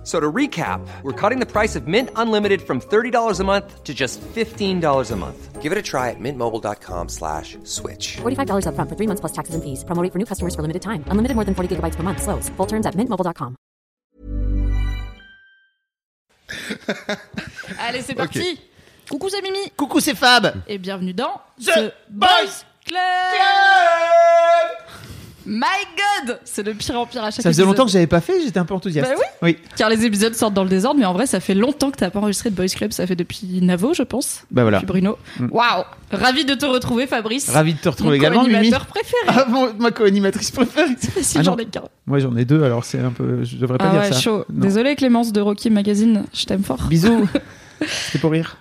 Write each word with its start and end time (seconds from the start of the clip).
F- 0.00 0.06
So 0.06 0.18
to 0.18 0.32
recap, 0.32 0.80
we're 1.02 1.12
cutting 1.12 1.40
the 1.40 1.46
price 1.46 1.76
of 1.76 1.86
Mint 1.86 2.08
Unlimited 2.16 2.62
from 2.62 2.80
$30 2.80 3.38
a 3.40 3.44
month 3.44 3.84
to 3.84 3.92
just 3.92 4.18
$15 4.34 5.10
a 5.12 5.16
month. 5.16 5.60
Give 5.60 5.72
it 5.72 5.78
a 5.78 5.82
try 5.82 6.08
at 6.08 6.16
mintmobile.com 6.18 7.08
slash 7.10 7.58
switch. 7.64 8.16
$45 8.22 8.64
upfront 8.64 8.88
for 8.88 8.96
three 8.96 9.06
months 9.06 9.20
plus 9.20 9.32
taxes 9.32 9.54
and 9.54 9.62
fees. 9.62 9.84
Promo 9.84 10.02
rate 10.02 10.10
for 10.10 10.18
new 10.18 10.24
customers 10.24 10.54
for 10.54 10.62
limited 10.62 10.80
time. 10.80 11.04
Unlimited 11.10 11.34
more 11.36 11.44
than 11.44 11.54
40 11.54 11.76
gigabytes 11.76 11.96
per 11.96 12.02
month. 12.02 12.22
Slows. 12.22 12.48
Full 12.56 12.66
terms 12.66 12.86
at 12.86 12.94
mintmobile.com. 12.96 13.56
Allez, 17.78 18.02
c'est 18.02 18.14
parti. 18.14 18.58
Coucou, 19.08 19.28
c'est 19.28 19.42
Mimi. 19.42 19.70
Coucou, 19.76 20.00
c'est 20.00 20.14
Fab. 20.14 20.62
Et 20.66 20.78
bienvenue 20.78 21.12
dans 21.12 21.40
The 21.60 21.92
Boys 22.08 22.64
Club. 22.86 22.98
My 25.52 25.64
God, 26.28 26.38
c'est 26.44 26.62
de 26.62 26.70
pire 26.72 26.96
en 27.00 27.06
pire 27.06 27.24
à 27.24 27.32
chaque 27.32 27.42
Ça 27.42 27.50
faisait 27.50 27.62
épisode. 27.62 27.66
longtemps 27.66 27.84
que 27.86 27.90
j'avais 27.90 28.06
pas 28.06 28.20
fait, 28.20 28.40
j'étais 28.44 28.60
un 28.60 28.64
peu 28.64 28.72
enthousiaste. 28.72 29.10
Bah 29.16 29.24
oui. 29.42 29.56
Car 29.76 29.88
les 29.90 30.04
épisodes 30.06 30.32
sortent 30.34 30.54
dans 30.54 30.62
le 30.62 30.68
désordre, 30.70 31.00
mais 31.00 31.06
en 31.06 31.12
vrai, 31.12 31.26
ça 31.26 31.40
fait 31.40 31.54
longtemps 31.54 31.90
que 31.90 31.96
t'as 31.96 32.08
pas 32.10 32.20
enregistré 32.20 32.50
de 32.50 32.54
Boys 32.54 32.68
Club. 32.68 32.92
Ça 32.92 33.04
fait 33.04 33.16
depuis 33.16 33.58
Navo, 33.60 33.92
je 33.92 34.04
pense. 34.04 34.44
Bah 34.52 34.62
voilà. 34.62 34.78
Depuis 34.78 34.86
Bruno. 34.86 35.18
Waouh. 35.50 35.82
Ravi 36.12 36.44
de 36.44 36.54
te 36.54 36.66
retrouver, 36.66 37.08
Fabrice. 37.08 37.50
Ravi 37.50 37.74
de 37.74 37.78
te 37.80 37.88
retrouver 37.88 38.10
Mon 38.10 38.14
également, 38.14 38.44
Mimi. 38.44 38.70
préféré. 38.70 39.22
Ah, 39.26 39.46
mon- 39.48 39.72
ma 39.74 39.90
co-animatrice 39.90 40.52
préférée. 40.52 40.94
si 41.20 41.38
Ah 41.38 41.42
j'en 41.42 41.56
ai 41.56 41.66
qu'un. 41.66 41.82
Moi 42.06 42.20
j'en 42.20 42.36
ai 42.36 42.44
deux, 42.44 42.62
alors 42.62 42.84
c'est 42.84 43.00
un 43.00 43.10
peu. 43.10 43.42
Je 43.42 43.56
devrais 43.56 43.78
pas 43.78 43.86
Ah 43.88 43.92
dire 43.92 44.00
ouais, 44.02 44.12
ça. 44.12 44.20
chaud. 44.20 44.44
Désolé 44.50 44.94
Clémence 44.94 45.32
de 45.32 45.40
Rocky 45.40 45.68
Magazine, 45.70 46.26
je 46.32 46.44
t'aime 46.44 46.62
fort. 46.62 46.84
Bisous. 46.88 47.28
c'est 47.88 48.20
pour 48.20 48.30
rire. 48.30 48.56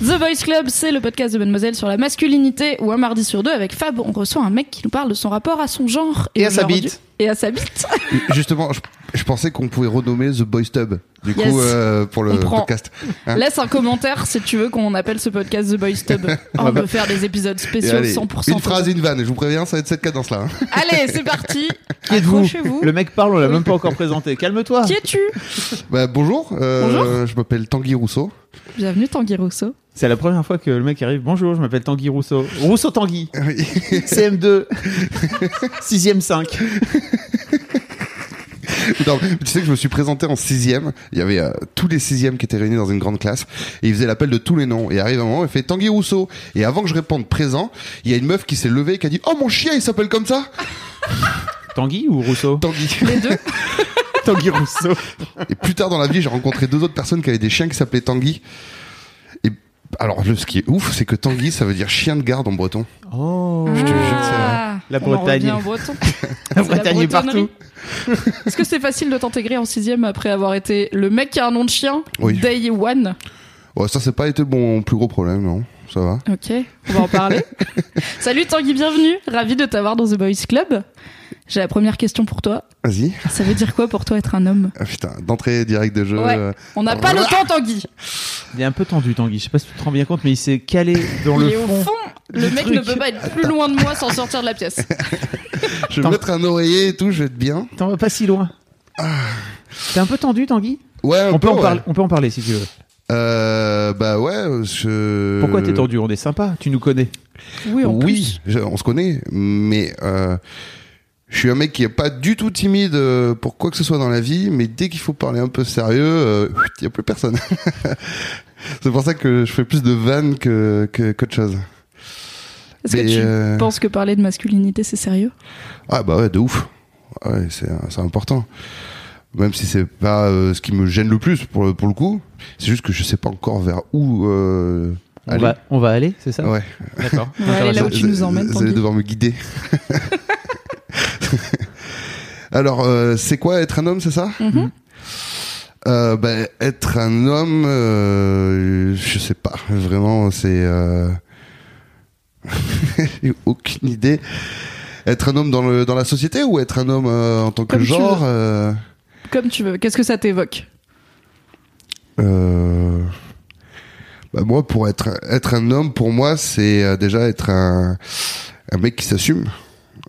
The 0.00 0.18
Boys 0.18 0.42
Club, 0.42 0.66
c'est 0.68 0.92
le 0.92 1.00
podcast 1.00 1.34
de 1.34 1.38
Mademoiselle 1.38 1.74
sur 1.74 1.88
la 1.88 1.96
masculinité 1.96 2.76
où 2.80 2.92
un 2.92 2.96
mardi 2.96 3.24
sur 3.24 3.42
deux, 3.42 3.50
avec 3.50 3.74
Fab, 3.74 4.00
on 4.00 4.12
reçoit 4.12 4.42
un 4.42 4.50
mec 4.50 4.70
qui 4.70 4.82
nous 4.84 4.90
parle 4.90 5.08
de 5.08 5.14
son 5.14 5.28
rapport 5.28 5.60
à 5.60 5.66
son 5.68 5.86
genre 5.86 6.28
Et 6.34 6.46
à 6.46 6.50
sa 6.50 6.64
bite. 6.64 7.00
Et 7.18 7.28
à 7.28 7.34
sa 7.34 7.50
bite. 7.50 7.86
Justement, 8.32 8.72
je, 8.72 8.80
je 9.14 9.22
pensais 9.24 9.50
qu'on 9.50 9.68
pouvait 9.68 9.88
renommer 9.88 10.30
The 10.30 10.42
Boys 10.42 10.64
Tub, 10.72 10.94
du 11.24 11.32
Yes. 11.32 11.48
coup, 11.48 11.60
euh, 11.60 12.04
pour 12.06 12.24
le 12.24 12.38
podcast. 12.38 12.90
Hein 13.26 13.36
Laisse 13.36 13.58
un 13.58 13.66
commentaire 13.66 14.26
si 14.26 14.40
tu 14.40 14.56
veux 14.58 14.68
qu'on 14.68 14.92
appelle 14.94 15.18
ce 15.18 15.30
podcast 15.30 15.70
The 15.72 15.76
Boys 15.78 15.92
Tub. 16.06 16.26
On 16.58 16.72
peut 16.72 16.86
faire 16.86 17.06
des 17.06 17.24
épisodes 17.24 17.58
spéciaux 17.58 17.96
allez, 17.96 18.12
100%. 18.14 18.52
une 18.52 18.60
phrase 18.60 18.86
une 18.88 19.00
vanne, 19.00 19.18
je 19.20 19.24
vous 19.24 19.34
préviens, 19.34 19.64
ça 19.64 19.76
va 19.76 19.80
être 19.80 19.88
cette 19.88 20.02
cadence-là. 20.02 20.42
hein. 20.46 20.66
Allez, 20.72 21.10
c'est 21.12 21.22
parti. 21.24 21.68
Qui 22.02 22.14
êtes-vous 22.16 22.36
Accrochez-vous. 22.38 22.80
Le 22.82 22.92
mec 22.92 23.10
parle, 23.14 23.34
on 23.34 23.38
l'a 23.38 23.48
même 23.48 23.64
pas 23.64 23.72
encore 23.72 23.94
présenté. 23.94 24.36
Calme-toi. 24.36 24.84
Qui 24.84 24.92
es-tu 24.92 25.18
Bah, 25.90 26.06
bonjour, 26.06 26.50
euh, 26.60 27.26
je 27.26 27.34
m'appelle 27.34 27.66
Tanguy 27.68 27.94
Rousseau. 27.94 28.30
Bienvenue 28.76 29.08
Tanguy 29.08 29.36
Rousseau. 29.36 29.74
C'est 29.94 30.08
la 30.08 30.16
première 30.16 30.44
fois 30.46 30.58
que 30.58 30.70
le 30.70 30.82
mec 30.82 31.02
arrive. 31.02 31.22
Bonjour, 31.22 31.54
je 31.56 31.60
m'appelle 31.60 31.82
Tanguy 31.82 32.08
Rousseau. 32.08 32.46
Rousseau 32.60 32.90
Tanguy. 32.90 33.28
Oui. 33.46 33.56
CM2. 34.06 34.66
6ème 35.82 36.20
5. 36.20 36.46
Non, 39.06 39.18
tu 39.18 39.46
sais 39.46 39.60
que 39.60 39.66
je 39.66 39.70
me 39.70 39.76
suis 39.76 39.88
présenté 39.88 40.26
en 40.26 40.36
sixième. 40.36 40.92
Il 41.12 41.18
y 41.18 41.22
avait 41.22 41.38
euh, 41.38 41.50
tous 41.74 41.88
les 41.88 41.98
sixièmes 41.98 42.36
qui 42.38 42.44
étaient 42.46 42.56
réunis 42.56 42.76
dans 42.76 42.90
une 42.90 42.98
grande 42.98 43.18
classe. 43.18 43.46
Et 43.82 43.88
il 43.88 43.94
faisait 43.94 44.06
l'appel 44.06 44.30
de 44.30 44.38
tous 44.38 44.56
les 44.56 44.66
noms. 44.66 44.90
Et 44.90 45.00
arrive 45.00 45.20
un 45.20 45.24
moment, 45.24 45.42
il 45.44 45.48
fait 45.50 45.62
Tanguy 45.62 45.88
Rousseau. 45.88 46.28
Et 46.54 46.64
avant 46.64 46.82
que 46.82 46.88
je 46.88 46.94
réponde 46.94 47.26
présent, 47.26 47.70
il 48.04 48.10
y 48.10 48.14
a 48.14 48.16
une 48.16 48.26
meuf 48.26 48.44
qui 48.44 48.56
s'est 48.56 48.68
levée 48.68 48.94
et 48.94 48.98
qui 48.98 49.06
a 49.06 49.10
dit 49.10 49.20
Oh 49.26 49.34
mon 49.38 49.48
chien, 49.48 49.72
il 49.74 49.82
s'appelle 49.82 50.08
comme 50.08 50.26
ça 50.26 50.44
Tanguy 51.74 52.06
ou 52.08 52.20
Rousseau? 52.22 52.56
Tanguy. 52.56 52.88
Les 53.02 53.20
deux. 53.20 53.36
Tanguy 54.24 54.50
Rousseau. 54.50 54.94
Et 55.48 55.54
plus 55.54 55.74
tard 55.74 55.88
dans 55.88 55.98
la 55.98 56.06
vie, 56.06 56.20
j'ai 56.20 56.28
rencontré 56.28 56.66
deux 56.66 56.82
autres 56.82 56.94
personnes 56.94 57.22
qui 57.22 57.30
avaient 57.30 57.38
des 57.38 57.50
chiens 57.50 57.68
qui 57.68 57.76
s'appelaient 57.76 58.00
Tanguy. 58.00 58.42
Et 59.44 59.50
alors, 59.98 60.22
ce 60.24 60.44
qui 60.44 60.58
est 60.58 60.64
ouf, 60.68 60.92
c'est 60.92 61.04
que 61.04 61.14
Tanguy, 61.16 61.50
ça 61.52 61.64
veut 61.64 61.74
dire 61.74 61.88
chien 61.88 62.16
de 62.16 62.22
garde 62.22 62.46
en 62.48 62.52
breton. 62.52 62.84
Oh. 63.12 63.66
Je 63.74 63.80
te 63.80 63.86
jure 63.86 63.96
que 63.96 64.02
c'est 64.24 64.30
vrai. 64.30 64.48
Ah, 64.50 64.78
La 64.90 64.98
Bretagne. 64.98 65.40
revient 65.40 65.50
en 65.52 65.60
breton. 65.60 65.94
La 66.56 66.62
Bretagne 66.62 67.00
est 67.00 67.08
partout. 67.08 67.48
Est-ce 68.46 68.56
que 68.56 68.64
c'est 68.64 68.80
facile 68.80 69.10
de 69.10 69.18
t'intégrer 69.18 69.56
en 69.56 69.64
sixième 69.64 70.04
après 70.04 70.30
avoir 70.30 70.54
été 70.54 70.88
le 70.92 71.10
mec 71.10 71.30
qui 71.30 71.40
a 71.40 71.46
un 71.46 71.50
nom 71.50 71.64
de 71.64 71.70
chien 71.70 72.02
Oui. 72.20 72.38
Day 72.38 72.70
One 72.70 73.14
Ouais, 73.76 73.88
ça, 73.88 74.00
c'est 74.00 74.12
pas 74.12 74.26
été 74.28 74.42
mon 74.44 74.82
plus 74.82 74.96
gros 74.96 75.08
problème, 75.08 75.42
non. 75.42 75.62
Ça 75.92 76.00
va. 76.00 76.18
Ok, 76.30 76.52
on 76.90 76.92
va 76.92 77.00
en 77.00 77.08
parler. 77.08 77.42
Salut 78.20 78.44
Tanguy, 78.44 78.74
bienvenue. 78.74 79.14
Ravi 79.26 79.56
de 79.56 79.64
t'avoir 79.64 79.96
dans 79.96 80.06
The 80.06 80.18
Boys 80.18 80.44
Club. 80.48 80.82
J'ai 81.46 81.60
la 81.60 81.68
première 81.68 81.96
question 81.96 82.26
pour 82.26 82.42
toi. 82.42 82.64
Vas-y. 82.84 83.12
Ça 83.30 83.42
veut 83.42 83.54
dire 83.54 83.74
quoi 83.74 83.88
pour 83.88 84.04
toi 84.04 84.18
être 84.18 84.34
un 84.34 84.44
homme? 84.46 84.70
Ah, 84.78 84.84
putain, 84.84 85.12
d'entrée 85.26 85.64
direct 85.64 85.96
de 85.96 86.04
jeu. 86.04 86.18
Ouais. 86.18 86.36
euh, 86.36 86.52
On 86.76 86.82
n'a 86.82 86.96
pas 86.96 87.14
le 87.14 87.20
temps, 87.20 87.44
Tanguy. 87.46 87.84
Il 88.54 88.60
est 88.60 88.64
un 88.64 88.72
peu 88.72 88.84
tendu, 88.84 89.14
Tanguy. 89.14 89.38
Je 89.38 89.44
sais 89.44 89.50
pas 89.50 89.58
si 89.58 89.66
tu 89.66 89.72
te 89.72 89.82
rends 89.82 89.90
bien 89.92 90.04
compte, 90.04 90.20
mais 90.24 90.32
il 90.32 90.36
s'est 90.36 90.58
calé 90.58 90.94
dans 91.24 91.40
Il 91.40 91.46
le 91.46 91.52
est 91.52 91.56
au 91.56 91.66
fond. 91.66 91.90
Le 92.30 92.50
mec 92.50 92.64
truc. 92.64 92.74
ne 92.76 92.80
peut 92.82 92.96
pas 92.96 93.08
être 93.08 93.30
plus 93.30 93.48
loin 93.48 93.68
de 93.70 93.80
moi 93.80 93.94
sans 93.94 94.10
sortir 94.10 94.40
de 94.40 94.46
la 94.46 94.52
pièce. 94.54 94.76
je 95.90 96.00
vais 96.00 96.10
mettre 96.10 96.30
un 96.30 96.42
oreiller 96.44 96.88
et 96.88 96.96
tout, 96.96 97.10
je 97.10 97.20
vais 97.20 97.24
être 97.26 97.36
bien. 97.38 97.66
T'en 97.76 97.88
vas 97.88 97.96
pas 97.96 98.08
si 98.10 98.26
loin. 98.26 98.50
T'es 99.94 100.00
un 100.00 100.06
peu 100.06 100.18
tendu, 100.18 100.46
Tanguy? 100.46 100.78
Ouais, 101.02 101.20
un 101.20 101.28
on 101.32 101.38
peut, 101.38 101.46
peu, 101.46 101.52
en 101.52 101.56
ouais. 101.56 101.62
parler, 101.62 101.80
on 101.86 101.92
peut 101.94 102.02
en 102.02 102.08
parler 102.08 102.30
si 102.30 102.42
tu 102.42 102.52
veux. 102.52 102.66
Euh, 103.10 103.92
bah 103.94 104.18
ouais, 104.18 104.64
je... 104.64 105.40
Pourquoi 105.40 105.62
t'es 105.62 105.72
tendu? 105.72 105.96
On 105.98 106.08
est 106.08 106.16
sympa, 106.16 106.54
tu 106.60 106.68
nous 106.70 106.80
connais. 106.80 107.08
Oui, 107.68 107.84
en 107.84 107.92
Oui, 107.94 108.40
je- 108.46 108.58
on 108.58 108.76
se 108.76 108.82
connaît, 108.82 109.22
mais 109.30 109.94
euh, 110.02 110.36
je 111.28 111.38
suis 111.38 111.50
un 111.50 111.54
mec 111.54 111.72
qui 111.72 111.84
est 111.84 111.88
pas 111.88 112.10
du 112.10 112.36
tout 112.36 112.50
timide 112.50 112.94
euh, 112.96 113.34
pour 113.34 113.56
quoi 113.56 113.70
que 113.70 113.76
ce 113.76 113.84
soit 113.84 113.96
dans 113.98 114.08
la 114.10 114.20
vie, 114.20 114.50
mais 114.50 114.66
dès 114.66 114.88
qu'il 114.90 115.00
faut 115.00 115.12
parler 115.14 115.40
un 115.40 115.48
peu 115.48 115.64
sérieux, 115.64 116.02
euh, 116.02 116.48
il 116.80 116.84
y 116.84 116.86
a 116.86 116.90
plus 116.90 117.02
personne. 117.04 117.38
c'est 118.82 118.90
pour 118.90 119.02
ça 119.04 119.14
que 119.14 119.44
je 119.46 119.52
fais 119.52 119.64
plus 119.64 119.82
de 119.82 119.92
vannes 119.92 120.36
que 120.38 120.88
que- 120.92 121.12
qu'autre 121.12 121.34
chose. 121.34 121.56
Est-ce 122.84 122.96
que 122.96 123.02
tu 123.02 123.18
euh, 123.18 123.56
penses 123.58 123.78
que 123.80 123.88
parler 123.88 124.16
de 124.16 124.22
masculinité, 124.22 124.82
c'est 124.82 124.96
sérieux? 124.96 125.30
Ah 125.88 126.02
bah 126.02 126.16
ouais, 126.16 126.28
de 126.28 126.38
ouf. 126.38 126.68
Ouais, 127.24 127.46
c'est 127.50 127.68
c'est 127.90 128.00
important. 128.00 128.44
Même 129.34 129.52
si 129.52 129.66
c'est 129.66 129.84
pas 129.84 130.24
euh, 130.28 130.54
ce 130.54 130.60
qui 130.60 130.72
me 130.72 130.86
gêne 130.86 131.08
le 131.08 131.18
plus 131.18 131.44
pour 131.44 131.64
le, 131.64 131.74
pour 131.74 131.88
le 131.88 131.94
coup, 131.94 132.20
c'est 132.58 132.66
juste 132.66 132.82
que 132.82 132.92
je 132.92 133.02
sais 133.02 133.16
pas 133.16 133.28
encore 133.28 133.60
vers 133.60 133.80
où 133.92 134.26
euh, 134.26 134.92
On 135.26 135.32
aller. 135.32 135.42
va, 135.42 135.56
on 135.70 135.78
va 135.78 135.90
aller, 135.90 136.14
c'est 136.18 136.32
ça? 136.32 136.48
Ouais. 136.48 136.62
D'accord. 136.96 137.28
On 137.40 137.44
va 137.44 137.56
aller 137.56 137.72
là 137.72 137.84
où 137.84 137.90
tu 137.90 138.06
nous 138.06 138.22
emmènes, 138.22 138.46
Vous 138.46 138.62
allez 138.62 138.72
devoir 138.72 138.92
me 138.94 139.02
guider. 139.02 139.34
Alors, 142.50 142.80
euh, 142.84 143.16
c'est 143.16 143.36
quoi 143.38 143.60
être 143.60 143.78
un 143.78 143.86
homme, 143.86 144.00
c'est 144.00 144.10
ça? 144.10 144.30
Euh, 145.86 146.16
ben, 146.16 146.46
Être 146.60 146.96
un 146.98 147.26
homme, 147.26 147.64
euh, 147.66 148.94
je 148.96 149.18
sais 149.18 149.34
pas. 149.34 149.54
Vraiment, 149.68 150.30
c'est... 150.30 150.48
Euh... 150.48 151.10
J'ai 153.22 153.32
aucune 153.46 153.88
idée. 153.88 154.20
Être 155.06 155.30
un 155.30 155.36
homme 155.36 155.50
dans, 155.50 155.66
le, 155.66 155.86
dans 155.86 155.94
la 155.94 156.04
société 156.04 156.42
ou 156.44 156.58
être 156.58 156.78
un 156.78 156.88
homme 156.88 157.06
euh, 157.06 157.42
en 157.42 157.50
tant 157.50 157.64
que 157.64 157.76
Comme 157.76 157.84
genre 157.84 158.20
euh, 158.22 158.72
Comme 159.30 159.48
tu 159.48 159.64
veux. 159.64 159.78
Qu'est-ce 159.78 159.96
que 159.96 160.02
ça 160.02 160.18
t'évoque? 160.18 160.66
Euh, 162.20 163.02
bah 164.34 164.42
moi, 164.44 164.66
pour 164.66 164.88
être 164.88 165.08
être 165.30 165.54
un 165.54 165.70
homme, 165.70 165.94
pour 165.94 166.12
moi, 166.12 166.36
c'est 166.36 166.96
déjà 166.98 167.28
être 167.28 167.48
un 167.50 167.96
un 168.70 168.78
mec 168.78 168.96
qui 168.96 169.06
s'assume 169.06 169.46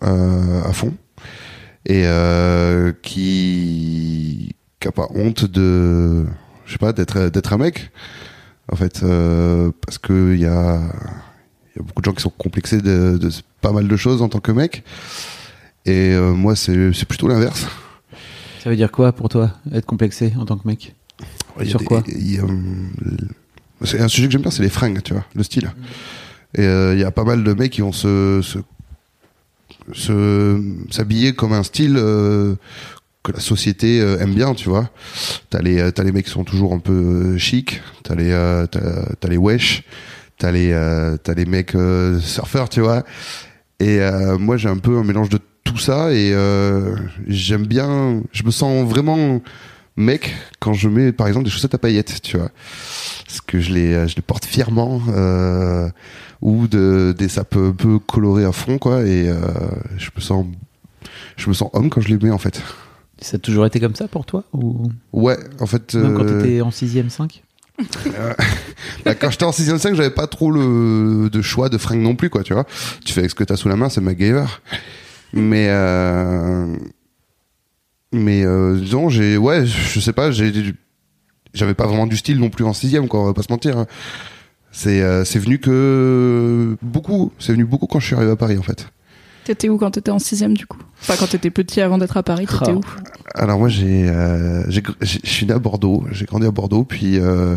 à 0.02 0.72
fond 0.72 0.92
et 1.86 2.04
qui 3.02 4.54
qui 4.80 4.88
a 4.88 4.92
pas 4.92 5.06
honte 5.14 5.44
de 5.44 6.26
je 6.66 6.72
sais 6.72 6.78
pas 6.78 6.92
d'être 6.92 7.52
un 7.52 7.58
mec 7.58 7.90
en 8.70 8.76
fait 8.76 9.00
parce 9.00 9.98
que 9.98 10.34
il 10.34 10.40
y 10.40 10.46
a 10.46 10.80
il 11.74 11.78
y 11.78 11.82
a 11.82 11.86
beaucoup 11.86 12.00
de 12.00 12.04
gens 12.06 12.12
qui 12.14 12.22
sont 12.22 12.30
complexés 12.30 12.80
de, 12.80 13.16
de 13.18 13.30
pas 13.60 13.72
mal 13.72 13.86
de 13.88 13.96
choses 13.96 14.22
en 14.22 14.28
tant 14.28 14.40
que 14.40 14.52
mec. 14.52 14.82
Et 15.86 16.12
euh, 16.12 16.32
moi 16.32 16.56
c'est 16.56 17.04
plutôt 17.06 17.28
l'inverse. 17.28 17.66
Ça 18.62 18.68
veut 18.70 18.76
dire 18.76 18.90
quoi 18.92 19.12
pour 19.12 19.28
toi, 19.28 19.52
être 19.72 19.86
complexé 19.86 20.32
en 20.38 20.44
tant 20.44 20.56
que 20.58 20.66
mec? 20.68 20.94
Sur 21.64 21.78
des- 21.78 21.84
quoi? 21.86 22.02
hum, 22.42 22.90
C'est 23.82 24.00
un 24.00 24.08
sujet 24.08 24.26
que 24.26 24.32
j'aime 24.32 24.42
bien, 24.42 24.50
c'est 24.50 24.62
les 24.62 24.68
fringues, 24.68 25.02
tu 25.02 25.12
vois, 25.14 25.24
le 25.34 25.42
style. 25.42 25.72
Et 26.54 26.62
euh, 26.62 26.94
il 26.94 27.00
y 27.00 27.04
a 27.04 27.10
pas 27.10 27.24
mal 27.24 27.42
de 27.44 27.52
mecs 27.54 27.72
qui 27.72 27.80
vont 27.80 27.92
se 27.92 28.40
se- 28.42 28.58
se 29.92 30.60
s'habiller 30.90 31.32
comme 31.34 31.52
un 31.52 31.62
style 31.62 31.96
euh, 31.96 32.54
que 33.22 33.32
la 33.32 33.40
société 33.40 34.00
euh, 34.00 34.18
aime 34.18 34.34
bien, 34.34 34.54
tu 34.54 34.68
vois. 34.68 34.90
T'as 35.50 35.60
les 35.62 35.78
euh, 35.78 35.90
t'as 35.90 36.02
les 36.04 36.12
mecs 36.12 36.26
qui 36.26 36.30
sont 36.32 36.44
toujours 36.44 36.72
un 36.74 36.78
peu 36.78 36.92
euh, 36.92 37.38
chic, 37.38 37.80
t'as 38.02 38.14
les 38.14 38.30
euh, 38.32 38.66
t'as 38.66 39.28
les 39.28 39.36
wesh, 39.36 39.84
t'as 40.40 40.50
les 40.50 40.72
euh, 40.72 41.16
t'as 41.22 41.34
les 41.34 41.44
mecs 41.44 41.76
euh, 41.76 42.18
surfeurs, 42.18 42.68
tu 42.68 42.80
vois. 42.80 43.04
Et 43.78 44.00
euh, 44.00 44.38
moi 44.38 44.56
j'ai 44.56 44.68
un 44.68 44.78
peu 44.78 44.96
un 44.96 45.04
mélange 45.04 45.28
de 45.28 45.38
tout 45.64 45.78
ça 45.78 46.12
et 46.12 46.34
j'aime 47.28 47.66
bien, 47.66 48.22
je 48.32 48.42
me 48.42 48.50
sens 48.50 48.88
vraiment 48.88 49.40
mec 49.96 50.34
quand 50.58 50.72
je 50.72 50.88
mets 50.88 51.12
par 51.12 51.28
exemple 51.28 51.44
des 51.44 51.50
chaussettes 51.50 51.74
à 51.74 51.78
paillettes, 51.78 52.22
tu 52.22 52.36
vois. 52.38 52.50
Parce 53.26 53.40
que 53.42 53.60
je 53.60 53.72
les, 53.72 54.08
je 54.08 54.16
les 54.16 54.22
porte 54.22 54.44
fièrement 54.44 55.00
ou 56.40 56.66
de, 56.66 57.14
des 57.16 57.28
sapes 57.28 57.56
un 57.56 57.72
peu 57.72 57.98
colorées 57.98 58.46
à 58.46 58.52
fond 58.52 58.78
quoi 58.78 59.02
et 59.02 59.30
je 59.98 60.08
me 60.16 60.20
sens 60.20 60.46
je 61.36 61.48
me 61.48 61.54
sens 61.54 61.70
homme 61.72 61.90
quand 61.90 62.00
je 62.00 62.08
les 62.08 62.18
mets 62.18 62.32
en 62.32 62.38
fait. 62.38 62.62
Ça 63.20 63.36
a 63.36 63.38
toujours 63.38 63.66
été 63.66 63.80
comme 63.80 63.94
ça 63.94 64.08
pour 64.08 64.24
toi 64.24 64.44
ou? 64.54 64.90
Ouais, 65.12 65.36
en 65.60 65.66
fait. 65.66 65.94
même 65.94 66.16
quand 66.16 66.24
t'étais 66.24 66.62
en 66.62 66.70
6ème 66.70 67.10
5 67.10 67.42
bah, 69.04 69.14
quand 69.14 69.30
j'étais 69.30 69.44
en 69.44 69.50
6ème 69.50 69.78
5, 69.78 69.94
j'avais 69.94 70.10
pas 70.10 70.26
trop 70.26 70.50
le 70.50 71.28
de 71.30 71.42
choix 71.42 71.68
de 71.68 71.78
fringues 71.78 72.02
non 72.02 72.14
plus, 72.16 72.30
quoi, 72.30 72.42
tu 72.42 72.52
vois. 72.54 72.64
Tu 73.04 73.12
fais 73.12 73.20
avec 73.20 73.30
ce 73.30 73.34
que 73.34 73.44
t'as 73.44 73.56
sous 73.56 73.68
la 73.68 73.76
main, 73.76 73.88
c'est 73.88 74.00
MacGyver. 74.00 74.44
Mais 75.32 75.66
euh, 75.70 76.74
mais 78.12 78.44
euh, 78.44 78.76
disons, 78.76 79.08
j'ai 79.08 79.36
ouais, 79.36 79.64
je 79.66 80.00
sais 80.00 80.12
pas, 80.12 80.30
j'ai 80.30 80.52
j'avais 81.54 81.74
pas 81.74 81.86
vraiment 81.86 82.06
du 82.06 82.16
style 82.16 82.38
non 82.38 82.50
plus 82.50 82.64
en 82.64 82.72
sixième, 82.72 83.08
quoi. 83.08 83.20
On 83.20 83.26
va 83.26 83.34
pas 83.34 83.42
se 83.42 83.52
mentir. 83.52 83.78
hein. 83.78 83.86
C'est 84.72 85.02
euh, 85.02 85.24
c'est 85.24 85.38
venu 85.38 85.58
que 85.58 86.76
beaucoup, 86.82 87.32
c'est 87.38 87.52
venu 87.52 87.64
beaucoup 87.64 87.86
quand 87.86 88.00
je 88.00 88.06
suis 88.06 88.14
arrivé 88.16 88.30
à 88.32 88.36
Paris, 88.36 88.56
en 88.58 88.62
fait. 88.62 88.88
T'étais 89.44 89.68
où 89.68 89.78
quand 89.78 89.90
t'étais 89.90 90.10
en 90.10 90.18
sixième 90.18 90.54
du 90.56 90.66
coup? 90.66 90.78
Enfin 91.00 91.14
quand 91.18 91.26
t'étais 91.28 91.50
petit 91.50 91.80
avant 91.80 91.98
d'être 91.98 92.16
à 92.16 92.22
Paris, 92.22 92.46
t'étais 92.46 92.70
Ah. 92.70 92.74
où? 92.74 92.80
Alors 93.34 93.58
moi 93.58 93.68
j'ai 93.68 94.06
euh, 94.08 94.62
je 94.68 95.18
suis 95.24 95.46
né 95.46 95.52
à 95.54 95.58
Bordeaux, 95.58 96.04
j'ai 96.12 96.26
grandi 96.26 96.46
à 96.46 96.50
Bordeaux, 96.50 96.84
puis 96.84 97.18
euh, 97.18 97.56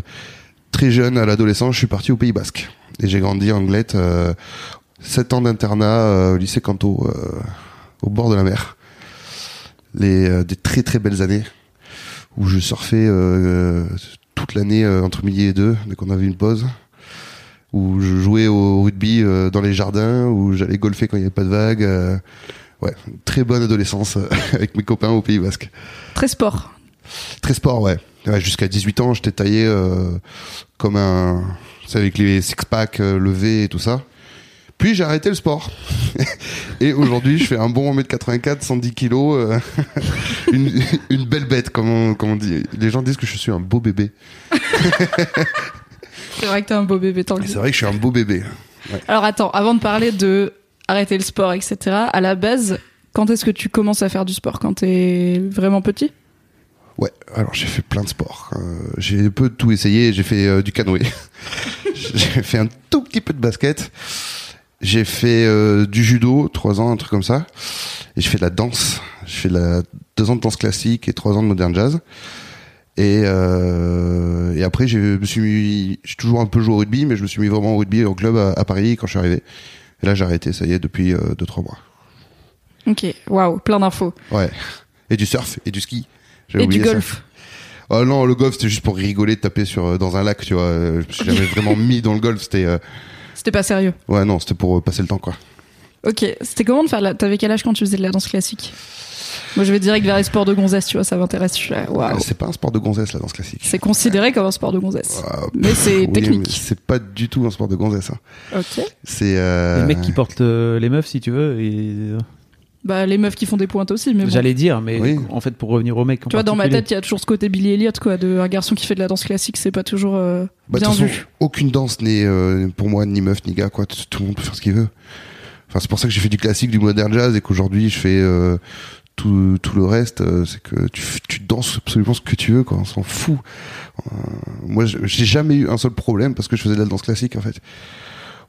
très 0.74 0.92
jeune 0.92 1.18
à 1.18 1.26
l'adolescence, 1.26 1.74
je 1.76 1.78
suis 1.78 1.88
parti 1.88 2.12
au 2.12 2.18
Pays 2.18 2.34
Basque 2.34 2.70
et 3.02 3.08
j'ai 3.08 3.22
grandi 3.22 3.52
en 3.52 3.58
Anglette, 3.58 3.96
euh, 3.96 4.34
sept 5.00 5.32
ans 5.32 5.42
d'internat 5.42 6.00
euh, 6.02 6.34
au 6.34 6.38
lycée 6.38 6.60
Canto 6.60 7.08
euh, 7.08 7.40
au 8.02 8.10
bord 8.10 8.30
de 8.30 8.36
la 8.36 8.44
mer. 8.44 8.76
Les 9.96 10.28
euh, 10.28 10.44
des 10.44 10.56
très 10.58 10.84
très 10.84 11.00
belles 11.00 11.22
années 11.22 11.44
où 12.38 12.48
je 12.48 12.58
surfais 12.60 13.06
euh, 13.08 13.86
toute 14.36 14.56
l'année 14.56 14.84
euh, 14.84 15.04
entre 15.04 15.24
midi 15.24 15.44
et 15.44 15.54
deux 15.54 15.78
dès 15.88 15.96
qu'on 15.96 16.10
avait 16.10 16.26
une 16.26 16.36
pause. 16.36 16.66
Où 17.72 18.02
je 18.02 18.18
jouais 18.18 18.48
au 18.48 18.84
rugby 18.84 19.22
euh, 19.24 19.50
dans 19.50 19.62
les 19.62 19.74
jardins, 19.74 20.26
où 20.28 20.54
j'allais 20.54 20.78
golfer 20.78 21.08
quand 21.08 21.18
il 21.18 21.22
n'y 21.22 21.26
avait 21.26 21.32
pas 21.34 21.44
de 21.44 21.50
vagues. 21.50 22.22
ouais, 22.82 22.94
très 23.26 23.44
bonne 23.44 23.64
adolescence 23.64 24.18
euh, 24.18 24.28
avec 24.54 24.76
mes 24.76 24.84
copains 24.84 25.10
au 25.10 25.22
Pays 25.22 25.40
Basque. 25.40 25.70
Très 26.16 26.28
sport. 26.28 26.74
Très 27.42 27.54
sport, 27.54 27.82
ouais. 27.82 27.98
Ouais, 28.28 28.40
Jusqu'à 28.40 28.68
18 28.68 29.00
ans, 29.02 29.14
j'étais 29.14 29.32
taillé 29.32 29.66
euh, 29.66 30.18
comme 30.78 30.96
un... 30.96 31.44
Sais, 31.88 31.98
avec 31.98 32.18
les 32.18 32.42
six-packs 32.42 33.00
euh, 33.02 33.20
levés 33.20 33.64
et 33.64 33.68
tout 33.68 33.80
ça. 33.80 34.02
Puis 34.78 34.96
j'ai 34.96 35.04
arrêté 35.04 35.30
le 35.30 35.36
sport. 35.36 35.70
et 36.80 36.94
aujourd'hui, 36.94 37.38
je 37.38 37.46
fais 37.46 37.58
un 37.58 37.70
bon 37.70 37.94
1m84, 37.96 38.62
110 38.62 38.94
kilos. 38.94 39.36
euh, 39.38 39.60
une, 40.54 40.72
une 41.10 41.26
belle 41.26 41.46
bête, 41.46 41.70
comme 41.70 41.90
on, 41.90 42.16
comme 42.16 42.32
on 42.32 42.36
dit. 42.36 42.64
Les 42.80 42.90
gens 42.90 43.02
disent 43.02 43.18
que 43.18 43.26
je 43.26 43.38
suis 43.38 43.52
un 43.52 43.60
beau 43.60 43.80
bébé. 43.80 44.12
C'est 46.40 46.46
vrai 46.48 46.62
que 46.64 46.68
t'es 46.68 46.74
un 46.74 46.84
beau 46.84 46.98
bébé 46.98 47.24
Tanguy. 47.24 47.48
c'est 47.48 47.58
vrai 47.60 47.70
que 47.70 47.74
je 47.78 47.86
suis 47.86 47.96
un 47.96 47.98
beau 47.98 48.12
bébé. 48.12 48.44
Alors 49.08 49.24
attends, 49.24 49.50
avant 49.52 49.76
de 49.76 49.80
parler 49.80 50.12
de 50.12 50.54
arrêter 50.88 51.18
le 51.18 51.24
sport, 51.24 51.54
etc. 51.54 51.78
À 52.12 52.22
la 52.22 52.36
base, 52.36 52.80
quand 53.14 53.30
est-ce 53.30 53.46
que 53.46 53.52
tu 53.52 53.70
commences 53.70 54.02
à 54.02 54.10
faire 54.10 54.26
du 54.26 54.34
sport? 54.34 54.60
Quand 54.60 54.74
t'es 54.74 55.42
vraiment 55.52 55.82
petit? 55.82 56.12
Ouais, 56.98 57.12
alors 57.34 57.54
j'ai 57.54 57.66
fait 57.66 57.82
plein 57.82 58.04
de 58.04 58.10
sports. 58.10 58.52
Euh, 58.56 58.80
j'ai 58.98 59.26
un 59.26 59.30
peu 59.30 59.50
tout 59.50 59.72
essayé. 59.72 60.14
J'ai 60.14 60.24
fait 60.24 60.46
euh, 60.46 60.62
du 60.62 60.72
canoë. 60.72 61.02
j'ai 61.96 62.44
fait 62.44 62.60
un 62.60 62.68
tout 62.90 63.02
petit 63.02 63.22
peu 63.22 63.34
de 63.34 63.40
basket. 63.40 63.92
J'ai 64.82 65.06
fait 65.06 65.46
euh, 65.46 65.86
du 65.86 66.04
judo, 66.04 66.50
trois 66.50 66.82
ans, 66.82 66.92
un 66.92 66.98
truc 66.98 67.10
comme 67.10 67.24
ça. 67.24 67.48
Et 68.16 68.22
j'ai 68.22 68.30
fait 68.30 68.38
de 68.38 68.44
la 68.44 68.50
danse. 68.50 69.02
J'ai 69.26 69.42
fait 69.42 69.50
de 69.50 69.58
la, 69.58 69.82
deux 70.18 70.30
ans 70.30 70.36
de 70.36 70.42
danse 70.42 70.58
classique 70.58 71.08
et 71.08 71.14
trois 71.14 71.36
ans 71.36 71.42
de 71.42 71.48
modern 71.48 71.74
jazz. 71.74 72.00
Et, 72.96 73.22
euh, 73.26 74.54
et 74.56 74.64
après, 74.64 74.88
je 74.88 75.00
me 75.00 75.26
suis 75.26 75.42
mis, 75.42 76.00
j'ai 76.04 76.16
toujours 76.16 76.42
un 76.42 76.46
peu 76.46 76.62
joué 76.62 76.76
au 76.76 76.78
rugby, 76.78 77.06
mais 77.08 77.16
je 77.16 77.24
me 77.24 77.28
suis 77.28 77.42
mis 77.42 77.48
vraiment 77.48 77.74
au 77.74 77.78
rugby 77.78 78.04
au 78.04 78.14
club 78.14 78.38
à, 78.38 78.52
à 78.52 78.66
Paris 78.66 78.98
quand 78.98 79.08
je 79.08 79.12
suis 79.12 79.20
arrivé. 79.20 79.42
Et 80.04 80.06
là, 80.06 80.14
j'ai 80.14 80.26
arrêté, 80.26 80.54
ça 80.54 80.66
y 80.66 80.74
est, 80.74 80.80
depuis 80.80 81.14
deux, 81.14 81.46
trois 81.48 81.64
mois. 81.64 81.78
Ok, 82.86 83.06
waouh, 83.30 83.58
plein 83.60 83.80
d'infos. 83.80 84.14
Ouais. 84.32 84.52
Et 85.10 85.18
du 85.18 85.26
surf, 85.26 85.58
et 85.66 85.72
du 85.72 85.82
ski. 85.82 86.06
Et 86.62 86.68
du 86.68 86.80
ça. 86.80 86.86
golf. 86.94 87.24
Oh 87.90 88.06
non, 88.06 88.26
le 88.26 88.34
golf 88.36 88.54
c'était 88.54 88.70
juste 88.70 88.82
pour 88.84 88.96
rigoler, 88.98 89.36
taper 89.38 89.66
sur 89.66 89.86
euh, 89.86 89.98
dans 89.98 90.16
un 90.18 90.24
lac, 90.24 90.44
tu 90.46 90.54
vois. 90.54 90.64
Euh, 90.64 91.02
Je 91.02 91.08
me 91.08 91.12
suis 91.12 91.26
jamais 91.26 91.46
vraiment 91.48 91.76
mis 91.76 92.02
dans 92.02 92.14
le 92.14 92.20
golf. 92.20 92.42
C'était 92.42 92.66
euh, 92.66 92.78
C'était 93.36 93.52
pas 93.52 93.64
sérieux. 93.64 93.94
ouais 94.08 94.24
non, 94.26 94.40
c'était 94.40 94.54
pour 94.56 94.82
passer 94.82 95.02
le 95.02 95.08
temps 95.08 95.18
quoi. 95.20 95.34
Ok, 96.06 96.26
c'était 96.42 96.66
comment 96.66 96.84
de 96.84 96.90
faire 96.90 97.00
la... 97.00 97.14
T'avais 97.14 97.38
quel 97.38 97.50
âge 97.52 97.64
quand 97.64 97.72
tu 97.74 97.86
faisais 97.86 97.96
de 97.98 98.02
la 98.02 98.10
danse 98.12 98.28
classique? 98.28 98.74
Moi 99.56 99.64
je 99.66 99.72
vais 99.72 99.80
direct 99.80 100.06
vers 100.06 100.18
les 100.18 100.24
sports 100.24 100.44
de 100.46 100.54
gonzesse, 100.54 100.88
tu 100.88 100.98
vois, 100.98 101.04
ça 101.04 101.16
m'intéresse. 101.16 101.54
Waouh. 101.70 102.02
Euh, 102.16 102.20
C'est 102.20 102.38
pas 102.38 102.48
un 102.48 102.52
sport 102.52 102.72
de 102.72 102.80
gonzesse 102.80 103.14
la 103.14 103.20
danse 103.20 103.32
classique. 103.34 103.62
C'est 103.64 103.80
considéré 103.80 104.32
comme 104.34 104.46
un 104.46 104.52
sport 104.52 104.72
de 104.74 104.80
gonzesse. 104.80 105.22
Ah, 105.26 105.42
Mais 105.54 105.74
c'est 105.76 106.00
oui, 106.08 106.12
technique. 106.12 106.48
c'est 106.50 106.80
pas 106.80 107.00
du 107.00 107.30
tout 107.30 107.46
un 107.46 107.52
sport 107.52 107.68
de 107.68 107.76
gonzesse. 107.76 108.10
hein. 108.12 108.60
Ok. 108.60 108.84
C'est 109.04 109.38
euh, 109.38 109.80
Les 109.82 109.86
mecs 109.96 110.02
qui 110.02 110.12
portent 110.12 110.42
euh, 110.42 110.80
les 110.80 110.90
meufs, 110.90 111.06
si 111.08 111.22
tu 111.22 111.32
veux. 111.32 111.60
Et... 111.62 111.94
Bah 112.86 113.06
les 113.06 113.18
meufs 113.18 113.36
qui 113.36 113.46
font 113.46 113.56
des 113.56 113.68
pointes 113.68 113.92
aussi, 113.92 114.14
mais 114.14 114.26
bon. 114.26 114.30
J'allais 114.30 114.54
dire, 114.54 114.82
mais 114.82 115.00
Oui. 115.00 115.18
en 115.30 115.40
fait, 115.40 115.52
pour 115.52 115.70
revenir 115.70 115.96
aux 115.98 116.04
mecs. 116.04 116.26
en 116.28 116.30
Tu 116.30 116.36
vois, 116.36 116.44
dans 116.44 116.56
ma 116.58 116.68
tête, 116.68 116.92
il 116.92 116.94
y 116.94 116.98
a 116.98 117.02
toujours 117.02 117.20
ce 117.22 117.26
côté 117.26 117.48
Billy 117.48 117.72
Elliot, 117.72 117.92
quoi, 118.02 118.18
de 118.18 118.40
un 118.40 118.48
garçon 118.50 118.76
qui 118.76 118.86
fait 118.86 118.96
de 118.96 119.00
la 119.00 119.08
danse 119.08 119.24
classique, 119.24 119.56
c'est 119.56 119.72
pas 119.72 119.84
toujours 119.84 120.16
euh, 120.16 120.46
bah, 120.68 120.80
bien 120.80 120.90
façon, 120.90 121.06
vu. 121.06 121.26
aucune 121.40 121.70
danse 121.72 122.02
n'est 122.02 122.26
euh, 122.26 122.68
pour 122.76 122.90
moi 122.90 123.06
ni 123.06 123.22
meuf 123.22 123.46
ni 123.46 123.54
gars 123.54 123.70
quoi. 123.70 123.86
Tout 123.86 124.20
le 124.22 124.26
monde 124.28 124.36
peut 124.36 124.42
faire 124.44 124.56
ce 124.56 124.62
qu'il 124.62 124.74
veut. 124.74 124.90
Enfin 125.70 125.80
c'est 125.80 125.90
pour 125.90 125.98
ça 125.98 126.08
que 126.10 126.14
j'ai 126.14 126.20
fait 126.20 126.30
du 126.30 126.38
classique, 126.38 126.72
du 126.72 126.80
modern 126.80 127.12
jazz 127.14 127.36
et 127.36 127.42
qu'aujourd'hui 127.42 127.90
je 127.90 127.98
fais 127.98 128.20
euh, 128.20 128.58
tout, 129.16 129.58
tout 129.62 129.78
le 129.78 129.86
reste. 129.86 130.20
euh, 130.22 130.44
c'est 130.46 130.62
que 130.62 130.88
tu, 130.90 131.02
tu 131.30 131.40
danses 131.40 131.78
absolument 131.78 132.14
ce 132.14 132.22
que 132.22 132.36
tu 132.36 132.52
veux 132.52 132.64
quoi. 132.64 132.78
On 132.80 132.86
s'en 132.86 133.02
fout. 133.04 133.38
Euh, 134.08 134.16
moi 134.68 134.86
j'ai 134.86 135.26
jamais 135.26 135.56
eu 135.56 135.70
un 135.70 135.78
seul 135.78 135.92
problème 135.92 136.36
parce 136.36 136.48
que 136.50 136.58
je 136.58 136.62
faisais 136.64 136.76
de 136.76 136.80
la 136.82 136.86
danse 136.86 137.02
classique 137.04 137.38
en 137.38 137.42
fait. 137.42 137.56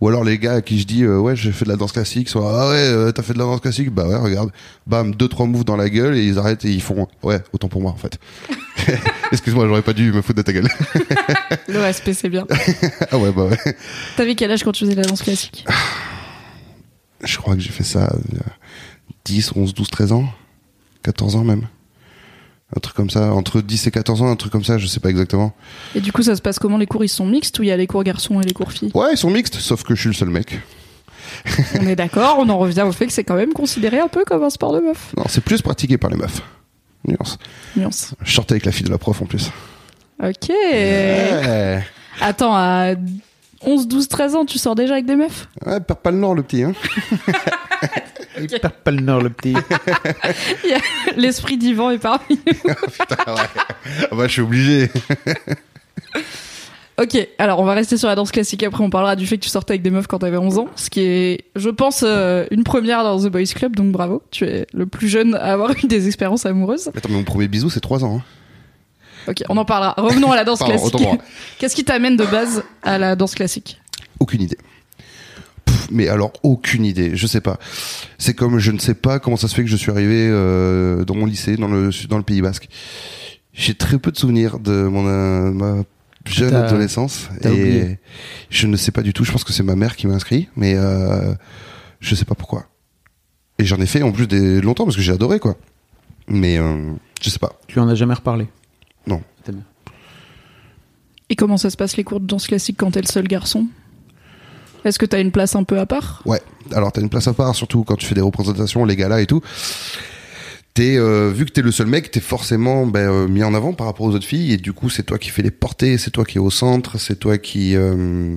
Ou 0.01 0.09
alors 0.09 0.25
les 0.25 0.39
gars 0.39 0.55
à 0.55 0.61
qui 0.63 0.79
je 0.81 0.87
dis 0.87 1.03
euh, 1.05 1.19
ouais 1.19 1.37
j'ai 1.37 1.53
fait 1.53 1.65
de 1.65 1.71
la 1.71 1.77
danse 1.77 1.93
classique 1.93 2.29
sont 2.29 2.47
ah 2.47 2.69
ouais 2.71 2.77
euh, 2.77 3.13
t'as 3.13 3.23
fait 3.23 3.33
de 3.33 3.39
la 3.39 3.45
danse 3.45 3.61
classique? 3.61 3.91
Bah 3.91 4.07
ouais 4.07 4.17
regarde. 4.17 4.51
Bam 4.87 5.15
deux 5.15 5.29
trois 5.29 5.47
moves 5.47 5.65
dans 5.65 5.77
la 5.77 5.89
gueule 5.89 6.17
et 6.17 6.25
ils 6.25 6.39
arrêtent 6.39 6.65
et 6.65 6.71
ils 6.71 6.83
font 6.83 7.09
ouais 7.23 7.41
autant 7.53 7.69
pour 7.69 7.81
moi 7.81 7.93
en 7.93 7.97
fait. 7.97 8.19
Excuse-moi 9.33 9.67
j'aurais 9.67 9.83
pas 9.83 9.93
dû 9.93 10.13
me 10.13 10.23
foutre 10.23 10.39
de 10.39 10.43
ta 10.43 10.53
gueule. 10.53 10.69
Le 11.69 11.81
respect, 11.81 12.15
c'est 12.15 12.29
bien. 12.29 12.47
ah 13.11 13.19
ouais 13.19 13.33
bah 13.33 13.45
ouais. 13.47 13.77
T'avais 14.17 14.35
quel 14.35 14.51
âge 14.51 14.63
quand 14.65 14.73
tu 14.73 14.85
faisais 14.85 14.97
de 14.97 15.01
la 15.03 15.07
danse 15.07 15.23
classique? 15.23 15.65
Je 17.23 17.37
crois 17.39 17.55
que 17.55 17.61
j'ai 17.61 17.71
fait 17.71 17.85
ça 17.85 18.13
euh, 18.13 18.39
10 19.25 19.53
11 19.57 19.75
12 19.75 19.91
13 19.91 20.13
ans. 20.13 20.29
14 21.03 21.37
ans 21.37 21.45
même 21.45 21.67
un 22.77 22.81
truc 22.81 22.97
comme 22.97 23.11
ça 23.11 23.33
entre 23.33 23.61
10 23.61 23.87
et 23.87 23.91
14 23.91 24.23
ans 24.23 24.29
un 24.31 24.37
truc 24.37 24.53
comme 24.53 24.65
ça 24.65 24.79
je 24.79 24.87
sais 24.87 25.01
pas 25.01 25.11
exactement. 25.11 25.53
Et 25.95 26.01
du 26.01 26.13
coup, 26.13 26.23
ça 26.23 26.35
se 26.37 26.43
passe 26.43 26.59
comment? 26.59 26.77
Les 26.77 26.87
cours, 26.87 27.05
ils 27.05 27.09
sont 27.09 27.27
mixtes 27.27 27.59
ou 27.59 27.63
il 27.63 27.69
y 27.69 27.73
a 27.73 27.77
les 27.77 27.87
cours 27.87 28.03
garçons 28.05 28.41
et 28.41 28.45
les 28.45 28.53
cours 28.53 28.73
filles? 28.73 28.91
Ouais 28.95 29.13
ils 29.13 29.19
sont 29.19 29.31
mixtes 29.31 29.57
sauf 29.57 29.83
que 29.85 29.95
je 29.95 30.01
suis 30.01 30.09
le 30.09 30.15
seul 30.15 30.31
mec. 30.31 30.59
On 31.81 31.87
est 31.87 31.97
d'accord, 31.97 32.37
on 32.39 32.49
en 32.49 32.59
revient 32.59 32.83
au 32.83 32.93
fait 32.93 33.07
que 33.07 33.13
c'est 33.13 33.25
quand 33.25 33.35
même 33.35 33.53
considéré 33.55 33.99
un 33.99 34.09
peu 34.09 34.25
comme 34.25 34.43
un 34.43 34.51
sport 34.51 34.73
de 34.75 34.81
meuf. 34.81 35.13
non 35.17 35.25
c'est 35.29 35.43
plus 35.43 35.63
pratiqué 35.63 35.97
par 35.99 36.11
les 36.11 36.17
meufs. 36.17 36.43
Nuance. 37.07 37.39
Nuance. 37.77 38.15
je 38.23 38.33
sortais 38.33 38.55
avec 38.55 38.65
la 38.67 38.73
fille 38.73 38.85
de 38.87 38.91
la 38.91 38.99
prof 38.99 39.21
en 39.23 39.27
plus. 39.27 39.51
Ok. 40.23 40.49
ouais, 40.49 41.85
Attends, 42.21 42.55
à 42.55 42.95
11, 43.63 43.89
12, 43.89 44.09
13 44.09 44.35
ans, 44.37 44.45
tu 44.45 44.59
sors 44.59 44.75
déjà 44.75 44.95
avec 44.95 45.07
des 45.07 45.17
meufs? 45.17 45.49
Ouais 45.67 45.81
perds 45.81 45.97
pas 45.99 46.11
le 46.11 46.19
nord 46.19 46.35
le 46.35 46.43
petit 46.43 46.63
hein 46.63 46.73
Il 48.53 48.61
perd 48.61 48.75
pas 48.75 48.91
le 48.91 49.01
nord, 49.01 49.21
le 49.21 49.31
petit. 49.31 49.55
L'esprit 51.17 51.57
d'Ivan 51.57 51.91
est 51.91 51.99
parmi 51.99 52.21
nous. 52.31 52.73
ah 53.27 53.35
bah 54.13 54.27
je 54.27 54.33
suis 54.33 54.43
obligé 54.43 54.91
Ok, 56.97 57.29
alors 57.39 57.59
on 57.59 57.65
va 57.65 57.75
rester 57.75 57.97
sur 57.97 58.07
la 58.07 58.15
danse 58.15 58.31
classique. 58.31 58.63
Après, 58.63 58.85
on 58.85 58.91
parlera 58.91 59.17
du 59.17 59.27
fait 59.27 59.37
que 59.37 59.43
tu 59.43 59.49
sortais 59.49 59.73
avec 59.73 59.83
des 59.83 59.91
meufs 59.91 60.07
quand 60.07 60.21
t'avais 60.21 60.37
11 60.37 60.59
ans. 60.59 60.69
Ce 60.77 60.91
qui 60.91 61.01
est, 61.01 61.45
je 61.57 61.69
pense, 61.69 62.05
euh, 62.07 62.47
une 62.53 62.63
première 62.63 63.03
dans 63.03 63.19
The 63.19 63.27
Boys 63.27 63.53
Club. 63.53 63.75
Donc 63.75 63.91
bravo, 63.91 64.23
tu 64.31 64.45
es 64.45 64.69
le 64.73 64.87
plus 64.87 65.09
jeune 65.09 65.35
à 65.35 65.53
avoir 65.53 65.73
eu 65.73 65.89
des 65.89 66.07
expériences 66.07 66.47
amoureuses. 66.47 66.89
attends 66.89 67.09
mais 67.09 67.17
mon 67.17 67.25
premier 67.25 67.49
bisou 67.49 67.69
c'est 67.69 67.81
3 67.81 68.05
ans 68.05 68.19
hein. 68.19 68.23
Ok, 69.27 69.43
on 69.49 69.57
en 69.57 69.65
parlera. 69.65 69.95
Revenons 69.97 70.31
à 70.31 70.37
la 70.37 70.45
danse 70.45 70.59
Pardon, 70.59 70.77
classique. 70.77 71.09
Qu'est-ce 71.59 71.75
qui 71.75 71.85
t'amène 71.85 72.17
de 72.17 72.27
base 72.27 72.63
à 72.83 72.99
la 72.99 73.17
danse 73.17 73.35
classique? 73.35 73.81
Aucune 74.21 74.43
idée. 74.43 74.59
Mais 75.91 76.09
alors 76.09 76.33
aucune 76.43 76.85
idée, 76.85 77.17
je 77.17 77.27
sais 77.27 77.41
pas. 77.41 77.59
C'est 78.19 78.35
comme 78.35 78.59
je 78.59 78.71
ne 78.71 78.79
sais 78.79 78.95
pas 78.95 79.19
comment 79.19 79.37
ça 79.37 79.49
se 79.49 79.55
fait 79.55 79.63
que 79.65 79.71
je 79.71 79.77
suis 79.77 79.91
arrivé 79.91 80.29
euh, 80.31 81.05
dans 81.05 81.15
mon 81.15 81.27
lycée, 81.27 81.57
dans 81.57 81.69
le 81.69 81.91
dans 82.09 82.17
le 82.17 82.23
Pays 82.23 82.41
Basque. 82.43 82.69
J'ai 83.53 83.75
très 83.75 83.99
peu 83.99 84.11
de 84.11 84.17
souvenirs 84.17 84.59
de 84.59 84.83
mon 84.85 85.07
euh, 85.07 85.51
ma 85.51 85.83
jeune 86.27 86.51
T'as- 86.51 86.67
adolescence 86.67 87.29
t'as 87.41 87.51
et 87.51 87.53
oublié. 87.53 87.99
je 88.51 88.67
ne 88.67 88.77
sais 88.77 88.91
pas 88.93 89.03
du 89.03 89.13
tout. 89.13 89.25
Je 89.25 89.33
pense 89.33 89.45
que 89.45 89.53
c'est 89.53 89.63
ma 89.63 89.77
mère 89.77 89.95
qui 89.97 90.07
m'a 90.07 90.15
inscrit, 90.15 90.49
mais 90.57 90.75
euh, 90.77 91.35
je 92.01 92.15
sais 92.15 92.25
pas 92.25 92.35
pourquoi. 92.35 92.67
Et 93.59 93.65
j'en 93.65 93.77
ai 93.77 93.87
fait 93.87 94.03
en 94.03 94.11
plus 94.13 94.27
des 94.27 94.61
longtemps 94.61 94.85
parce 94.85 94.97
que 94.97 95.03
j'ai 95.03 95.13
adoré 95.13 95.39
quoi. 95.39 95.57
Mais 96.27 96.59
euh, 96.59 96.93
je 97.23 97.31
sais 97.31 97.39
pas. 97.39 97.53
Tu 97.69 97.79
en 97.79 97.89
as 97.89 97.95
jamais 97.95 98.15
reparlé? 98.15 98.49
Non. 99.07 99.23
Et 101.31 101.37
comment 101.37 101.57
ça 101.57 101.71
se 101.71 101.77
passe 101.77 101.97
les 101.97 102.05
cours 102.05 102.21
de 102.21 102.27
danse 102.27 102.47
classique 102.47 102.77
quand 102.79 102.91
t'es 102.93 103.01
le 103.01 103.07
seul 103.07 103.27
garçon? 103.27 103.67
Est-ce 104.85 104.99
que 104.99 105.07
t'as 105.07 105.21
une 105.21 105.31
place 105.33 105.57
un 105.57 105.65
peu 105.65 105.79
à 105.79 105.87
part? 105.87 106.23
Ouais. 106.27 106.41
Alors 106.73 106.93
t'as 106.93 107.01
une 107.01 107.09
place 107.09 107.27
à 107.29 107.33
part, 107.33 107.55
surtout 107.55 107.85
quand 107.85 107.97
tu 107.97 108.07
fais 108.07 108.15
des 108.15 108.21
représentations, 108.21 108.85
les 108.85 108.97
galas 108.97 109.21
et 109.21 109.27
tout. 109.27 109.41
T'es 110.75 110.97
euh, 110.97 111.31
vu 111.31 111.45
que 111.45 111.53
t'es 111.53 111.63
le 111.63 111.71
seul 111.71 111.87
mec, 111.87 112.11
t'es 112.11 112.21
forcément 112.21 112.85
ben, 112.85 113.09
euh, 113.09 113.29
mis 113.29 113.45
en 113.45 113.55
avant 113.55 113.75
par 113.75 113.87
rapport 113.87 114.07
aux 114.07 114.15
autres 114.15 114.27
filles 114.27 114.53
et 114.53 114.57
du 114.57 114.73
coup 114.73 114.91
c'est 114.91 115.05
toi 115.05 115.19
qui 115.19 115.31
fais 115.31 115.43
les 115.43 115.53
portées, 115.53 115.99
c'est 115.99 116.11
toi 116.11 116.25
qui 116.25 116.39
es 116.39 116.41
au 116.41 116.51
centre, 116.51 116.99
c'est 116.99 117.15
toi 117.15 117.39
qui 117.39 117.77
euh, 117.77 118.37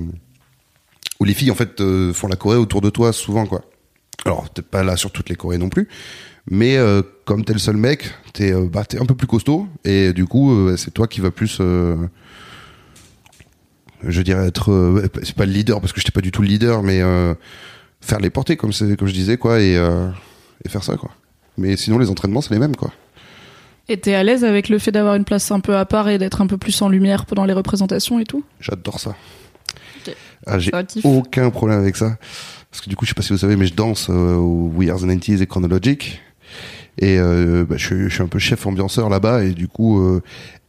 où 1.18 1.24
les 1.24 1.34
filles 1.34 1.50
en 1.50 1.56
fait 1.56 1.80
euh, 1.80 2.12
font 2.12 2.28
la 2.28 2.36
choré 2.36 2.56
autour 2.56 2.80
de 2.80 2.90
toi 2.90 3.12
souvent 3.12 3.44
quoi. 3.44 3.62
Alors 4.24 4.48
t'es 4.50 4.62
pas 4.62 4.84
là 4.84 4.96
sur 4.96 5.10
toutes 5.10 5.28
les 5.30 5.34
chorés 5.34 5.58
non 5.58 5.68
plus, 5.68 5.88
Mais 6.48 6.76
comme 7.24 7.44
t'es 7.44 7.52
le 7.52 7.58
seul 7.58 7.76
mec, 7.76 8.14
t'es 8.32 8.52
bah, 8.52 8.84
t'es 8.84 9.00
un 9.00 9.06
peu 9.06 9.14
plus 9.14 9.26
costaud 9.26 9.66
et 9.84 10.12
du 10.12 10.24
coup 10.24 10.76
c'est 10.76 10.92
toi 10.92 11.08
qui 11.08 11.20
va 11.20 11.30
plus, 11.30 11.60
je 14.06 14.22
dirais 14.22 14.46
être, 14.46 14.72
euh, 14.72 15.08
c'est 15.22 15.34
pas 15.34 15.46
le 15.46 15.52
leader 15.52 15.80
parce 15.80 15.92
que 15.92 16.00
j'étais 16.00 16.12
pas 16.12 16.20
du 16.20 16.30
tout 16.30 16.42
le 16.42 16.48
leader, 16.48 16.82
mais 16.82 17.00
euh, 17.00 17.34
faire 18.00 18.20
les 18.20 18.30
portées 18.30 18.56
comme 18.56 18.72
c'est 18.72 18.96
comme 18.96 19.08
je 19.08 19.12
disais 19.12 19.36
quoi 19.36 19.60
et, 19.60 19.76
euh, 19.76 20.10
et 20.64 20.68
faire 20.68 20.84
ça 20.84 20.96
quoi. 20.96 21.10
Mais 21.56 21.76
sinon 21.76 21.98
les 21.98 22.10
entraînements 22.10 22.40
c'est 22.40 22.54
les 22.54 22.60
mêmes 22.60 22.76
quoi. 22.76 22.92
Et 23.88 23.98
t'es 23.98 24.14
à 24.14 24.22
l'aise 24.22 24.44
avec 24.44 24.68
le 24.68 24.78
fait 24.78 24.92
d'avoir 24.92 25.14
une 25.14 25.24
place 25.24 25.50
un 25.50 25.60
peu 25.60 25.76
à 25.76 25.86
part 25.86 26.08
et 26.08 26.18
d'être 26.18 26.42
un 26.42 26.46
peu 26.46 26.58
plus 26.58 26.80
en 26.82 26.90
lumière 26.90 27.24
pendant 27.24 27.46
les 27.46 27.54
représentations 27.54 28.20
et 28.20 28.24
tout? 28.24 28.44
J'adore 28.60 29.00
ça. 29.00 29.16
Ah, 30.46 30.58
j'ai 30.58 30.70
aucun 31.04 31.50
problème 31.50 31.80
avec 31.80 31.96
ça. 31.96 32.16
Parce 32.70 32.82
que 32.82 32.90
du 32.90 32.96
coup, 32.96 33.04
je 33.04 33.10
sais 33.10 33.14
pas 33.14 33.22
si 33.22 33.32
vous 33.32 33.38
savez, 33.38 33.56
mais 33.56 33.66
je 33.66 33.74
danse 33.74 34.08
euh, 34.10 34.34
au 34.34 34.70
We 34.74 34.90
Are 34.90 34.98
the 34.98 35.04
90s 35.04 35.42
et 35.42 35.46
Chronologic. 35.46 36.20
Et 37.00 37.18
euh, 37.18 37.64
bah, 37.68 37.76
je, 37.78 37.86
suis- 37.86 38.08
je 38.08 38.14
suis 38.14 38.22
un 38.22 38.28
peu 38.28 38.38
chef 38.38 38.66
ambianceur 38.66 39.08
là-bas. 39.08 39.44
Et 39.44 39.50
du 39.52 39.68
coup, 39.68 40.00
euh, 40.00 40.20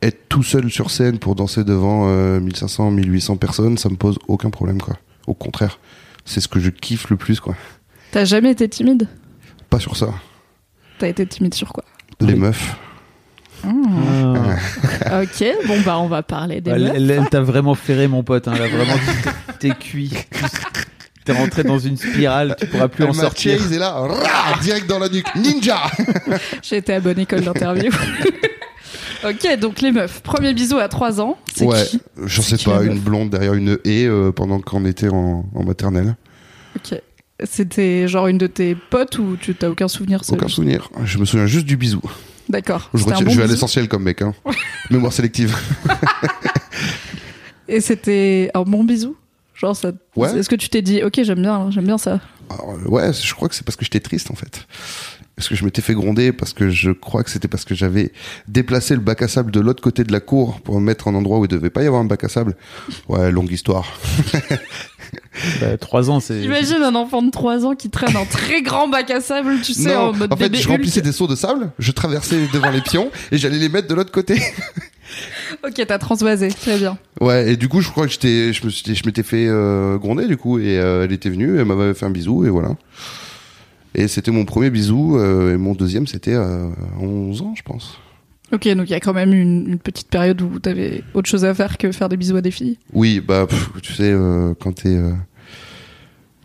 être 0.01 0.29
tout 0.29 0.43
seul 0.43 0.69
sur 0.69 0.91
scène 0.91 1.17
pour 1.19 1.35
danser 1.35 1.63
devant 1.63 2.07
euh, 2.07 2.39
1500, 2.39 2.91
1800 2.91 3.37
personnes, 3.37 3.77
ça 3.77 3.89
me 3.89 3.95
pose 3.95 4.17
aucun 4.27 4.49
problème. 4.49 4.79
quoi. 4.81 4.95
Au 5.27 5.33
contraire, 5.33 5.79
c'est 6.25 6.39
ce 6.41 6.47
que 6.47 6.59
je 6.59 6.69
kiffe 6.69 7.09
le 7.09 7.17
plus. 7.17 7.39
quoi. 7.39 7.55
T'as 8.11 8.25
jamais 8.25 8.51
été 8.51 8.69
timide? 8.69 9.07
Pas 9.69 9.79
sur 9.79 9.95
ça. 9.97 10.09
T'as 10.99 11.07
été 11.07 11.25
timide 11.25 11.53
sur 11.53 11.73
quoi? 11.73 11.83
Les 12.19 12.33
Oui. 12.33 12.39
meufs. 12.39 12.75
Ah. 13.63 15.21
Ok, 15.21 15.43
bon 15.67 15.81
bah 15.81 15.99
on 15.99 16.07
va 16.07 16.23
parler 16.23 16.61
des 16.61 16.71
Ouais, 16.71 16.79
meufs. 16.79 16.93
elle 16.95 17.11
elle 17.11 17.29
t'a 17.29 17.41
vraiment 17.41 17.75
ferré, 17.75 18.07
mon 18.07 18.23
pote. 18.23 18.47
Hein. 18.47 18.53
Elle 18.55 18.61
a 18.63 18.67
vraiment 18.69 18.95
dit 18.95 19.29
t'es 19.59 19.69
cuit. 19.71 20.13
T'es 21.33 21.37
rentré 21.37 21.63
dans 21.63 21.77
une 21.77 21.95
spirale, 21.95 22.55
tu 22.59 22.65
pourras 22.65 22.87
plus 22.87 23.03
Elle 23.03 23.11
en 23.11 23.13
sortir. 23.13 23.59
chase 23.59 23.71
et 23.71 23.77
là, 23.77 23.91
rah, 23.91 24.59
direct 24.63 24.87
dans 24.87 24.97
la 24.97 25.09
nuque. 25.09 25.27
Ninja 25.35 25.79
J'ai 26.63 26.77
été 26.77 26.93
à 26.93 26.99
bonne 26.99 27.19
école 27.19 27.41
d'interview. 27.41 27.91
ok, 29.23 29.59
donc 29.59 29.81
les 29.81 29.91
meufs. 29.91 30.21
Premier 30.21 30.53
bisou 30.55 30.77
à 30.79 30.87
3 30.87 31.21
ans. 31.21 31.37
C'est 31.53 31.65
Ouais, 31.65 31.85
qui 31.85 32.01
je 32.25 32.41
sais 32.41 32.57
qui 32.57 32.65
pas, 32.65 32.81
une 32.83 32.97
blonde 32.99 33.29
derrière 33.29 33.53
une 33.53 33.77
haie 33.85 34.05
euh, 34.07 34.31
pendant 34.31 34.59
qu'on 34.59 34.85
était 34.85 35.09
en, 35.09 35.45
en 35.53 35.63
maternelle. 35.63 36.15
Ok. 36.75 36.99
C'était 37.43 38.07
genre 38.07 38.25
une 38.27 38.37
de 38.39 38.47
tes 38.47 38.75
potes 38.75 39.19
ou 39.19 39.37
tu 39.39 39.53
t'as 39.55 39.69
aucun 39.69 39.87
souvenir 39.87 40.25
ça 40.25 40.33
Aucun 40.33 40.47
souvenir. 40.47 40.89
Je 41.05 41.19
me 41.19 41.25
souviens 41.25 41.45
juste 41.45 41.65
du 41.67 41.77
bisou. 41.77 42.01
D'accord. 42.49 42.89
Je, 42.95 43.03
un 43.03 43.05
retiens- 43.05 43.25
bon 43.25 43.31
je 43.31 43.37
vais 43.37 43.43
à 43.43 43.47
l'essentiel 43.47 43.87
comme 43.87 44.01
mec. 44.03 44.23
Hein. 44.23 44.33
Mémoire 44.89 45.13
sélective. 45.13 45.55
Et 47.67 47.81
c'était 47.81 48.49
un 48.55 48.63
bon 48.63 48.83
bisou 48.83 49.15
Genre 49.59 49.75
ça. 49.75 49.91
Ouais. 50.15 50.37
Est-ce 50.37 50.49
que 50.49 50.55
tu 50.55 50.69
t'es 50.69 50.81
dit 50.81 51.03
ok 51.03 51.21
j'aime 51.23 51.41
bien 51.41 51.69
j'aime 51.71 51.85
bien 51.85 51.97
ça? 51.97 52.19
Alors, 52.49 52.71
euh, 52.71 52.89
ouais, 52.89 53.13
je 53.13 53.33
crois 53.33 53.47
que 53.49 53.55
c'est 53.55 53.63
parce 53.65 53.75
que 53.75 53.85
j'étais 53.85 53.99
triste 53.99 54.31
en 54.31 54.35
fait. 54.35 54.65
Parce 55.35 55.47
que 55.47 55.55
je 55.55 55.63
m'étais 55.63 55.81
fait 55.81 55.93
gronder, 55.93 56.33
parce 56.33 56.51
que 56.51 56.69
je 56.69 56.91
crois 56.91 57.23
que 57.23 57.29
c'était 57.29 57.47
parce 57.47 57.63
que 57.63 57.73
j'avais 57.73 58.11
déplacé 58.49 58.93
le 58.93 58.99
bac 58.99 59.21
à 59.21 59.29
sable 59.29 59.51
de 59.51 59.61
l'autre 59.61 59.81
côté 59.81 60.03
de 60.03 60.11
la 60.11 60.19
cour 60.19 60.59
pour 60.59 60.79
me 60.81 60.85
mettre 60.85 61.07
en 61.07 61.13
endroit 61.15 61.39
où 61.39 61.45
il 61.45 61.47
devait 61.47 61.69
pas 61.69 61.81
y 61.81 61.87
avoir 61.87 62.01
un 62.01 62.05
bac 62.05 62.25
à 62.25 62.29
sable. 62.29 62.57
Ouais, 63.07 63.31
longue 63.31 63.51
histoire. 63.51 63.85
Bah, 65.61 65.77
trois 65.77 66.09
ans, 66.09 66.19
c'est. 66.19 66.41
Imagine 66.41 66.83
un 66.83 66.95
enfant 66.95 67.21
de 67.21 67.31
3 67.31 67.65
ans 67.65 67.73
qui 67.73 67.89
traîne 67.89 68.15
un 68.15 68.25
très 68.25 68.61
grand 68.61 68.87
bac 68.89 69.09
à 69.09 69.21
sable 69.21 69.61
tu 69.61 69.73
sais 69.73 69.93
non, 69.93 70.09
en 70.09 70.13
mode 70.13 70.33
en 70.33 70.35
fait, 70.35 70.49
bébé 70.49 70.61
je 70.61 70.67
remplissais 70.67 70.99
Hulk. 70.99 71.05
des 71.05 71.11
seaux 71.13 71.27
de 71.27 71.35
sable, 71.35 71.71
je 71.79 71.91
traversais 71.91 72.47
devant 72.53 72.69
les 72.69 72.81
pions 72.81 73.09
et 73.31 73.37
j'allais 73.37 73.57
les 73.57 73.69
mettre 73.69 73.87
de 73.87 73.95
l'autre 73.95 74.11
côté. 74.11 74.35
Ok 75.65 75.83
t'as 75.87 75.97
transvasé 75.97 76.49
très 76.49 76.77
bien. 76.77 76.97
Ouais, 77.21 77.53
et 77.53 77.57
du 77.57 77.67
coup, 77.69 77.81
je 77.81 77.89
crois 77.89 78.05
que 78.05 78.11
j'étais, 78.11 78.53
je 78.53 78.65
me 78.65 78.69
suis, 78.69 78.95
je 78.95 79.05
m'étais 79.05 79.23
fait 79.23 79.47
euh, 79.47 79.97
gronder 79.97 80.27
du 80.27 80.37
coup, 80.37 80.59
et 80.59 80.77
euh, 80.77 81.03
elle 81.03 81.11
était 81.11 81.29
venue, 81.29 81.57
elle 81.59 81.65
m'avait 81.65 81.93
fait 81.93 82.05
un 82.05 82.09
bisou, 82.11 82.45
et 82.45 82.49
voilà. 82.49 82.75
Et 83.95 84.07
c'était 84.07 84.31
mon 84.31 84.45
premier 84.45 84.69
bisou, 84.69 85.17
euh, 85.17 85.53
et 85.53 85.57
mon 85.57 85.73
deuxième, 85.73 86.07
c'était 86.07 86.35
à 86.35 86.69
11 87.01 87.41
ans, 87.41 87.53
je 87.57 87.63
pense. 87.63 87.99
Ok 88.51 88.67
donc 88.69 88.89
il 88.89 88.93
y 88.93 88.95
a 88.95 88.99
quand 88.99 89.13
même 89.13 89.31
une, 89.31 89.67
une 89.67 89.77
petite 89.77 90.07
période 90.07 90.41
où 90.41 90.57
t'avais 90.57 91.03
autre 91.13 91.29
chose 91.29 91.45
à 91.45 91.53
faire 91.53 91.77
que 91.77 91.91
faire 91.91 92.09
des 92.09 92.17
bisous 92.17 92.35
à 92.35 92.41
des 92.41 92.49
filles. 92.49 92.77
Oui, 92.93 93.19
bah, 93.19 93.45
pff, 93.47 93.69
tu 93.83 93.93
sais, 93.93 94.11
euh, 94.11 94.53
quand 94.59 94.73
t'es, 94.73 94.89
euh, 94.89 95.11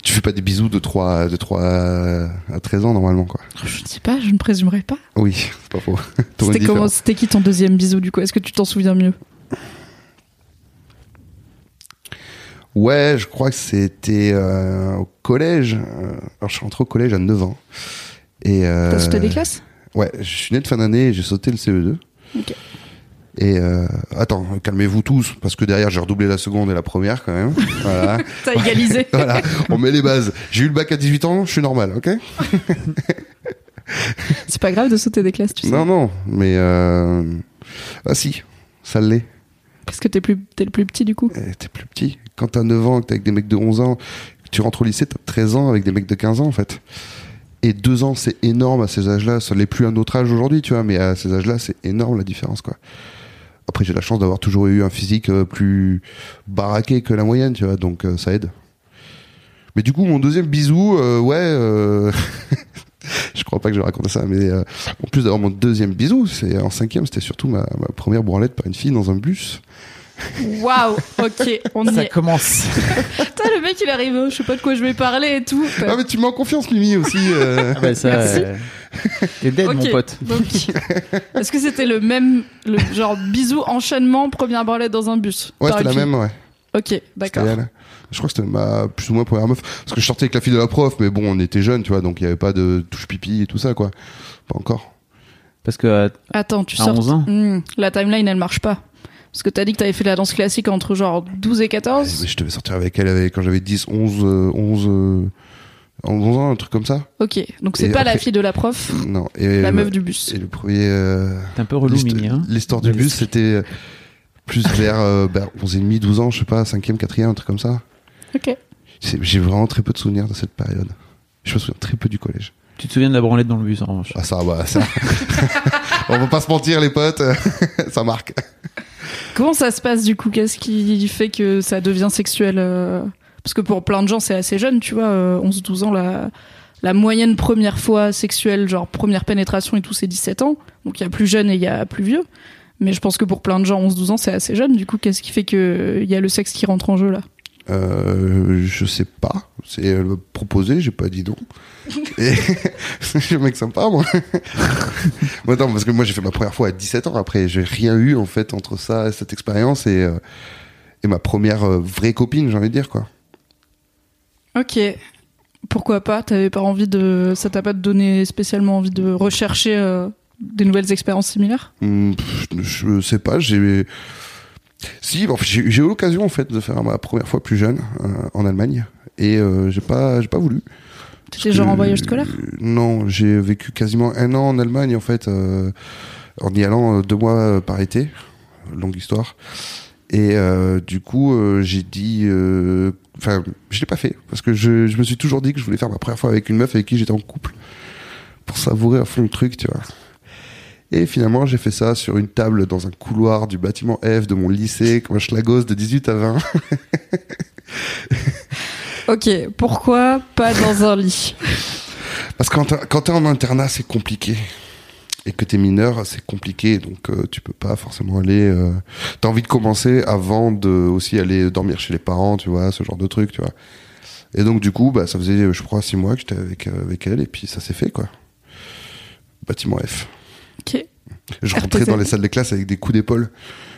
tu 0.04 0.12
fais 0.12 0.20
pas 0.20 0.32
des 0.32 0.42
bisous 0.42 0.68
de 0.68 0.78
3, 0.78 1.28
de 1.28 1.36
3 1.36 1.62
à, 1.62 2.28
à 2.52 2.60
13 2.60 2.84
ans 2.84 2.92
normalement, 2.92 3.24
quoi. 3.24 3.40
Je 3.64 3.82
ne 3.82 3.88
sais 3.88 4.00
pas 4.00 4.20
je 4.20 4.30
ne 4.30 4.36
présumerais 4.36 4.82
pas. 4.82 4.98
Oui, 5.16 5.32
c'est 5.32 5.68
pas 5.72 5.80
faux. 5.80 5.98
C'était 6.38 6.60
comment. 6.60 6.88
C'était 6.88 7.14
qui 7.14 7.26
ton 7.26 7.40
deuxième 7.40 7.76
bisou 7.76 8.00
du 8.00 8.12
coup? 8.12 8.20
Est-ce 8.20 8.32
que 8.32 8.38
tu 8.38 8.52
t'en 8.52 8.66
souviens 8.66 8.94
mieux? 8.94 9.14
Ouais, 12.74 13.16
je 13.18 13.26
crois 13.26 13.50
que 13.50 13.56
c'était 13.56 14.32
euh, 14.34 14.96
au 14.96 15.08
collège. 15.22 15.74
Euh, 15.74 16.12
alors, 16.40 16.48
je 16.48 16.54
suis 16.54 16.64
rentré 16.64 16.82
au 16.82 16.86
collège 16.86 17.12
à 17.12 17.18
9 17.18 17.42
ans. 17.42 17.56
Et, 18.42 18.66
euh, 18.66 18.90
T'as 18.90 18.98
sauté 18.98 19.20
des 19.20 19.28
classes? 19.28 19.62
Ouais, 19.94 20.10
je 20.18 20.24
suis 20.24 20.54
né 20.54 20.60
de 20.60 20.66
fin 20.66 20.76
d'année 20.76 21.08
et 21.08 21.12
j'ai 21.12 21.22
sauté 21.22 21.50
le 21.52 21.56
CE2. 21.56 21.96
Ok. 22.36 22.52
Et 23.38 23.58
euh, 23.58 23.86
attends, 24.16 24.46
calmez-vous 24.62 25.02
tous, 25.02 25.34
parce 25.40 25.56
que 25.56 25.64
derrière 25.64 25.90
j'ai 25.90 25.98
redoublé 25.98 26.28
la 26.28 26.38
seconde 26.38 26.70
et 26.70 26.74
la 26.74 26.82
première 26.82 27.24
quand 27.24 27.32
même. 27.32 27.52
Voilà, 27.82 28.18
T'as 28.44 28.54
égalisé. 28.54 29.06
voilà. 29.12 29.42
on 29.70 29.78
met 29.78 29.90
les 29.90 30.02
bases. 30.02 30.32
J'ai 30.50 30.64
eu 30.64 30.68
le 30.68 30.72
bac 30.72 30.92
à 30.92 30.96
18 30.96 31.24
ans, 31.24 31.44
je 31.44 31.50
suis 31.52 31.62
normal, 31.62 31.94
ok 31.96 32.10
C'est 34.48 34.60
pas 34.60 34.72
grave 34.72 34.90
de 34.90 34.96
sauter 34.96 35.22
des 35.22 35.32
classes, 35.32 35.52
tu 35.52 35.66
sais. 35.66 35.72
Non, 35.72 35.84
non, 35.84 36.10
mais 36.26 36.54
euh... 36.56 37.22
ah 38.06 38.14
si, 38.14 38.42
ça 38.82 39.00
l'est. 39.00 39.26
Parce 39.84 39.98
que 40.00 40.08
t'es 40.08 40.20
plus, 40.20 40.38
t'es 40.56 40.64
le 40.64 40.70
plus 40.70 40.86
petit 40.86 41.04
du 41.04 41.14
coup. 41.14 41.30
Eh, 41.34 41.54
T'es 41.54 41.68
plus 41.68 41.86
petit. 41.86 42.18
Quand 42.36 42.48
t'as 42.48 42.62
9 42.62 42.86
ans, 42.86 43.00
que 43.00 43.06
t'es 43.06 43.14
avec 43.14 43.24
des 43.24 43.32
mecs 43.32 43.48
de 43.48 43.56
11 43.56 43.80
ans, 43.80 43.98
tu 44.50 44.62
rentres 44.62 44.82
au 44.82 44.84
lycée, 44.84 45.06
t'as 45.06 45.18
13 45.26 45.56
ans 45.56 45.68
avec 45.68 45.84
des 45.84 45.92
mecs 45.92 46.06
de 46.06 46.14
15 46.14 46.40
ans 46.40 46.46
en 46.46 46.52
fait. 46.52 46.80
Et 47.62 47.72
2 47.72 48.04
ans, 48.04 48.14
c'est 48.14 48.36
énorme 48.42 48.82
à 48.82 48.88
ces 48.88 49.08
âges-là. 49.08 49.40
Ça 49.40 49.54
l'est 49.54 49.66
plus 49.66 49.86
à 49.86 49.90
notre 49.90 50.16
âge 50.16 50.30
aujourd'hui, 50.30 50.62
tu 50.62 50.72
vois, 50.72 50.82
mais 50.82 50.96
à 50.96 51.16
ces 51.16 51.32
âges-là, 51.32 51.58
c'est 51.58 51.76
énorme 51.84 52.16
la 52.18 52.24
différence, 52.24 52.62
quoi. 52.62 52.76
Après, 53.68 53.84
j'ai 53.84 53.92
la 53.94 54.00
chance 54.00 54.18
d'avoir 54.18 54.38
toujours 54.38 54.66
eu 54.66 54.82
un 54.82 54.90
physique 54.90 55.28
euh, 55.30 55.44
plus 55.44 56.02
baraqué 56.46 57.02
que 57.02 57.14
la 57.14 57.24
moyenne, 57.24 57.54
tu 57.54 57.64
vois, 57.64 57.76
donc 57.76 58.04
euh, 58.04 58.16
ça 58.16 58.32
aide. 58.32 58.50
Mais 59.76 59.82
du 59.82 59.92
coup, 59.92 60.04
mon 60.04 60.18
deuxième 60.18 60.46
bisou, 60.46 60.96
euh, 60.98 61.18
ouais, 61.18 61.36
euh, 61.38 62.12
je 63.34 63.42
crois 63.44 63.58
pas 63.58 63.70
que 63.70 63.74
je 63.74 63.80
vais 63.80 63.84
raconter 63.86 64.08
ça, 64.08 64.24
mais 64.26 64.44
euh, 64.50 64.62
en 65.02 65.08
plus 65.10 65.22
d'avoir 65.22 65.40
mon 65.40 65.50
deuxième 65.50 65.92
bisou, 65.92 66.26
c'est 66.26 66.58
en 66.60 66.70
cinquième, 66.70 67.06
c'était 67.06 67.20
surtout 67.20 67.48
ma, 67.48 67.66
ma 67.78 67.88
première 67.96 68.22
branlette 68.22 68.54
par 68.54 68.66
une 68.66 68.74
fille 68.74 68.92
dans 68.92 69.10
un 69.10 69.16
bus. 69.16 69.60
Waouh, 70.60 70.94
ok, 71.24 71.60
on 71.74 71.84
y 71.86 71.94
Ça 71.94 72.04
est. 72.04 72.08
commence. 72.08 72.62
Putain, 73.18 73.44
le 73.56 73.62
mec 73.62 73.76
il 73.82 73.90
arrive, 73.90 74.14
je 74.30 74.36
sais 74.36 74.44
pas 74.44 74.54
de 74.54 74.60
quoi 74.60 74.76
je 74.76 74.82
vais 74.84 74.94
parler 74.94 75.38
et 75.40 75.44
tout. 75.44 75.64
Ah 75.84 75.94
mais 75.96 76.04
tu 76.04 76.18
mets 76.18 76.26
en 76.26 76.32
confiance 76.32 76.70
Mimi 76.70 76.96
aussi. 76.96 77.18
euh. 77.18 77.72
Ah 77.76 77.80
bah, 77.80 77.94
ça, 77.96 78.10
Merci. 78.10 78.40
T'es 79.40 79.50
dead, 79.50 79.66
Ok, 79.68 79.74
mon 79.76 79.86
pote. 79.86 80.18
donc, 80.22 80.42
est-ce 81.34 81.50
que 81.52 81.58
c'était 81.58 81.86
le 81.86 82.00
même, 82.00 82.42
le 82.66 82.78
genre 82.94 83.16
bisou 83.32 83.62
enchaînement, 83.66 84.30
première 84.30 84.64
branlette 84.64 84.92
dans 84.92 85.10
un 85.10 85.16
bus? 85.16 85.52
Ouais, 85.60 85.70
c'était 85.72 85.84
la 85.84 85.92
même, 85.94 86.14
ouais. 86.14 86.30
Ok, 86.76 87.00
d'accord. 87.16 87.44
Je 88.10 88.18
crois 88.18 88.28
que 88.28 88.34
c'était 88.36 88.48
ma 88.48 88.88
plus 88.88 89.10
ou 89.10 89.14
moins 89.14 89.24
première 89.24 89.48
meuf. 89.48 89.60
Parce 89.62 89.94
que 89.94 90.00
je 90.00 90.06
sortais 90.06 90.24
avec 90.24 90.34
la 90.34 90.40
fille 90.40 90.52
de 90.52 90.58
la 90.58 90.66
prof, 90.66 90.94
mais 91.00 91.10
bon, 91.10 91.22
on 91.24 91.38
était 91.40 91.62
jeunes, 91.62 91.82
tu 91.82 91.90
vois, 91.92 92.00
donc 92.00 92.20
il 92.20 92.24
y 92.24 92.26
avait 92.26 92.36
pas 92.36 92.52
de 92.52 92.84
touche 92.90 93.06
pipi 93.06 93.42
et 93.42 93.46
tout 93.46 93.58
ça, 93.58 93.74
quoi. 93.74 93.90
Pas 94.48 94.56
encore. 94.58 94.92
Parce 95.64 95.76
que 95.76 95.86
euh, 95.86 96.08
Attends, 96.32 96.64
tu 96.64 96.80
À 96.80 96.84
sors. 96.84 96.98
11 96.98 97.10
ans 97.10 97.24
Hmm, 97.26 97.60
la 97.78 97.90
timeline 97.90 98.28
elle 98.28 98.36
marche 98.36 98.60
pas. 98.60 98.82
Parce 99.32 99.42
que 99.42 99.50
t'as 99.50 99.64
dit 99.64 99.72
que 99.72 99.78
t'avais 99.78 99.92
fait 99.92 100.04
la 100.04 100.14
danse 100.14 100.32
classique 100.32 100.68
entre 100.68 100.94
genre 100.94 101.22
12 101.38 101.60
et 101.62 101.68
14. 101.68 102.20
Mais 102.22 102.28
je 102.28 102.36
devais 102.36 102.50
sortir 102.50 102.74
avec 102.74 102.96
elle 102.98 103.08
avec- 103.08 103.34
quand 103.34 103.42
j'avais 103.42 103.60
10, 103.60 103.86
11, 103.88 104.12
euh, 104.22 104.50
11, 104.54 105.30
euh, 106.06 106.10
11 106.10 106.36
ans, 106.36 106.50
un 106.50 106.56
truc 106.56 106.70
comme 106.70 106.86
ça. 106.86 107.06
Ok, 107.20 107.40
donc 107.62 107.76
c'est 107.76 107.90
pas 107.90 108.04
la 108.04 108.16
fille 108.18 108.32
de 108.32 108.40
la 108.40 108.52
prof, 108.52 108.92
Non. 109.06 109.28
Et 109.36 109.62
la 109.62 109.70
le- 109.70 109.76
meuf 109.76 109.90
du 109.90 110.00
bus. 110.00 110.32
Et 110.34 110.38
le 110.38 110.46
premier. 110.46 110.78
euh, 110.88 111.38
t'es 111.54 111.62
un 111.62 111.64
peu 111.64 111.76
relou, 111.76 111.94
l'histo- 111.94 112.14
Mimi. 112.14 112.28
Hein 112.28 112.42
L'histoire 112.48 112.80
du 112.80 112.92
bus, 112.92 113.14
c'était 113.14 113.62
plus 114.46 114.66
vers 114.68 114.98
euh, 114.98 115.26
bah, 115.26 115.48
11 115.62 115.76
et 115.76 115.80
demi, 115.80 116.00
12 116.00 116.20
ans, 116.20 116.30
je 116.30 116.38
sais 116.40 116.44
pas, 116.44 116.62
5e, 116.64 116.96
4e, 116.98 117.24
un 117.28 117.34
truc 117.34 117.46
comme 117.46 117.58
ça. 117.58 117.80
Ok. 118.34 118.56
J'ai 119.00 119.38
vraiment 119.38 119.66
très 119.66 119.82
peu 119.82 119.92
de 119.92 119.98
souvenirs 119.98 120.26
de 120.28 120.34
cette 120.34 120.52
période. 120.52 120.88
Je 121.44 121.54
me 121.54 121.58
souviens 121.58 121.74
très 121.80 121.96
peu 121.96 122.08
du 122.08 122.18
collège. 122.18 122.52
Tu 122.78 122.88
te 122.88 122.92
souviens 122.94 123.08
de 123.08 123.14
la 123.14 123.20
branlette 123.20 123.46
dans 123.46 123.56
le 123.56 123.64
bus, 123.64 123.82
en 123.82 123.86
revanche? 123.86 124.12
Ah 124.16 124.24
ça, 124.24 124.42
bah 124.44 124.64
ça. 124.66 124.80
On 126.08 126.18
va 126.18 126.26
pas 126.26 126.40
se 126.40 126.50
mentir 126.50 126.80
les 126.80 126.90
potes, 126.90 127.22
ça 127.92 128.02
marque. 128.02 128.34
Comment 129.34 129.52
ça 129.52 129.70
se 129.70 129.80
passe 129.80 130.04
du 130.04 130.16
coup? 130.16 130.30
Qu'est-ce 130.30 130.58
qui 130.58 131.06
fait 131.08 131.28
que 131.28 131.60
ça 131.60 131.80
devient 131.80 132.08
sexuel 132.10 132.56
euh? 132.58 133.02
Parce 133.44 133.54
que 133.54 133.60
pour 133.60 133.84
plein 133.84 134.02
de 134.02 134.08
gens 134.08 134.20
c'est 134.20 134.34
assez 134.34 134.58
jeune, 134.58 134.80
tu 134.80 134.94
vois, 134.94 135.04
euh, 135.04 135.38
11-12 135.38 135.84
ans, 135.84 135.92
la, 135.92 136.30
la 136.82 136.94
moyenne 136.94 137.36
première 137.36 137.78
fois 137.78 138.10
sexuelle, 138.10 138.68
genre 138.68 138.88
première 138.88 139.24
pénétration 139.24 139.76
et 139.76 139.82
tout, 139.82 139.94
c'est 139.94 140.06
17 140.06 140.42
ans. 140.42 140.56
Donc 140.84 140.98
il 140.98 141.04
y 141.04 141.06
a 141.06 141.10
plus 141.10 141.26
jeune 141.26 141.50
et 141.50 141.54
il 141.54 141.60
y 141.60 141.66
a 141.66 141.86
plus 141.86 142.02
vieux. 142.02 142.22
Mais 142.80 142.92
je 142.92 143.00
pense 143.00 143.16
que 143.16 143.24
pour 143.24 143.40
plein 143.40 143.60
de 143.60 143.64
gens, 143.64 143.80
11-12 143.80 144.10
ans, 144.10 144.16
c'est 144.16 144.32
assez 144.32 144.56
jeune. 144.56 144.74
Du 144.74 144.84
coup, 144.84 144.98
qu'est-ce 144.98 145.22
qui 145.22 145.30
fait 145.30 145.44
que 145.44 146.00
il 146.02 146.10
y 146.10 146.16
a 146.16 146.20
le 146.20 146.28
sexe 146.28 146.52
qui 146.52 146.66
rentre 146.66 146.90
en 146.90 146.96
jeu 146.96 147.10
là? 147.10 147.20
Euh, 147.70 148.62
je 148.66 148.84
sais 148.84 149.06
pas. 149.06 149.48
C'est 149.64 149.84
elle 149.84 150.04
m'a 150.04 150.16
proposé, 150.32 150.80
j'ai 150.80 150.90
pas 150.90 151.08
dit 151.08 151.24
non. 151.24 151.36
Et 152.18 152.34
je 153.00 153.18
suis 153.18 153.36
un 153.36 153.38
mec 153.38 153.56
sympa 153.56 153.88
moi. 153.88 154.04
Moi, 155.44 155.54
attends, 155.54 155.70
parce 155.70 155.84
que 155.84 155.90
moi 155.90 156.04
j'ai 156.04 156.12
fait 156.12 156.20
ma 156.20 156.30
première 156.30 156.54
fois 156.54 156.68
à 156.68 156.72
17 156.72 157.06
ans. 157.06 157.14
Après, 157.14 157.48
j'ai 157.48 157.62
rien 157.62 157.94
eu 157.96 158.16
en 158.16 158.26
fait 158.26 158.52
entre 158.52 158.78
ça, 158.78 159.10
cette 159.12 159.32
expérience 159.32 159.86
et 159.86 160.02
euh, 160.02 160.18
et 161.02 161.06
ma 161.06 161.18
première 161.18 161.64
euh, 161.64 161.78
vraie 161.78 162.12
copine, 162.12 162.50
j'ai 162.50 162.56
envie 162.56 162.68
de 162.68 162.74
dire 162.74 162.88
quoi. 162.88 163.08
Ok. 164.58 164.78
Pourquoi 165.68 166.02
pas? 166.02 166.22
T'avais 166.22 166.50
pas 166.50 166.60
envie 166.60 166.88
de. 166.88 167.32
Ça 167.34 167.50
t'a 167.50 167.62
pas 167.62 167.72
donné 167.72 168.24
spécialement 168.24 168.78
envie 168.78 168.90
de 168.90 169.12
rechercher 169.12 169.76
euh, 169.76 170.08
des 170.40 170.64
nouvelles 170.64 170.92
expériences 170.92 171.28
similaires? 171.28 171.72
Pff, 171.80 172.46
Je 172.60 173.00
sais 173.00 173.18
pas, 173.18 173.38
j'ai. 173.38 173.86
Si, 175.00 175.26
bon, 175.26 175.36
j'ai 175.40 175.62
eu 175.62 175.80
l'occasion 175.80 176.24
en 176.24 176.28
fait 176.28 176.52
de 176.52 176.60
faire 176.60 176.82
ma 176.82 176.98
première 176.98 177.26
fois 177.26 177.42
plus 177.42 177.56
jeune 177.56 177.78
euh, 178.00 178.28
en 178.34 178.44
Allemagne 178.44 178.84
et 179.16 179.38
euh, 179.38 179.70
j'ai 179.70 179.80
pas, 179.80 180.20
j'ai 180.20 180.28
pas 180.28 180.38
voulu. 180.38 180.60
T'étais 181.30 181.52
genre 181.52 181.68
en 181.68 181.74
voyage 181.74 182.00
scolaire? 182.00 182.28
Non, 182.60 183.08
j'ai 183.08 183.40
vécu 183.40 183.72
quasiment 183.72 184.12
un 184.14 184.34
an 184.34 184.48
en 184.48 184.58
Allemagne 184.58 184.94
en 184.94 185.00
fait, 185.00 185.26
euh, 185.26 185.72
en 186.42 186.52
y 186.52 186.62
allant 186.64 187.00
deux 187.00 187.16
mois 187.16 187.62
par 187.62 187.80
été, 187.80 188.08
longue 188.76 188.96
histoire. 188.96 189.36
Et 190.10 190.36
euh, 190.36 190.80
du 190.80 191.00
coup, 191.00 191.34
euh, 191.34 191.62
j'ai 191.62 191.82
dit, 191.82 192.24
euh, 192.24 192.92
enfin, 193.18 193.42
je 193.70 193.80
l'ai 193.80 193.86
pas 193.86 193.96
fait 193.96 194.16
parce 194.28 194.42
que 194.42 194.52
je, 194.54 194.86
je 194.86 194.96
me 194.96 195.02
suis 195.04 195.16
toujours 195.16 195.40
dit 195.42 195.52
que 195.52 195.58
je 195.60 195.64
voulais 195.64 195.76
faire 195.76 195.90
ma 195.90 195.98
première 195.98 196.18
fois 196.18 196.30
avec 196.30 196.48
une 196.48 196.56
meuf 196.56 196.74
avec 196.74 196.86
qui 196.86 196.98
j'étais 196.98 197.12
en 197.12 197.18
couple 197.18 197.52
pour 198.46 198.58
savourer 198.58 198.98
à 199.00 199.04
fond 199.04 199.22
le 199.22 199.28
truc, 199.28 199.56
tu 199.56 199.66
vois. 199.72 199.80
Et 200.92 201.06
finalement, 201.06 201.44
j'ai 201.46 201.56
fait 201.56 201.70
ça 201.72 201.94
sur 201.94 202.18
une 202.18 202.28
table 202.28 202.66
dans 202.66 202.86
un 202.86 202.90
couloir 202.90 203.46
du 203.48 203.58
bâtiment 203.58 203.98
F 204.04 204.26
de 204.26 204.34
mon 204.34 204.48
lycée, 204.48 205.00
comme 205.00 205.16
un 205.16 205.18
schlagos 205.18 205.64
de 205.64 205.74
18 205.74 206.08
à 206.08 206.14
20. 206.14 206.38
Ok, 209.08 209.28
pourquoi 209.58 210.20
pas 210.34 210.54
dans 210.54 210.84
un 210.84 210.96
lit? 210.96 211.34
Parce 212.38 212.48
que 212.48 212.54
quand 212.54 212.64
t'es- 212.64 212.86
quand 212.88 213.02
t'es 213.02 213.12
en 213.12 213.26
internat, 213.26 213.68
c'est 213.68 213.86
compliqué. 213.86 214.34
Et 215.26 215.32
que 215.32 215.44
t'es 215.44 215.56
mineur, 215.56 216.04
c'est 216.04 216.24
compliqué. 216.24 216.78
Donc 216.78 217.08
euh, 217.08 217.26
tu 217.30 217.40
peux 217.40 217.52
pas 217.52 217.76
forcément 217.76 218.18
aller. 218.18 218.42
Euh... 218.42 218.72
T'as 219.20 219.28
envie 219.28 219.42
de 219.42 219.46
commencer 219.46 220.02
avant 220.02 220.52
de 220.52 220.68
aussi 220.68 221.18
aller 221.18 221.50
dormir 221.50 221.80
chez 221.80 221.92
les 221.92 221.98
parents, 221.98 222.36
tu 222.36 222.50
vois, 222.50 222.72
ce 222.72 222.84
genre 222.84 222.96
de 222.96 223.06
truc, 223.06 223.32
tu 223.32 223.40
vois. 223.40 223.52
Et 224.34 224.44
donc 224.44 224.60
du 224.60 224.70
coup, 224.70 224.90
bah 224.90 225.06
ça 225.06 225.18
faisait, 225.18 225.52
je 225.52 225.62
crois, 225.62 225.80
six 225.80 225.96
mois 225.96 226.14
que 226.14 226.20
j'étais 226.20 226.36
avec 226.36 226.66
euh, 226.66 226.82
avec 226.82 227.06
elle, 227.06 227.20
et 227.20 227.26
puis 227.26 227.46
ça 227.46 227.60
s'est 227.60 227.72
fait 227.72 227.90
quoi. 227.90 228.08
Bâtiment 229.46 229.78
F. 229.78 230.08
Ok. 230.60 230.84
Je 231.42 231.54
rentrais 231.54 231.84
dans 231.84 231.96
les 231.96 232.04
salles 232.04 232.20
de 232.20 232.26
classe 232.26 232.52
avec 232.52 232.66
des 232.66 232.76
coups 232.76 232.94
d'épaule. 232.94 233.30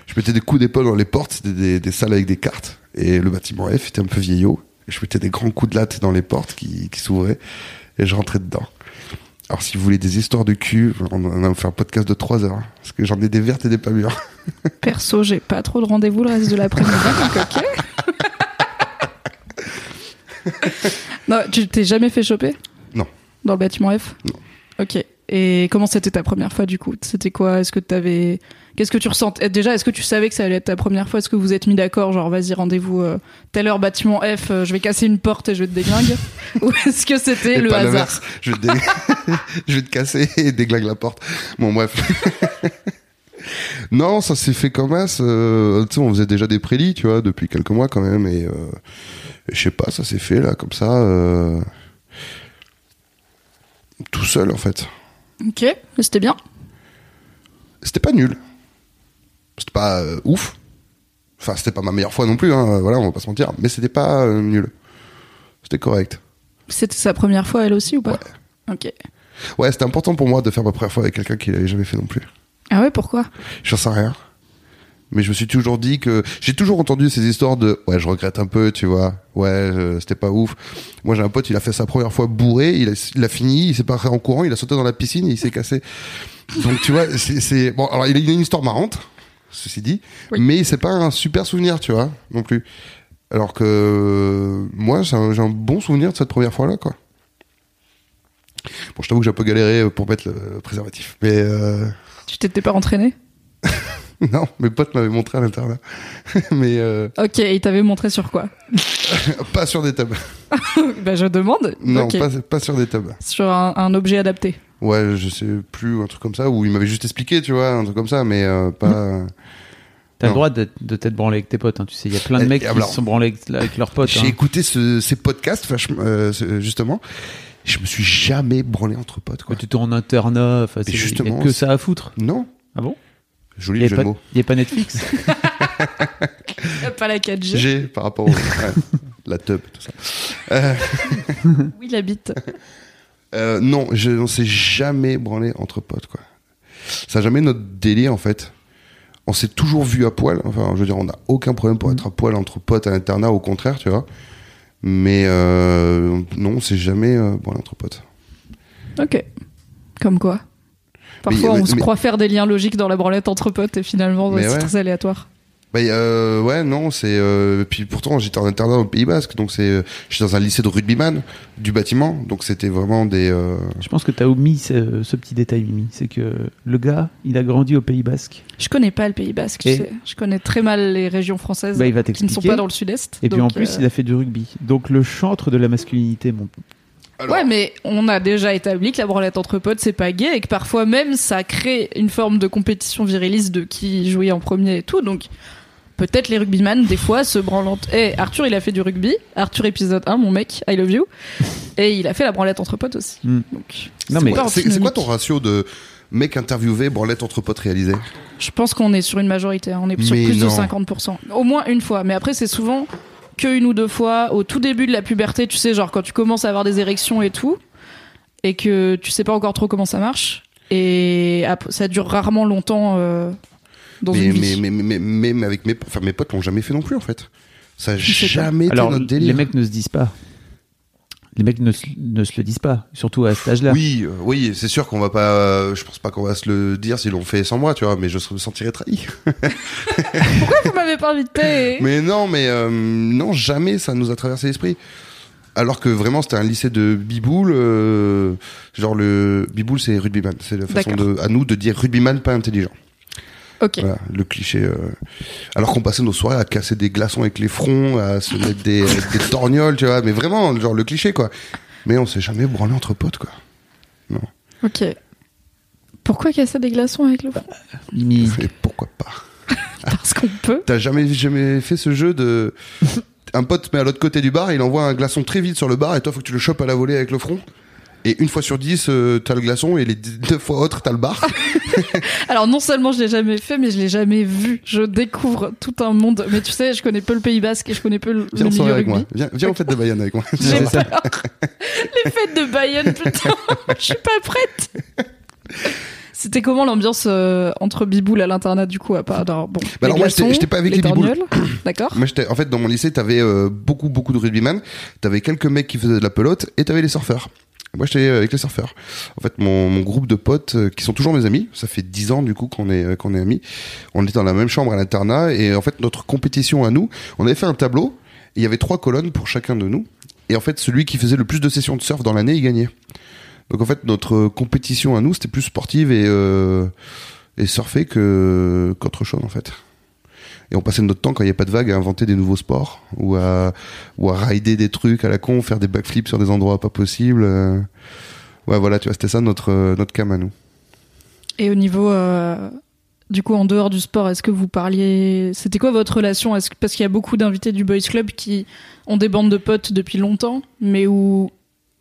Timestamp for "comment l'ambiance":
296.43-297.05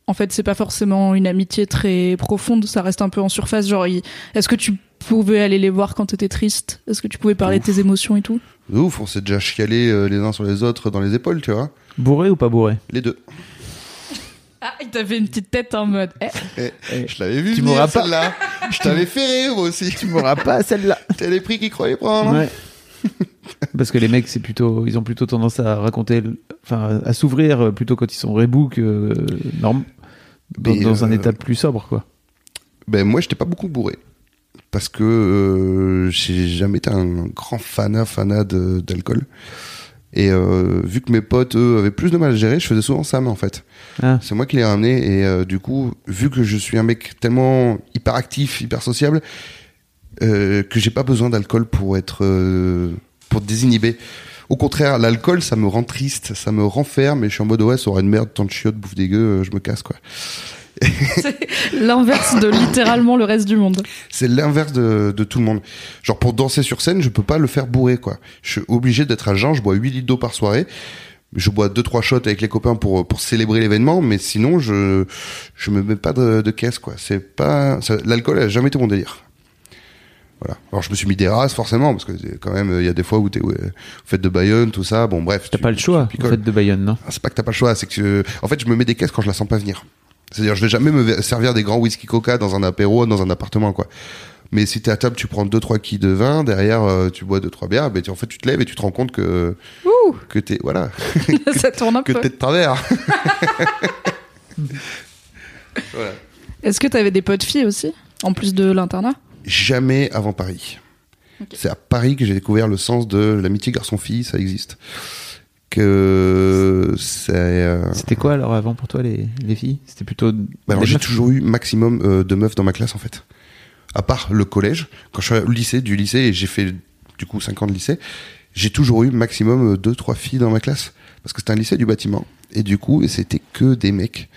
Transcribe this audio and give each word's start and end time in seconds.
en 0.08 0.14
fait 0.14 0.32
c'est 0.32 0.44
pas 0.44 0.56
forcément 0.56 1.14
une 1.14 1.28
amitié 1.28 1.68
très 1.68 2.16
profonde, 2.18 2.66
ça 2.66 2.82
reste 2.82 3.02
un 3.02 3.10
peu 3.10 3.22
en 3.22 3.30
surface. 3.30 3.68
Genre, 3.68 3.86
est-ce 4.34 4.48
que 4.48 4.56
tu 4.56 4.74
pouvais 5.00 5.42
aller 5.42 5.60
les 5.60 5.70
voir 5.70 5.94
quand 5.94 6.08
t'étais 6.08 6.30
triste? 6.30 6.82
Est-ce 6.88 7.02
que 7.02 7.08
tu 7.08 7.18
pouvais 7.18 7.36
parler 7.36 7.60
de 7.60 7.64
tes 7.64 7.80
émotions 7.80 8.16
et 8.16 8.22
tout? 8.22 8.40
De 8.70 8.80
ouf, 8.80 9.00
on 9.00 9.06
s'est 9.06 9.22
déjà 9.22 9.40
chialé 9.40 9.88
euh, 9.90 10.06
les 10.08 10.18
uns 10.18 10.32
sur 10.32 10.44
les 10.44 10.64
autres 10.64 10.90
dans 10.90 11.00
les 11.00 11.14
épaules, 11.14 11.42
tu 11.42 11.52
vois. 11.52 11.70
Bourré 11.98 12.30
ou 12.30 12.36
pas 12.36 12.50
bourré 12.50 12.78
Les 12.92 13.02
deux. 13.02 13.18
Ah, 14.62 14.74
il 14.82 14.90
t'avait 14.90 15.20
une 15.20 15.28
petite 15.28 15.52
tête 15.52 15.76
en 15.76 15.86
mode. 15.86 16.10
eh, 16.20 16.72
Eh, 16.92 17.08
Je 17.08 17.24
l'avais 17.24 17.42
vu 17.42 17.54
Tu 17.54 17.62
venir, 17.62 17.74
m'auras 17.76 17.88
pas. 17.88 18.02
celle-là. 18.02 18.34
Je 18.72 18.80
t'avais 18.80 19.06
fait 19.06 19.26
rire, 19.44 19.56
moi 19.56 19.66
aussi. 19.66 19.90
Tu 19.92 20.08
m'auras 20.08 20.36
pas 20.36 20.64
celle-là. 20.64 20.98
T'as 21.18 21.28
les 21.30 21.40
prix 21.42 21.60
qu'ils 21.60 21.70
croyaient 21.70 21.98
prendre. 21.98 22.32
hein. 22.32 22.40
Ouais. 22.40 22.50
Parce 23.78 23.92
que 23.92 24.00
les 24.00 24.08
mecs, 24.08 24.28
c'est 24.28 24.40
plutôt, 24.40 24.88
ils 24.88 24.98
ont 24.98 25.04
plutôt 25.04 25.28
tendance 25.28 25.60
à 25.60 25.76
raconter, 25.76 26.22
le- 26.22 26.42
enfin, 26.64 27.02
à 27.06 27.14
s'ouvrir 27.14 27.72
plutôt 27.76 27.96
quand 27.96 28.12
ils 28.12 28.18
sont 28.18 28.34
rebou 28.34 28.68
que 28.70 28.82
euh, 28.82 29.14
norm- 29.62 29.84
dans, 30.58 30.74
Mais, 30.74 30.80
dans 30.80 31.04
un 31.04 31.12
euh, 31.12 31.16
état 31.16 31.32
plus 31.32 31.54
sobre, 31.54 31.86
quoi. 31.88 32.04
Ben 32.88 33.04
moi, 33.06 33.22
j'étais 33.22 33.36
pas 33.36 33.46
beaucoup 33.46 33.68
bourré. 33.68 33.98
Parce 34.76 34.90
que 34.90 35.06
euh, 35.06 36.10
j'ai 36.10 36.50
jamais 36.50 36.80
été 36.80 36.90
un 36.90 37.28
grand 37.28 37.58
fanat, 37.58 38.04
fanat 38.04 38.44
d'alcool. 38.44 39.22
Et 40.12 40.30
euh, 40.30 40.82
vu 40.84 41.00
que 41.00 41.14
mes 41.14 41.22
potes, 41.22 41.56
eux, 41.56 41.78
avaient 41.78 41.92
plus 41.92 42.12
de 42.12 42.18
mal 42.18 42.34
à 42.34 42.36
gérer, 42.36 42.60
je 42.60 42.68
faisais 42.68 42.82
souvent 42.82 43.04
ça, 43.04 43.22
mais 43.22 43.30
en 43.30 43.36
fait. 43.36 43.64
Ah. 44.04 44.20
C'est 44.22 44.36
moi 44.36 44.46
qui 44.46 44.58
l'ai 44.58 44.66
ramené. 44.66 44.98
Et 44.98 45.24
euh, 45.24 45.46
du 45.46 45.60
coup, 45.60 45.94
vu 46.08 46.30
que 46.30 46.44
je 46.44 46.58
suis 46.58 46.78
un 46.78 46.84
mec 46.84 47.18
tellement 47.22 47.78
hyper 47.94 48.16
actif, 48.16 48.60
hyper 48.60 48.82
sociable, 48.82 49.22
euh, 50.22 50.62
que 50.62 50.78
j'ai 50.78 50.92
pas 50.92 51.04
besoin 51.04 51.30
d'alcool 51.30 51.66
pour 51.66 51.96
être. 51.96 52.18
pour 53.30 53.40
désinhiber. 53.40 53.98
Au 54.50 54.58
contraire, 54.58 55.00
l'alcool, 55.00 55.42
ça 55.42 55.56
me 55.56 55.68
rend 55.68 55.84
triste, 55.84 56.34
ça 56.36 56.52
me 56.52 56.66
renferme, 56.66 57.24
et 57.24 57.30
je 57.30 57.36
suis 57.36 57.44
en 57.44 57.46
mode, 57.46 57.62
ouais, 57.62 57.78
ça 57.78 57.92
aura 57.92 58.02
une 58.02 58.10
merde, 58.10 58.30
tant 58.34 58.44
de 58.44 58.52
chiottes, 58.52 58.76
bouffe 58.76 58.96
dégueu, 58.96 59.42
je 59.44 59.52
me 59.52 59.60
casse, 59.60 59.84
quoi. 59.84 59.96
C'est 61.16 61.38
l'inverse 61.74 62.40
de 62.40 62.48
littéralement 62.50 63.18
le 63.18 63.24
reste 63.24 63.48
du 63.48 63.56
monde. 63.58 63.82
C'est 64.10 64.28
l'inverse 64.28 64.74
de, 64.74 65.14
de 65.16 65.24
tout 65.24 65.40
le 65.40 65.46
monde. 65.46 65.62
Genre 66.04 66.20
pour 66.20 66.34
danser 66.34 66.64
sur 66.64 66.82
scène, 66.82 67.02
je 67.02 67.10
peux 67.10 67.24
pas 67.24 67.38
le 67.38 67.48
faire 67.48 67.68
bourré 67.68 67.98
quoi. 67.98 68.18
Je 68.42 68.52
suis 68.54 68.62
obligé 68.68 69.06
d'être 69.06 69.28
à 69.30 69.36
jeun, 69.36 69.54
je 69.54 69.62
bois 69.62 69.76
8 69.76 69.90
litres 69.92 70.06
d'eau 70.08 70.18
par 70.18 70.34
soirée. 70.34 70.68
Je 71.36 71.50
bois 71.50 71.68
deux 71.70 71.84
trois 71.84 72.02
shots 72.02 72.18
avec 72.18 72.40
les 72.40 72.48
copains 72.48 72.76
pour 72.76 73.06
pour 73.08 73.20
célébrer 73.20 73.60
l'événement, 73.60 74.02
mais 74.02 74.18
sinon 74.18 74.60
je 74.60 75.06
je 75.56 75.72
me 75.72 75.82
mets 75.84 75.96
pas 75.98 76.14
de, 76.14 76.42
de 76.42 76.52
caisse 76.52 76.80
quoi. 76.80 76.94
C'est 76.98 77.20
pas 77.36 77.82
ça- 77.82 77.98
l'alcool 78.06 78.40
a 78.40 78.48
jamais 78.48 78.68
été 78.68 78.78
mon 78.78 78.88
délire. 78.88 79.18
Voilà. 80.42 80.58
Alors 80.72 80.82
je 80.84 80.90
me 80.90 80.96
suis 80.96 81.08
mis 81.08 81.16
des 81.16 81.28
races 81.28 81.54
forcément 81.54 81.94
parce 81.94 82.06
que 82.06 82.12
quand 82.40 82.54
même 82.54 82.78
il 82.80 82.86
y 82.86 82.90
a 82.90 82.94
des 82.94 83.04
fois 83.04 83.20
où 83.20 83.30
t'es 83.30 83.42
ouais, 83.42 83.56
fête 84.06 84.22
de 84.22 84.30
Bayonne 84.30 84.72
tout 84.72 84.84
ça. 84.84 85.08
Bon 85.08 85.24
bref. 85.24 85.50
T'as 85.50 85.58
pas 85.58 85.72
le 85.72 85.78
choix, 85.78 86.08
fait, 86.22 86.38
de 86.38 86.52
Bayonne, 86.52 86.84
non? 86.86 86.98
Ah, 87.06 87.08
c'est 87.10 87.22
pas 87.22 87.30
que 87.30 87.36
t'as 87.36 87.44
pas 87.44 87.52
le 87.52 87.56
choix, 87.56 87.74
c'est 87.76 87.88
que 87.88 88.24
en 88.42 88.48
fait 88.48 88.60
je 88.62 88.68
me 88.68 88.76
mets 88.76 88.86
des 88.86 88.96
caisses 88.96 89.12
quand 89.12 89.22
je 89.22 89.28
la 89.28 89.34
sens 89.34 89.48
pas 89.48 89.58
venir. 89.58 89.86
C'est-à-dire 90.36 90.56
je 90.56 90.62
vais 90.62 90.70
jamais 90.70 90.92
me 90.92 91.22
servir 91.22 91.54
des 91.54 91.64
grands 91.64 91.78
whisky 91.78 92.08
coca 92.08 92.38
dans 92.38 92.56
un 92.56 92.64
apéro 92.64 93.06
dans 93.06 93.22
un 93.22 93.30
appartement 93.30 93.72
quoi. 93.72 93.88
Mais 94.52 94.66
si 94.66 94.82
t'es 94.82 94.92
à 94.92 94.98
table, 94.98 95.16
tu 95.16 95.28
prends 95.28 95.46
deux 95.46 95.62
trois 95.62 95.80
quilles 95.80 95.98
de 95.98 96.10
vin, 96.10 96.44
derrière 96.44 96.84
euh, 96.84 97.10
tu 97.10 97.24
bois 97.26 97.40
deux 97.40 97.50
trois 97.50 97.68
bières, 97.70 97.90
ben 97.90 98.02
tu, 98.02 98.10
en 98.12 98.16
fait 98.16 98.28
tu 98.28 98.38
te 98.38 98.48
lèves 98.48 98.60
et 98.62 98.66
tu 98.66 98.76
te 98.76 98.82
rends 98.82 98.92
compte 98.92 99.12
que 99.12 99.56
Ouh, 99.86 100.16
que 100.28 100.40
t'es 100.40 100.60
voilà 100.62 100.92
ça 101.56 101.72
tourne 101.72 101.96
un 101.96 102.04
que 102.04 102.12
peu. 102.12 102.20
t'es 102.22 102.30
de 102.30 102.36
travers. 102.36 102.76
voilà. 105.94 106.12
Est-ce 106.64 106.80
que 106.80 106.88
t'avais 106.88 107.12
des 107.12 107.22
potes 107.22 107.44
filles 107.44 107.66
aussi, 107.66 107.94
en 108.24 108.34
plus 108.34 108.54
de 108.54 108.72
l'internat? 108.72 109.14
Jamais 109.46 110.10
avant 110.12 110.34
Paris. 110.34 110.80
C'est 111.54 111.70
à 111.70 111.76
Paris 111.76 112.16
que 112.16 112.26
j'ai 112.26 112.34
découvert 112.34 112.68
le 112.68 112.78
sens 112.78 113.08
de 113.08 113.40
l'amitié 113.42 113.72
garçon-fille, 113.72 114.24
ça 114.24 114.38
existe. 114.38 114.78
Que 115.70 116.94
c'est 116.98 117.34
euh, 117.34 117.92
C'était 117.94 118.16
quoi 118.16 118.34
alors 118.34 118.54
avant 118.54 118.76
pour 118.76 118.88
toi, 118.88 119.02
les, 119.02 119.28
les 119.46 119.56
filles? 119.56 119.80
C'était 119.86 120.06
plutôt. 120.06 120.32
Bah 120.68 120.78
j'ai 120.84 121.00
toujours 121.00 121.32
eu 121.32 121.42
maximum 121.42 122.02
euh, 122.04 122.24
de 122.24 122.36
meufs 122.36 122.56
dans 122.56 122.64
ma 122.64 122.72
classe 122.72 122.96
en 122.96 123.00
fait. 123.00 123.24
À 123.94 124.02
part 124.02 124.32
le 124.32 124.46
collège, 124.46 124.88
quand 125.12 125.22
je 125.22 125.34
suis 125.34 125.44
au 125.44 125.50
lycée, 125.52 125.82
du 125.82 125.96
lycée 125.96 126.20
et 126.20 126.34
j'ai 126.34 126.48
fait 126.48 126.74
du 127.18 127.26
coup 127.26 127.42
5 127.42 127.62
ans 127.64 127.68
de 127.68 127.74
lycée, 127.74 128.00
j'ai 128.54 128.70
toujours 128.70 129.04
eu 129.04 129.12
maximum 129.12 129.78
2 129.78 129.96
trois 129.96 130.16
filles 130.16 130.40
dans 130.40 130.50
ma 130.50 130.60
classe 130.60 130.94
parce 131.24 131.34
que 131.34 131.42
c'était 131.42 131.52
un 131.52 131.56
lycée 131.56 131.78
du 131.78 131.86
bâtiment 131.86 132.26
et 132.52 132.64
du 132.64 132.78
coup 132.78 133.04
et 133.04 133.08
c'était 133.08 133.42
que 133.54 133.76
des 133.76 133.92
mecs. 133.92 134.30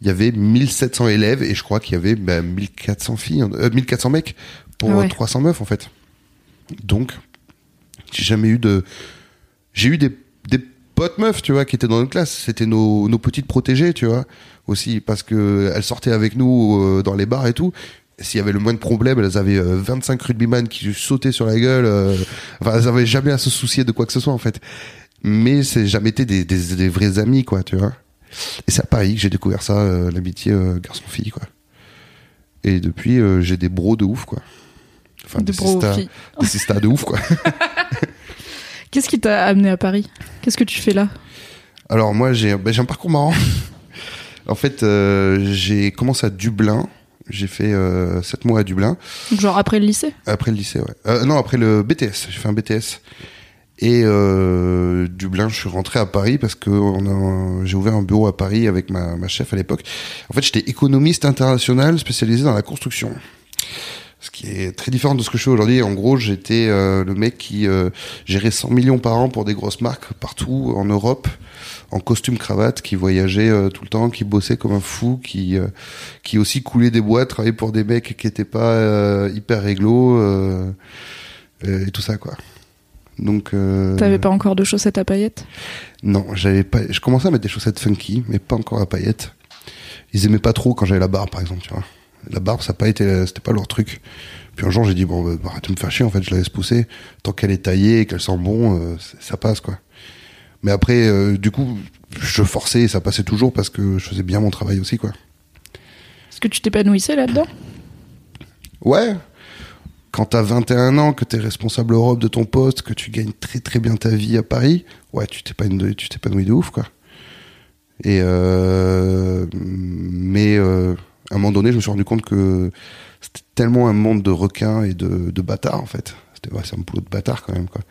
Il 0.00 0.06
y 0.06 0.10
avait 0.10 0.30
1700 0.30 1.08
élèves 1.08 1.42
et 1.42 1.54
je 1.54 1.62
crois 1.64 1.80
qu'il 1.80 1.94
y 1.94 1.96
avait 1.96 2.14
bah, 2.14 2.40
1400 2.40 3.16
filles, 3.16 3.42
euh, 3.42 3.70
1400 3.70 4.10
mecs 4.10 4.36
pour 4.78 4.90
ouais. 4.90 5.06
euh, 5.06 5.08
300 5.08 5.40
meufs 5.40 5.60
en 5.60 5.64
fait. 5.64 5.90
Donc 6.84 7.12
j'ai 8.12 8.22
jamais 8.22 8.48
eu 8.48 8.58
de 8.58 8.84
j'ai 9.72 9.88
eu 9.88 9.98
des, 9.98 10.16
des 10.48 10.58
potes 10.94 11.18
meufs, 11.18 11.42
tu 11.42 11.52
vois, 11.52 11.64
qui 11.64 11.76
étaient 11.76 11.88
dans 11.88 11.98
notre 11.98 12.10
classe. 12.10 12.30
C'était 12.46 12.66
nos, 12.66 13.08
nos 13.08 13.18
petites 13.18 13.46
protégées, 13.46 13.92
tu 13.94 14.06
vois, 14.06 14.24
aussi, 14.66 15.00
parce 15.00 15.22
que 15.22 15.70
elles 15.74 15.82
sortaient 15.84 16.12
avec 16.12 16.36
nous 16.36 16.80
euh, 16.82 17.02
dans 17.02 17.14
les 17.14 17.26
bars 17.26 17.46
et 17.46 17.52
tout. 17.52 17.72
S'il 18.20 18.38
y 18.38 18.40
avait 18.40 18.50
le 18.52 18.58
moins 18.58 18.72
de 18.74 18.78
problèmes, 18.78 19.20
elles 19.20 19.38
avaient 19.38 19.58
euh, 19.58 19.76
25 19.80 20.20
rugbyman 20.20 20.66
qui 20.66 20.92
sautaient 20.92 21.30
sur 21.30 21.46
la 21.46 21.58
gueule. 21.58 21.84
euh, 21.84 22.16
enfin, 22.60 22.72
elles 22.76 22.88
avaient 22.88 23.06
jamais 23.06 23.30
à 23.30 23.38
se 23.38 23.48
soucier 23.50 23.84
de 23.84 23.92
quoi 23.92 24.06
que 24.06 24.12
ce 24.12 24.18
soit, 24.20 24.32
en 24.32 24.38
fait. 24.38 24.60
Mais 25.22 25.62
c'est 25.62 25.86
jamais 25.86 26.08
été 26.10 26.24
des, 26.24 26.44
des, 26.44 26.74
des 26.76 26.88
vrais 26.88 27.18
amis, 27.20 27.44
quoi, 27.44 27.62
tu 27.62 27.76
vois. 27.76 27.92
Et 28.66 28.70
c'est 28.72 28.82
à 28.82 28.86
Paris 28.86 29.14
que 29.14 29.20
j'ai 29.20 29.30
découvert 29.30 29.62
ça, 29.62 29.78
euh, 29.78 30.10
l'amitié 30.10 30.52
euh, 30.52 30.78
garçon-fille, 30.80 31.30
quoi. 31.30 31.42
Et 32.64 32.80
depuis, 32.80 33.20
euh, 33.20 33.40
j'ai 33.40 33.56
des 33.56 33.68
bros 33.68 33.94
de 33.96 34.04
ouf, 34.04 34.24
quoi. 34.24 34.40
Enfin, 35.24 35.38
De 35.38 35.44
des 35.44 35.52
bro 35.52 35.72
sistas, 35.80 35.94
filles. 35.94 36.08
des 36.40 36.46
sistas 36.46 36.80
de 36.80 36.88
ouf, 36.88 37.04
quoi. 37.04 37.18
Qu'est-ce 38.90 39.08
qui 39.08 39.20
t'a 39.20 39.44
amené 39.46 39.70
à 39.70 39.76
Paris? 39.76 40.08
Qu'est-ce 40.42 40.56
que 40.56 40.64
tu 40.64 40.80
fais 40.80 40.92
là? 40.92 41.08
Alors 41.88 42.14
moi 42.14 42.32
j'ai 42.32 42.56
ben, 42.56 42.72
j'ai 42.72 42.80
un 42.80 42.86
parcours 42.86 43.10
marrant. 43.10 43.34
En 44.48 44.54
fait, 44.54 44.82
euh, 44.82 45.52
j'ai 45.52 45.92
commencé 45.92 46.26
à 46.26 46.30
Dublin. 46.30 46.88
J'ai 47.28 47.46
fait 47.46 47.72
euh, 47.72 48.22
7 48.22 48.46
mois 48.46 48.60
à 48.60 48.64
Dublin. 48.64 48.96
Donc, 49.30 49.40
genre 49.40 49.58
après 49.58 49.78
le 49.78 49.84
lycée? 49.84 50.14
Après 50.26 50.50
le 50.50 50.56
lycée, 50.56 50.80
ouais. 50.80 50.94
Euh, 51.06 51.24
non, 51.26 51.36
après 51.36 51.58
le 51.58 51.82
BTS. 51.82 52.28
J'ai 52.30 52.38
fait 52.38 52.48
un 52.48 52.54
BTS. 52.54 53.02
Et 53.80 54.02
euh, 54.04 55.06
Dublin, 55.06 55.48
je 55.48 55.54
suis 55.54 55.68
rentré 55.68 56.00
à 56.00 56.06
Paris 56.06 56.38
parce 56.38 56.54
que 56.54 56.70
j'ai 57.64 57.76
ouvert 57.76 57.94
un 57.94 58.02
bureau 58.02 58.26
à 58.26 58.36
Paris 58.36 58.66
avec 58.66 58.90
ma, 58.90 59.16
ma 59.16 59.28
chef 59.28 59.52
à 59.52 59.56
l'époque. 59.56 59.82
En 60.30 60.34
fait, 60.34 60.42
j'étais 60.42 60.68
économiste 60.70 61.26
international 61.26 61.98
spécialisé 61.98 62.42
dans 62.42 62.54
la 62.54 62.62
construction. 62.62 63.12
Ce 64.28 64.30
qui 64.30 64.46
est 64.46 64.76
très 64.76 64.90
différent 64.90 65.14
de 65.14 65.22
ce 65.22 65.30
que 65.30 65.38
je 65.38 65.44
fais 65.44 65.50
aujourd'hui. 65.50 65.80
En 65.80 65.94
gros, 65.94 66.18
j'étais 66.18 66.66
euh, 66.68 67.02
le 67.02 67.14
mec 67.14 67.38
qui 67.38 67.66
euh, 67.66 67.88
gérait 68.26 68.50
100 68.50 68.68
millions 68.68 68.98
par 68.98 69.16
an 69.16 69.30
pour 69.30 69.46
des 69.46 69.54
grosses 69.54 69.80
marques 69.80 70.12
partout 70.12 70.74
en 70.76 70.84
Europe, 70.84 71.28
en 71.92 71.98
costume 71.98 72.36
cravate, 72.36 72.82
qui 72.82 72.94
voyageait 72.94 73.48
euh, 73.48 73.70
tout 73.70 73.84
le 73.84 73.88
temps, 73.88 74.10
qui 74.10 74.24
bossait 74.24 74.58
comme 74.58 74.72
un 74.72 74.80
fou, 74.80 75.18
qui 75.24 75.56
qui 76.22 76.36
aussi 76.36 76.62
coulait 76.62 76.90
des 76.90 77.00
boîtes, 77.00 77.30
travaillait 77.30 77.56
pour 77.56 77.72
des 77.72 77.84
mecs 77.84 78.18
qui 78.18 78.26
étaient 78.26 78.44
pas 78.44 79.28
hyper 79.30 79.62
réglo 79.62 80.20
et 81.64 81.90
tout 81.90 82.02
ça 82.02 82.18
quoi. 82.18 82.34
Donc 83.18 83.54
euh, 83.54 83.96
T'avais 83.96 84.18
pas 84.18 84.28
encore 84.28 84.56
de 84.56 84.64
chaussettes 84.64 84.98
à 84.98 85.06
paillettes? 85.06 85.46
Non, 86.02 86.26
j'avais 86.34 86.64
pas. 86.64 86.80
Je 86.88 87.00
commençais 87.00 87.28
à 87.28 87.30
mettre 87.30 87.42
des 87.42 87.48
chaussettes 87.48 87.80
funky, 87.80 88.24
mais 88.28 88.38
pas 88.38 88.56
encore 88.56 88.82
à 88.82 88.86
paillettes. 88.86 89.32
Ils 90.12 90.26
aimaient 90.26 90.38
pas 90.38 90.52
trop 90.52 90.74
quand 90.74 90.86
j'avais 90.86 91.00
la 91.00 91.08
barbe, 91.08 91.30
par 91.30 91.40
exemple, 91.40 91.62
tu 91.62 91.70
vois. 91.70 91.82
La 92.30 92.40
barbe, 92.40 92.62
ça 92.62 92.72
pas 92.72 92.88
été, 92.88 93.26
c'était 93.26 93.40
pas 93.40 93.52
leur 93.52 93.66
truc. 93.66 94.00
Puis 94.56 94.66
un 94.66 94.70
jour, 94.70 94.84
j'ai 94.84 94.94
dit 94.94 95.04
bon, 95.04 95.22
bah, 95.22 95.50
arrête 95.50 95.64
de 95.66 95.72
me 95.72 95.76
faire 95.76 95.90
chier. 95.90 96.04
En 96.04 96.10
fait, 96.10 96.22
je 96.22 96.30
la 96.30 96.38
laisse 96.38 96.48
pousser. 96.48 96.86
Tant 97.22 97.32
qu'elle 97.32 97.50
est 97.50 97.64
taillée, 97.64 98.06
qu'elle 98.06 98.20
sent 98.20 98.36
bon, 98.38 98.78
euh, 98.78 98.96
ça 99.20 99.36
passe 99.36 99.60
quoi. 99.60 99.78
Mais 100.62 100.72
après, 100.72 101.06
euh, 101.06 101.36
du 101.36 101.50
coup, 101.50 101.78
je 102.20 102.42
forçais 102.42 102.82
et 102.82 102.88
ça 102.88 103.00
passait 103.00 103.22
toujours 103.22 103.52
parce 103.52 103.70
que 103.70 103.98
je 103.98 104.08
faisais 104.08 104.22
bien 104.22 104.40
mon 104.40 104.50
travail 104.50 104.80
aussi, 104.80 104.98
quoi. 104.98 105.10
Est-ce 106.30 106.40
que 106.40 106.48
tu 106.48 106.60
t'épanouissais 106.60 107.16
là-dedans? 107.16 107.46
Ouais. 108.80 109.14
Quand 110.10 110.24
t'as 110.24 110.42
21 110.42 110.98
ans, 110.98 111.12
que 111.12 111.24
t'es 111.24 111.38
responsable 111.38 111.94
Europe 111.94 112.18
de 112.18 112.28
ton 112.28 112.44
poste, 112.44 112.82
que 112.82 112.92
tu 112.92 113.10
gagnes 113.10 113.32
très 113.32 113.60
très 113.60 113.78
bien 113.78 113.94
ta 113.96 114.08
vie 114.08 114.36
à 114.36 114.42
Paris, 114.42 114.84
ouais, 115.12 115.26
tu 115.26 115.42
t'épanouis, 115.42 115.94
tu 115.94 116.08
t'épanouis 116.08 116.44
de 116.44 116.52
ouf, 116.52 116.70
quoi. 116.70 116.84
Et 118.04 118.20
euh, 118.22 119.46
mais 119.54 120.56
euh, 120.56 120.94
à 121.30 121.34
un 121.34 121.38
moment 121.38 121.52
donné, 121.52 121.70
je 121.70 121.76
me 121.76 121.80
suis 121.80 121.90
rendu 121.90 122.04
compte 122.04 122.22
que 122.22 122.70
c'était 123.20 123.44
tellement 123.54 123.88
un 123.88 123.92
monde 123.92 124.22
de 124.22 124.30
requins 124.30 124.84
et 124.84 124.94
de, 124.94 125.30
de 125.30 125.42
bâtards, 125.42 125.82
en 125.82 125.86
fait. 125.86 126.14
C'était 126.34 126.54
ouais, 126.54 126.62
c'est 126.64 126.76
un 126.76 126.82
boulot 126.82 127.00
de 127.00 127.08
bâtard 127.08 127.42
quand 127.42 127.52
même, 127.52 127.68
quoi. 127.68 127.82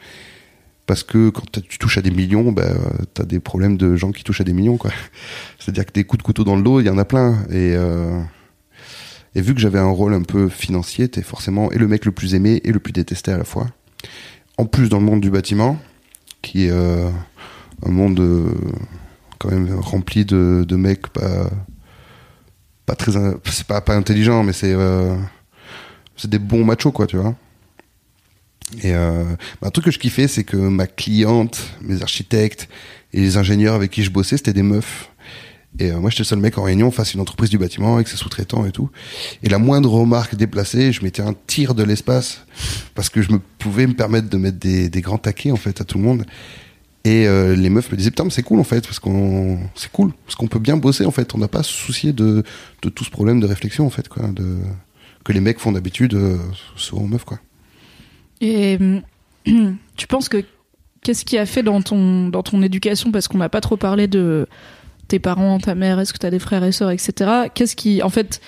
Parce 0.86 1.04
que 1.04 1.30
quand 1.30 1.44
tu 1.52 1.80
touches 1.80 1.98
à 1.98 2.02
des 2.02 2.12
millions, 2.12 2.54
ben, 2.54 2.64
euh, 2.64 3.04
t'as 3.14 3.26
des 3.26 3.42
problèmes 3.42 3.76
de 3.76 3.98
gens 3.98 4.14
qui 4.14 4.24
touchent 4.24 4.42
à 4.42 4.46
des 4.46 4.54
millions, 4.54 4.78
quoi. 4.78 4.92
C'est-à-dire 5.60 5.86
que 5.86 5.92
des 5.92 6.06
coups 6.06 6.20
de 6.20 6.24
couteau 6.24 6.44
dans 6.46 6.56
le 6.56 6.64
dos, 6.64 6.80
il 6.80 6.86
y 6.86 6.90
en 6.90 6.98
a 6.98 7.06
plein. 7.06 7.44
Et 7.50 7.76
euh, 7.76 8.22
et 9.36 9.42
vu 9.42 9.54
que 9.54 9.60
j'avais 9.60 9.80
un 9.80 9.92
rôle 9.92 10.14
un 10.14 10.24
peu 10.24 10.48
financier, 10.48 11.10
t'es 11.10 11.22
forcément 11.22 11.72
et 11.72 11.78
le 11.78 11.88
mec 11.88 12.06
le 12.06 12.12
plus 12.12 12.34
aimé 12.34 12.62
et 12.64 12.72
le 12.72 12.80
plus 12.80 12.94
détesté 12.94 13.32
à 13.32 13.38
la 13.38 13.44
fois. 13.44 13.68
En 14.58 14.66
plus, 14.66 14.90
dans 14.90 14.98
le 14.98 15.06
monde 15.06 15.22
du 15.22 15.30
bâtiment, 15.30 15.78
qui 16.42 16.66
est 16.66 16.72
euh, 16.72 17.12
un 17.86 17.92
monde 17.92 18.20
quand 19.38 19.52
même 19.52 19.78
rempli 19.80 20.26
de, 20.26 20.66
de 20.68 20.76
mecs 20.76 21.08
pas, 21.10 21.52
pas 22.88 22.96
très, 22.96 23.12
c'est 23.52 23.68
pas, 23.68 23.82
pas 23.82 23.96
intelligent, 23.96 24.44
mais 24.44 24.54
c'est, 24.54 24.74
euh, 24.74 25.16
c'est 26.16 26.30
des 26.30 26.40
bons 26.40 26.64
machos, 26.64 26.92
quoi, 26.92 27.06
tu 27.06 27.18
vois. 27.18 27.36
Et 28.82 28.94
euh, 28.94 29.26
bah, 29.62 29.68
un 29.68 29.72
truc 29.72 29.86
que 29.86 29.92
je 29.92 30.00
kiffais, 30.00 30.28
c'est 30.28 30.46
que 30.46 30.56
ma 30.56 30.88
cliente, 30.88 31.62
mes 31.82 32.02
architectes 32.02 32.70
et 33.14 33.20
les 33.20 33.38
ingénieurs 33.38 33.76
avec 33.76 33.92
qui 33.92 34.04
je 34.04 34.10
bossais, 34.10 34.38
c'était 34.38 34.54
des 34.54 34.64
meufs. 34.64 35.12
Et 35.80 35.92
euh, 35.92 36.00
moi, 36.00 36.10
j'étais 36.10 36.24
le 36.24 36.28
seul 36.28 36.40
mec 36.40 36.58
en 36.58 36.64
réunion 36.64 36.90
face 36.90 37.10
à 37.10 37.14
une 37.16 37.20
entreprise 37.20 37.50
du 37.50 37.58
bâtiment 37.58 37.96
avec 37.96 38.08
ses 38.08 38.16
sous-traitants 38.16 38.66
et 38.66 38.72
tout. 38.72 38.90
Et 39.44 39.50
la 39.50 39.60
moindre 39.60 39.92
remarque 39.92 40.36
déplacée, 40.36 40.94
je 40.94 41.04
mettais 41.04 41.22
un 41.22 41.36
tir 41.46 41.76
de 41.76 41.84
l'espace 41.84 42.46
parce 42.96 43.10
que 43.10 43.22
je 43.22 43.34
me 43.34 43.40
pouvais 43.60 43.86
me 43.86 43.96
permettre 43.96 44.30
de 44.30 44.38
mettre 44.38 44.60
des, 44.60 44.88
des 44.88 45.02
grands 45.02 45.18
taquets 45.18 45.52
en 45.52 45.58
fait 45.58 45.82
à 45.82 45.84
tout 45.84 45.98
le 45.98 46.06
monde. 46.06 46.26
Et 47.08 47.26
euh, 47.26 47.56
les 47.56 47.70
meufs 47.70 47.90
me 47.90 47.96
disaient 47.96 48.10
putain, 48.10 48.26
mais 48.26 48.32
c'est 48.32 48.44
cool 48.44 48.60
en 48.60 48.66
fait 48.66 48.84
parce 48.84 49.00
qu'on 49.00 49.60
c'est 49.76 49.90
cool 49.90 50.12
parce 50.26 50.36
qu'on 50.36 50.48
peut 50.48 50.60
bien 50.60 50.76
bosser 50.76 51.06
en 51.06 51.12
fait. 51.12 51.34
On 51.36 51.38
n'a 51.38 51.48
pas 51.48 51.60
à 51.60 51.64
se 51.64 51.72
soucier 51.72 52.12
de 52.12 52.44
de 52.82 52.90
tout 52.90 53.06
ce 53.06 53.10
problème 53.10 53.40
de 53.40 53.48
réflexion 53.48 53.86
en 53.86 53.90
fait 53.90 54.10
quoi, 54.10 54.28
de 54.28 54.58
que 55.24 55.32
les 55.32 55.40
mecs 55.40 55.58
font 55.60 55.72
d'habitude 55.72 56.16
euh, 56.16 56.36
souvent 56.76 57.04
aux 57.04 57.08
meufs 57.08 57.24
quoi. 57.24 57.40
Et 58.42 58.78
euh, 58.82 59.00
tu 59.96 60.08
penses 60.08 60.28
que 60.28 60.44
qu'est-ce 61.02 61.24
qui 61.24 61.38
a 61.38 61.46
fait 61.46 61.64
dans 61.64 61.82
ton 61.82 62.28
dans 62.28 62.44
ton 62.44 62.62
éducation 62.62 63.10
parce 63.14 63.30
qu'on 63.30 63.38
n'a 63.38 63.48
pas 63.48 63.62
trop 63.62 63.78
parlé 63.78 64.08
de 64.08 64.46
tes 65.08 65.20
parents, 65.20 65.60
ta 65.60 65.76
mère, 65.76 66.02
est-ce 66.02 66.12
que 66.12 66.18
tu 66.18 66.26
as 66.26 66.32
des 66.32 66.40
frères 66.40 66.66
et 66.66 66.74
sœurs, 66.74 66.92
etc. 66.92 67.48
Qu'est-ce 67.54 67.78
qui 67.78 68.04
en 68.04 68.10
fait 68.10 68.42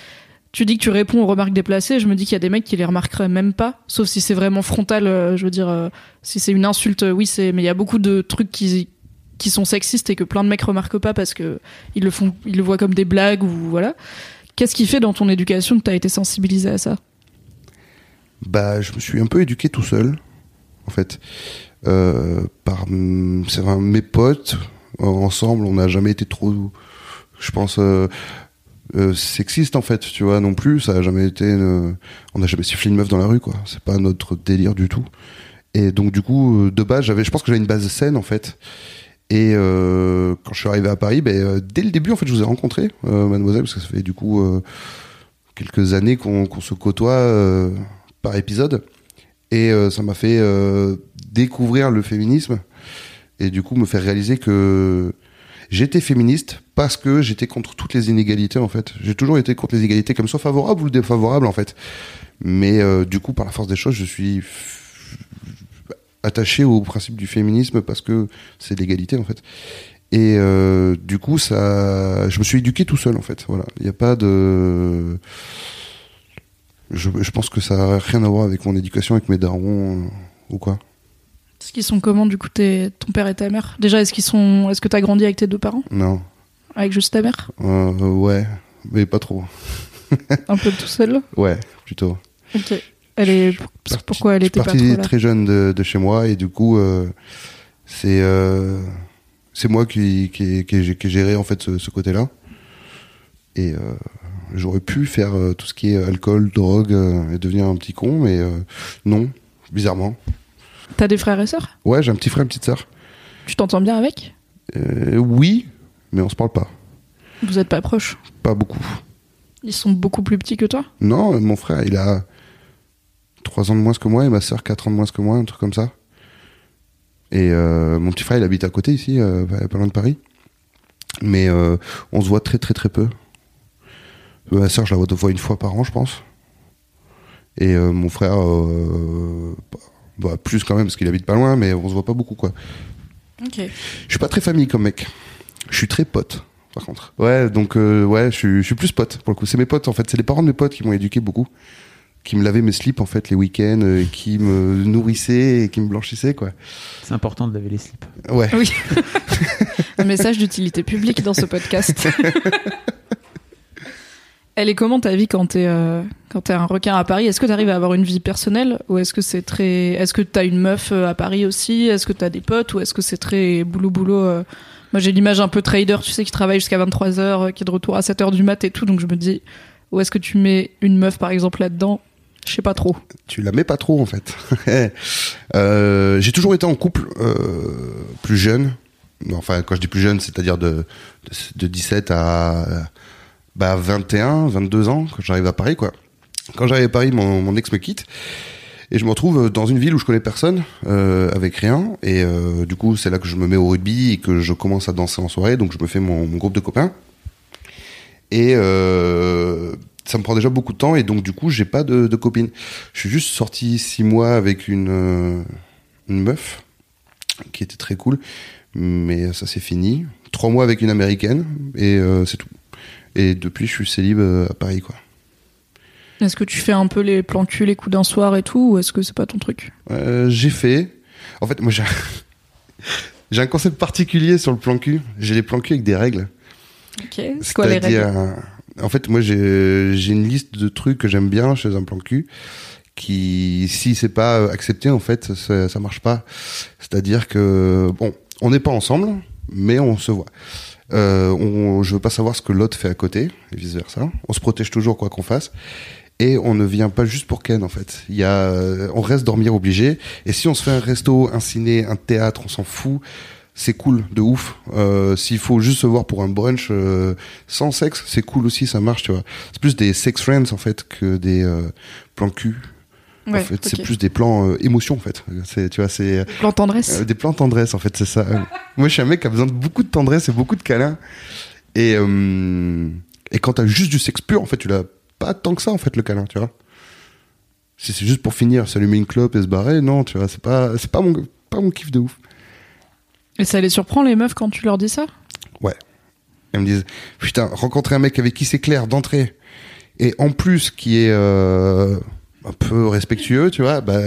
tu 0.52 0.66
dis 0.66 0.78
que 0.78 0.82
tu 0.82 0.90
réponds 0.90 1.22
aux 1.22 1.26
remarques 1.26 1.52
déplacées, 1.52 2.00
je 2.00 2.08
me 2.08 2.14
dis 2.14 2.24
qu'il 2.24 2.32
y 2.32 2.36
a 2.36 2.40
des 2.40 2.50
mecs 2.50 2.64
qui 2.64 2.76
les 2.76 2.84
remarqueraient 2.84 3.28
même 3.28 3.52
pas, 3.52 3.80
sauf 3.86 4.08
si 4.08 4.20
c'est 4.20 4.34
vraiment 4.34 4.62
frontal, 4.62 5.06
euh, 5.06 5.36
je 5.36 5.44
veux 5.44 5.50
dire 5.50 5.68
euh, 5.68 5.88
si 6.22 6.40
c'est 6.40 6.52
une 6.52 6.64
insulte, 6.64 7.04
euh, 7.04 7.12
oui, 7.12 7.30
mais 7.38 7.62
il 7.62 7.66
y 7.66 7.68
a 7.68 7.74
beaucoup 7.74 7.98
de 7.98 8.20
trucs 8.20 8.50
qui 8.50 8.88
sont 9.46 9.64
sexistes 9.64 10.10
et 10.10 10.16
que 10.16 10.24
plein 10.24 10.42
de 10.42 10.48
mecs 10.48 10.62
remarquent 10.62 10.98
pas 10.98 11.14
parce 11.14 11.34
que 11.34 11.60
ils 11.94 12.02
le 12.02 12.10
font 12.10 12.34
ils 12.44 12.56
le 12.56 12.62
voient 12.62 12.78
comme 12.78 12.94
des 12.94 13.04
blagues 13.04 13.44
ou 13.44 13.48
voilà. 13.48 13.94
Qu'est-ce 14.56 14.74
qui 14.74 14.86
fait 14.86 15.00
dans 15.00 15.14
ton 15.14 15.28
éducation 15.28 15.78
que 15.78 15.84
tu 15.84 15.90
as 15.90 15.94
été 15.94 16.08
sensibilisé 16.08 16.68
à 16.68 16.78
ça? 16.78 16.96
Bah, 18.46 18.80
je 18.80 18.92
me 18.92 19.00
suis 19.00 19.20
un 19.20 19.26
peu 19.26 19.40
éduqué 19.40 19.68
tout 19.68 19.82
seul, 19.82 20.18
en 20.86 20.90
fait. 20.90 21.20
Euh, 21.86 22.42
par 22.64 22.86
mes 22.88 24.02
potes, 24.02 24.58
ensemble, 24.98 25.64
on 25.64 25.74
n'a 25.74 25.88
jamais 25.88 26.10
été 26.10 26.26
trop, 26.26 26.72
je 27.38 27.50
pense, 27.52 27.78
euh, 28.96 29.14
sexiste 29.14 29.76
en 29.76 29.82
fait, 29.82 30.00
tu 30.00 30.24
vois, 30.24 30.40
non 30.40 30.54
plus. 30.54 30.80
Ça 30.80 30.92
a 30.92 31.02
jamais 31.02 31.26
été, 31.26 31.44
on 32.34 32.38
n'a 32.38 32.46
jamais 32.46 32.62
sifflé 32.62 32.90
une 32.90 32.96
meuf 32.96 33.08
dans 33.08 33.18
la 33.18 33.26
rue, 33.26 33.40
quoi. 33.40 33.54
C'est 33.66 33.80
pas 33.80 33.96
notre 33.98 34.36
délire 34.36 34.74
du 34.74 34.88
tout. 34.88 35.04
Et 35.74 35.92
donc 35.92 36.12
du 36.12 36.22
coup, 36.22 36.66
euh, 36.66 36.70
de 36.70 36.82
base, 36.82 37.04
j'avais, 37.04 37.24
je 37.24 37.30
pense 37.30 37.42
que 37.42 37.48
j'avais 37.48 37.58
une 37.58 37.66
base 37.66 37.86
saine 37.88 38.16
en 38.16 38.22
fait. 38.22 38.58
Et 39.30 39.52
euh, 39.54 40.34
quand 40.44 40.52
je 40.54 40.60
suis 40.60 40.68
arrivé 40.68 40.88
à 40.88 40.96
Paris, 40.96 41.20
ben, 41.20 41.60
dès 41.60 41.82
le 41.82 41.90
début, 41.90 42.10
en 42.10 42.16
fait, 42.16 42.26
je 42.26 42.32
vous 42.32 42.40
ai 42.40 42.44
rencontré, 42.44 42.90
mademoiselle, 43.04 43.62
parce 43.62 43.74
que 43.74 43.80
ça 43.80 43.86
fait 43.86 44.02
du 44.02 44.12
coup 44.12 44.42
quelques 45.54 45.94
années 45.94 46.16
qu'on 46.16 46.46
qu'on 46.46 46.60
se 46.60 46.74
côtoie 46.74 47.70
par 48.22 48.34
épisode. 48.34 48.82
Et 49.52 49.70
ça 49.90 50.02
m'a 50.02 50.14
fait 50.14 50.40
découvrir 51.30 51.92
le 51.92 52.02
féminisme 52.02 52.58
et 53.38 53.50
du 53.50 53.62
coup 53.62 53.74
me 53.74 53.86
faire 53.86 54.02
réaliser 54.02 54.36
que 54.36 55.12
j'étais 55.70 56.00
féministe 56.00 56.60
parce 56.74 56.96
que 56.96 57.22
j'étais 57.22 57.46
contre 57.46 57.74
toutes 57.74 57.94
les 57.94 58.10
inégalités 58.10 58.58
en 58.58 58.68
fait. 58.68 58.92
J'ai 59.00 59.14
toujours 59.14 59.38
été 59.38 59.54
contre 59.54 59.74
les 59.74 59.80
inégalités, 59.80 60.14
comme 60.14 60.28
soit 60.28 60.40
favorables 60.40 60.82
ou 60.82 60.90
défavorables 60.90 61.46
en 61.46 61.52
fait. 61.52 61.74
Mais 62.42 62.80
euh, 62.80 63.04
du 63.04 63.20
coup, 63.20 63.32
par 63.32 63.46
la 63.46 63.52
force 63.52 63.68
des 63.68 63.76
choses, 63.76 63.94
je 63.94 64.04
suis 64.04 64.42
attaché 66.22 66.64
au 66.64 66.80
principe 66.82 67.16
du 67.16 67.26
féminisme 67.26 67.80
parce 67.80 68.00
que 68.00 68.28
c'est 68.58 68.78
l'égalité 68.78 69.16
en 69.16 69.24
fait. 69.24 69.42
Et 70.12 70.36
euh, 70.38 70.96
du 71.02 71.18
coup, 71.18 71.38
ça, 71.38 72.28
je 72.28 72.38
me 72.40 72.44
suis 72.44 72.58
éduqué 72.58 72.84
tout 72.84 72.96
seul 72.96 73.16
en 73.16 73.22
fait. 73.22 73.44
Voilà, 73.48 73.64
il 73.78 73.84
n'y 73.84 73.88
a 73.88 73.94
pas 73.94 74.16
de. 74.16 75.18
Je, 76.90 77.10
je 77.20 77.30
pense 77.30 77.48
que 77.48 77.60
ça 77.60 77.76
n'a 77.76 77.98
rien 77.98 78.24
à 78.24 78.28
voir 78.28 78.44
avec 78.44 78.64
mon 78.66 78.74
éducation, 78.74 79.14
avec 79.14 79.28
mes 79.28 79.38
darons 79.38 80.04
euh, 80.04 80.08
ou 80.50 80.58
quoi. 80.58 80.80
Est-ce 81.60 81.72
qu'ils 81.72 81.82
sont 81.84 82.00
comment 82.00 82.26
du 82.26 82.38
coup 82.38 82.48
tes- 82.48 82.90
ton 82.98 83.12
père 83.12 83.26
et 83.28 83.34
ta 83.34 83.50
mère? 83.50 83.76
Déjà, 83.78 84.00
est-ce 84.00 84.12
qu'ils 84.12 84.24
sont, 84.24 84.68
est-ce 84.70 84.80
que 84.80 84.88
t'as 84.88 85.00
grandi 85.00 85.24
avec 85.24 85.36
tes 85.36 85.46
deux 85.46 85.58
parents, 85.58 85.82
Non, 85.90 86.20
avec 86.74 86.92
juste 86.92 87.12
ta 87.12 87.20
mère, 87.22 87.50
Euh, 87.62 87.90
ouais, 87.92 88.46
mais 88.90 89.04
pas 89.06 89.18
trop. 89.18 89.44
un 90.48 90.56
peu 90.56 90.70
tout 90.70 90.86
seul? 90.86 91.20
Ouais, 91.36 91.58
plutôt. 91.84 92.16
Ok. 92.54 92.72
Elle 93.16 93.28
est, 93.28 93.52
Parti- 93.58 94.04
pourquoi 94.06 94.34
elle 94.36 94.40
je 94.42 94.44
suis 94.44 94.48
était 94.48 94.60
pas 94.60 94.64
parti 94.64 94.86
trop 94.88 94.96
là? 94.96 95.02
très 95.02 95.18
jeune 95.18 95.44
de, 95.44 95.72
de 95.76 95.82
chez 95.82 95.98
moi 95.98 96.26
et 96.28 96.36
du 96.36 96.48
coup, 96.48 96.78
euh, 96.78 97.06
c'est 97.84 98.22
euh, 98.22 98.80
c'est 99.52 99.68
moi 99.68 99.84
qui 99.84 100.30
qui, 100.32 100.64
qui, 100.64 100.76
ai- 100.76 100.96
qui 100.96 101.10
géré 101.10 101.36
en 101.36 101.42
fait 101.44 101.60
ce, 101.62 101.76
ce 101.76 101.90
côté-là. 101.90 102.28
Et 103.56 103.74
j'aurais 104.54 104.80
pu 104.80 105.04
faire 105.06 105.32
tout 105.58 105.66
ce 105.66 105.74
qui 105.74 105.90
est 105.90 106.02
alcool, 106.02 106.50
drogue 106.54 106.92
et 107.34 107.38
devenir 107.38 107.66
un 107.66 107.76
petit 107.76 107.92
con, 107.92 108.20
mais 108.20 108.40
non, 109.04 109.28
bizarrement. 109.72 110.16
T'as 110.96 111.08
des 111.08 111.16
frères 111.16 111.40
et 111.40 111.46
sœurs? 111.46 111.78
Ouais, 111.84 112.02
j'ai 112.02 112.10
un 112.10 112.14
petit 112.14 112.28
frère, 112.30 112.42
une 112.42 112.48
petite 112.48 112.64
sœur. 112.64 112.86
Tu 113.46 113.56
t'entends 113.56 113.80
bien 113.80 113.96
avec? 113.96 114.34
Euh, 114.76 115.16
oui, 115.16 115.68
mais 116.12 116.20
on 116.22 116.28
se 116.28 116.36
parle 116.36 116.50
pas. 116.50 116.68
Vous 117.42 117.58
êtes 117.58 117.68
pas 117.68 117.80
proches? 117.80 118.18
Pas 118.42 118.54
beaucoup. 118.54 118.78
Ils 119.62 119.72
sont 119.72 119.92
beaucoup 119.92 120.22
plus 120.22 120.38
petits 120.38 120.56
que 120.56 120.66
toi? 120.66 120.84
Non, 121.00 121.38
mon 121.40 121.56
frère, 121.56 121.82
il 121.84 121.96
a 121.96 122.24
3 123.44 123.70
ans 123.70 123.74
de 123.74 123.80
moins 123.80 123.92
que 123.92 124.08
moi 124.08 124.24
et 124.24 124.28
ma 124.28 124.40
sœur 124.40 124.62
4 124.62 124.88
ans 124.88 124.90
de 124.90 124.96
moins 124.96 125.06
que 125.06 125.22
moi, 125.22 125.36
un 125.36 125.44
truc 125.44 125.60
comme 125.60 125.72
ça. 125.72 125.90
Et 127.32 127.50
euh, 127.50 127.98
mon 127.98 128.10
petit 128.10 128.24
frère, 128.24 128.38
il 128.38 128.44
habite 128.44 128.64
à 128.64 128.70
côté 128.70 128.92
ici, 128.92 129.20
euh, 129.20 129.46
pas 129.46 129.78
loin 129.78 129.86
de 129.86 129.92
Paris. 129.92 130.18
Mais 131.22 131.48
euh, 131.48 131.76
on 132.12 132.20
se 132.20 132.28
voit 132.28 132.40
très 132.40 132.58
très 132.58 132.74
très 132.74 132.88
peu. 132.88 133.08
Ma 134.50 134.68
sœur, 134.68 134.86
je 134.86 134.94
la 134.94 134.96
vois 134.98 135.06
deux 135.06 135.16
fois 135.16 135.30
une 135.30 135.38
fois 135.38 135.58
par 135.58 135.74
an, 135.74 135.84
je 135.84 135.92
pense. 135.92 136.22
Et 137.58 137.74
euh, 137.74 137.92
mon 137.92 138.08
frère, 138.08 138.40
euh, 138.40 139.56
bah, 140.20 140.36
plus 140.42 140.64
quand 140.64 140.74
même, 140.74 140.86
parce 140.86 140.96
qu'il 140.96 141.08
habite 141.08 141.26
pas 141.26 141.34
loin, 141.34 141.56
mais 141.56 141.72
on 141.72 141.88
se 141.88 141.94
voit 141.94 142.04
pas 142.04 142.14
beaucoup, 142.14 142.34
quoi. 142.34 142.52
Ok. 143.42 143.56
Je 143.58 144.10
suis 144.10 144.18
pas 144.18 144.28
très 144.28 144.40
famille 144.40 144.66
comme 144.68 144.82
mec. 144.82 145.06
Je 145.70 145.76
suis 145.76 145.88
très 145.88 146.04
pote. 146.04 146.44
par 146.74 146.84
contre. 146.84 147.14
Ouais, 147.18 147.48
donc 147.50 147.76
euh, 147.76 148.04
ouais, 148.04 148.30
je 148.30 148.36
suis, 148.36 148.56
je 148.58 148.66
suis 148.66 148.74
plus 148.74 148.92
pote 148.92 149.18
pour 149.18 149.32
le 149.32 149.34
coup. 149.34 149.46
C'est 149.46 149.58
mes 149.58 149.66
potes 149.66 149.88
en 149.88 149.92
fait, 149.92 150.08
c'est 150.08 150.16
les 150.16 150.22
parents 150.22 150.42
de 150.42 150.48
mes 150.48 150.52
potes 150.52 150.72
qui 150.74 150.84
m'ont 150.84 150.92
éduqué 150.92 151.20
beaucoup, 151.20 151.46
qui 152.22 152.36
me 152.36 152.44
lavaient 152.44 152.62
mes 152.62 152.72
slips 152.72 153.00
en 153.00 153.06
fait 153.06 153.30
les 153.30 153.36
week-ends, 153.36 153.80
euh, 153.82 154.04
qui 154.10 154.38
me 154.38 154.84
nourrissaient 154.84 155.62
et 155.64 155.68
qui 155.68 155.80
me 155.80 155.88
blanchissaient 155.88 156.34
quoi. 156.34 156.50
C'est 157.02 157.14
important 157.14 157.48
de 157.48 157.54
laver 157.54 157.70
les 157.70 157.78
slips. 157.78 158.04
Ouais. 158.30 158.50
Oui. 158.52 158.70
Un 159.98 160.04
message 160.04 160.38
d'utilité 160.38 160.82
publique 160.82 161.22
dans 161.22 161.34
ce 161.34 161.46
podcast. 161.46 162.08
Elle 164.60 164.68
est 164.68 164.74
comment 164.74 165.00
ta 165.00 165.16
vie 165.16 165.26
quand 165.26 165.46
t'es 165.46 165.64
euh, 165.66 166.02
quand 166.28 166.42
t'es 166.42 166.52
un 166.52 166.66
requin 166.66 166.94
à 166.94 167.02
Paris? 167.04 167.26
Est-ce 167.26 167.40
que 167.40 167.46
t'arrives 167.46 167.70
à 167.70 167.76
avoir 167.76 167.94
une 167.94 168.02
vie 168.02 168.20
personnelle? 168.20 168.78
Ou 168.90 168.98
est-ce 168.98 169.14
que 169.14 169.22
c'est 169.22 169.40
très 169.40 169.92
Est-ce 169.92 170.12
que 170.12 170.20
t'as 170.20 170.44
une 170.44 170.58
meuf 170.58 170.90
euh, 170.92 171.08
à 171.08 171.14
Paris 171.14 171.46
aussi? 171.46 171.86
Est-ce 171.86 172.06
que 172.06 172.12
t'as 172.12 172.28
des 172.28 172.42
potes? 172.42 172.74
Ou 172.74 172.80
est-ce 172.80 172.92
que 172.92 173.00
c'est 173.00 173.16
très 173.16 173.64
boulot 173.64 173.88
boulot 173.88 174.22
euh? 174.22 174.44
Moi 174.92 175.00
j'ai 175.00 175.12
l'image 175.12 175.40
un 175.40 175.48
peu 175.48 175.62
trader, 175.62 175.96
tu 176.02 176.10
sais, 176.10 176.24
qui 176.24 176.30
travaille 176.30 176.60
jusqu'à 176.60 176.76
23 176.76 177.08
h 177.08 177.52
qui 177.54 177.62
est 177.62 177.64
de 177.64 177.70
retour 177.70 177.96
à 177.96 178.02
7 178.02 178.20
h 178.20 178.32
du 178.32 178.42
mat 178.42 178.62
et 178.62 178.70
tout, 178.70 178.84
donc 178.84 179.00
je 179.00 179.06
me 179.06 179.16
dis 179.16 179.40
où 179.92 180.00
est-ce 180.00 180.10
que 180.10 180.18
tu 180.18 180.36
mets 180.36 180.72
une 180.82 180.98
meuf 180.98 181.16
par 181.16 181.30
exemple 181.30 181.60
là-dedans? 181.60 182.02
Je 182.46 182.52
sais 182.52 182.60
pas 182.60 182.74
trop. 182.74 182.96
Tu 183.28 183.40
la 183.40 183.52
mets 183.52 183.64
pas 183.64 183.78
trop 183.78 184.00
en 184.02 184.06
fait. 184.06 184.34
Euh, 185.56 186.20
j'ai 186.20 186.30
toujours 186.30 186.54
été 186.54 186.66
en 186.66 186.74
couple 186.74 187.08
euh, 187.18 187.34
plus 188.22 188.36
jeune. 188.36 188.74
Enfin, 189.32 189.62
quand 189.62 189.74
je 189.74 189.80
dis 189.80 189.88
plus 189.88 190.00
jeune, 190.00 190.20
c'est-à-dire 190.20 190.58
de, 190.58 190.70
de, 191.24 191.32
de 191.56 191.66
17 191.66 192.12
à 192.12 192.88
bah, 193.56 193.76
21, 193.76 194.48
22 194.48 194.88
ans, 194.88 195.06
quand 195.10 195.22
j'arrive 195.22 195.46
à 195.46 195.52
Paris, 195.52 195.76
quoi. 195.76 195.92
Quand 196.56 196.66
j'arrive 196.66 196.86
à 196.86 196.88
Paris, 196.88 197.10
mon, 197.12 197.56
ex 197.56 197.72
me 197.72 197.78
quitte. 197.78 198.04
Et 198.92 198.98
je 198.98 199.04
me 199.04 199.10
retrouve 199.10 199.50
dans 199.50 199.66
une 199.66 199.78
ville 199.78 199.94
où 199.94 199.98
je 199.98 200.04
connais 200.04 200.20
personne, 200.20 200.64
euh, 200.86 201.30
avec 201.32 201.56
rien. 201.56 201.96
Et 202.02 202.24
euh, 202.24 202.66
du 202.66 202.74
coup, 202.74 202.96
c'est 202.96 203.10
là 203.10 203.18
que 203.18 203.28
je 203.28 203.36
me 203.36 203.46
mets 203.46 203.56
au 203.56 203.68
rugby 203.68 204.12
et 204.12 204.16
que 204.16 204.40
je 204.40 204.52
commence 204.52 204.88
à 204.88 204.92
danser 204.92 205.22
en 205.22 205.28
soirée. 205.28 205.56
Donc, 205.56 205.72
je 205.72 205.78
me 205.80 205.86
fais 205.86 206.00
mon, 206.00 206.24
groupe 206.24 206.52
de 206.52 206.60
copains. 206.60 206.92
Et 208.32 208.54
euh, 208.54 209.74
ça 210.10 210.18
me 210.18 210.22
prend 210.22 210.34
déjà 210.34 210.48
beaucoup 210.48 210.72
de 210.72 210.78
temps. 210.78 210.96
Et 210.96 211.02
donc, 211.02 211.22
du 211.22 211.32
coup, 211.32 211.50
j'ai 211.50 211.64
pas 211.64 211.84
de, 211.84 212.14
copine. 212.16 212.48
Je 212.92 213.00
suis 213.00 213.08
juste 213.08 213.28
sorti 213.28 213.78
six 213.78 214.04
mois 214.04 214.34
avec 214.34 214.68
une, 214.68 214.88
euh, 214.88 215.42
meuf 216.08 216.62
qui 217.52 217.62
était 217.62 217.76
très 217.76 217.96
cool. 217.96 218.18
Mais 218.74 219.32
ça 219.32 219.46
s'est 219.46 219.60
fini. 219.60 220.06
Trois 220.32 220.50
mois 220.50 220.64
avec 220.64 220.82
une 220.82 220.90
américaine. 220.90 221.44
Et 221.74 221.96
euh, 221.96 222.24
c'est 222.24 222.36
tout. 222.36 222.48
Et 223.14 223.34
depuis, 223.34 223.66
je 223.66 223.72
suis 223.72 223.86
célib 223.86 224.18
euh, 224.18 224.46
à 224.48 224.54
Paris, 224.54 224.80
quoi. 224.80 224.94
Est-ce 226.20 226.36
que 226.36 226.44
tu 226.44 226.58
fais 226.58 226.72
un 226.72 226.86
peu 226.86 227.00
les 227.00 227.22
plans 227.22 227.46
cul, 227.46 227.64
les 227.64 227.76
coups 227.76 227.92
d'un 227.92 228.04
soir 228.04 228.36
et 228.36 228.42
tout 228.42 228.72
ou 228.72 228.78
est-ce 228.78 228.92
que 228.92 229.00
c'est 229.00 229.14
pas 229.14 229.26
ton 229.26 229.38
truc? 229.38 229.72
Euh, 229.90 230.28
j'ai 230.28 230.50
fait. 230.50 230.90
En 231.40 231.46
fait, 231.46 231.60
moi, 231.60 231.72
j'ai 231.72 231.82
j'ai 233.30 233.40
un 233.40 233.46
concept 233.46 233.78
particulier 233.78 234.36
sur 234.36 234.52
le 234.52 234.58
plan 234.58 234.76
cul. 234.76 235.00
J'ai 235.18 235.34
les 235.34 235.42
plans 235.42 235.60
cul 235.60 235.74
avec 235.74 235.84
des 235.84 235.96
règles. 235.96 236.28
Ok. 237.02 237.22
C'est 237.40 237.54
quoi 237.54 237.66
les 237.66 237.78
règles? 237.78 237.96
C'est-à-dire, 237.96 238.34
En 238.82 238.88
fait, 238.90 239.08
moi, 239.08 239.22
j'ai 239.22 239.92
une 240.08 240.28
liste 240.28 240.58
de 240.58 240.68
trucs 240.68 240.98
que 240.98 241.08
j'aime 241.08 241.30
bien 241.30 241.54
chez 241.54 241.74
un 241.74 241.84
plan 241.84 241.98
cul 241.98 242.26
qui, 242.96 243.66
si 243.68 243.94
c'est 243.94 244.10
pas 244.10 244.40
euh, 244.40 244.50
accepté, 244.50 244.90
en 244.90 244.98
fait, 244.98 245.34
ça, 245.34 245.70
ça 245.70 245.80
marche 245.80 246.00
pas. 246.00 246.24
C'est-à-dire 246.78 247.28
que, 247.28 247.90
bon, 247.98 248.14
on 248.42 248.50
n'est 248.50 248.60
pas 248.60 248.70
ensemble, 248.70 249.22
mais 249.50 249.78
on 249.78 249.96
se 249.96 250.12
voit. 250.12 250.26
Euh, 250.92 251.30
on, 251.30 251.82
je 251.82 251.94
veux 251.94 252.00
pas 252.00 252.10
savoir 252.10 252.34
ce 252.34 252.42
que 252.42 252.52
l'autre 252.52 252.76
fait 252.76 252.88
à 252.88 252.94
côté, 252.94 253.30
et 253.52 253.56
vice 253.56 253.74
versa. 253.74 254.10
On 254.28 254.32
se 254.32 254.40
protège 254.40 254.70
toujours 254.70 254.96
quoi 254.96 255.08
qu'on 255.08 255.22
fasse. 255.22 255.52
Et 256.18 256.36
on 256.36 256.54
ne 256.54 256.64
vient 256.64 256.90
pas 256.90 257.06
juste 257.06 257.26
pour 257.26 257.42
Ken 257.42 257.62
en 257.62 257.68
fait. 257.68 258.02
Il 258.10 258.16
y 258.16 258.24
a, 258.24 258.50
euh, 258.50 258.88
on 258.94 259.00
reste 259.00 259.24
dormir 259.24 259.54
obligé. 259.54 259.98
Et 260.26 260.32
si 260.32 260.48
on 260.48 260.54
se 260.54 260.62
fait 260.62 260.70
un 260.70 260.80
resto, 260.80 261.30
un 261.32 261.40
ciné, 261.40 261.86
un 261.86 261.96
théâtre, 261.96 262.42
on 262.44 262.48
s'en 262.48 262.64
fout. 262.64 263.00
C'est 263.54 263.74
cool, 263.74 264.04
de 264.12 264.20
ouf. 264.20 264.56
Euh, 264.74 265.16
S'il 265.16 265.38
faut 265.38 265.60
juste 265.60 265.80
se 265.80 265.86
voir 265.86 266.06
pour 266.06 266.22
un 266.22 266.28
brunch 266.28 266.68
euh, 266.70 267.14
sans 267.46 267.72
sexe, 267.72 268.04
c'est 268.06 268.22
cool 268.22 268.46
aussi, 268.46 268.66
ça 268.66 268.80
marche, 268.80 269.02
tu 269.02 269.12
vois. 269.12 269.22
C'est 269.52 269.60
plus 269.60 269.76
des 269.76 269.92
sex 269.92 270.22
friends 270.22 270.52
en 270.52 270.56
fait 270.56 270.86
que 270.88 271.16
des 271.16 271.42
euh, 271.42 271.62
plans 272.16 272.30
cul. 272.30 272.56
Ouais, 273.30 273.40
en 273.40 273.44
fait, 273.44 273.64
c'est 273.64 273.82
plus 273.82 273.98
des 273.98 274.08
plans 274.08 274.50
euh, 274.50 274.64
émotion 274.64 274.96
en 274.96 274.98
fait. 274.98 275.24
C'est, 275.44 275.68
tu 275.68 275.80
vois, 275.80 275.88
c'est 275.88 276.24
Plan 276.38 276.52
tendresse 276.52 277.00
euh, 277.00 277.04
des 277.04 277.14
plans 277.14 277.32
tendresse 277.32 277.74
en 277.74 277.78
fait, 277.78 277.96
c'est 277.96 278.06
ça. 278.06 278.24
Moi, 278.76 278.88
je 278.88 278.94
suis 278.94 279.02
un 279.02 279.06
mec 279.06 279.20
qui 279.20 279.26
a 279.26 279.30
besoin 279.30 279.46
de 279.46 279.52
beaucoup 279.52 279.82
de 279.82 279.88
tendresse 279.88 280.28
et 280.28 280.32
beaucoup 280.32 280.56
de 280.56 280.62
câlins. 280.62 280.98
Et 281.74 281.94
euh, 281.96 282.88
et 283.30 283.38
quand 283.38 283.54
t'as 283.54 283.66
juste 283.66 283.90
du 283.90 283.98
sexe 283.98 284.20
pur, 284.20 284.42
en 284.42 284.46
fait, 284.46 284.56
tu 284.56 284.68
l'as 284.68 284.82
pas 285.18 285.34
tant 285.34 285.54
que 285.54 285.62
ça 285.62 285.70
en 285.70 285.78
fait 285.78 285.96
le 285.96 286.02
câlin, 286.02 286.24
tu 286.24 286.38
vois. 286.38 286.50
Si 287.76 287.92
c'est 287.92 288.04
juste 288.04 288.22
pour 288.22 288.34
finir, 288.34 288.68
s'allumer 288.68 288.96
une 288.96 289.06
clope 289.06 289.36
et 289.36 289.42
se 289.42 289.46
barrer, 289.46 289.80
non, 289.80 290.04
tu 290.04 290.18
vois, 290.18 290.28
c'est 290.28 290.42
pas 290.42 290.76
c'est 290.78 290.90
pas 290.90 291.00
mon 291.00 291.14
pas 291.48 291.60
mon 291.60 291.70
kiff 291.70 291.90
de 291.90 292.00
ouf. 292.00 292.18
Et 293.38 293.44
ça 293.44 293.60
les 293.60 293.70
surprend 293.70 294.02
les 294.02 294.16
meufs 294.16 294.34
quand 294.34 294.50
tu 294.50 294.64
leur 294.64 294.76
dis 294.76 294.88
ça? 294.88 295.06
Elles 296.52 296.60
me 296.60 296.66
disent 296.66 296.84
putain, 297.18 297.46
rencontrer 297.46 297.94
un 297.94 298.00
mec 298.00 298.18
avec 298.18 298.34
qui 298.34 298.44
c'est 298.44 298.58
clair 298.58 298.86
d'entrée 298.86 299.36
et 299.98 300.14
en 300.18 300.30
plus 300.30 300.70
qui 300.70 300.98
est 300.98 301.10
euh, 301.10 301.98
un 302.44 302.52
peu 302.52 302.86
respectueux, 302.88 303.50
tu 303.50 303.62
vois, 303.62 303.80
bah 303.80 304.00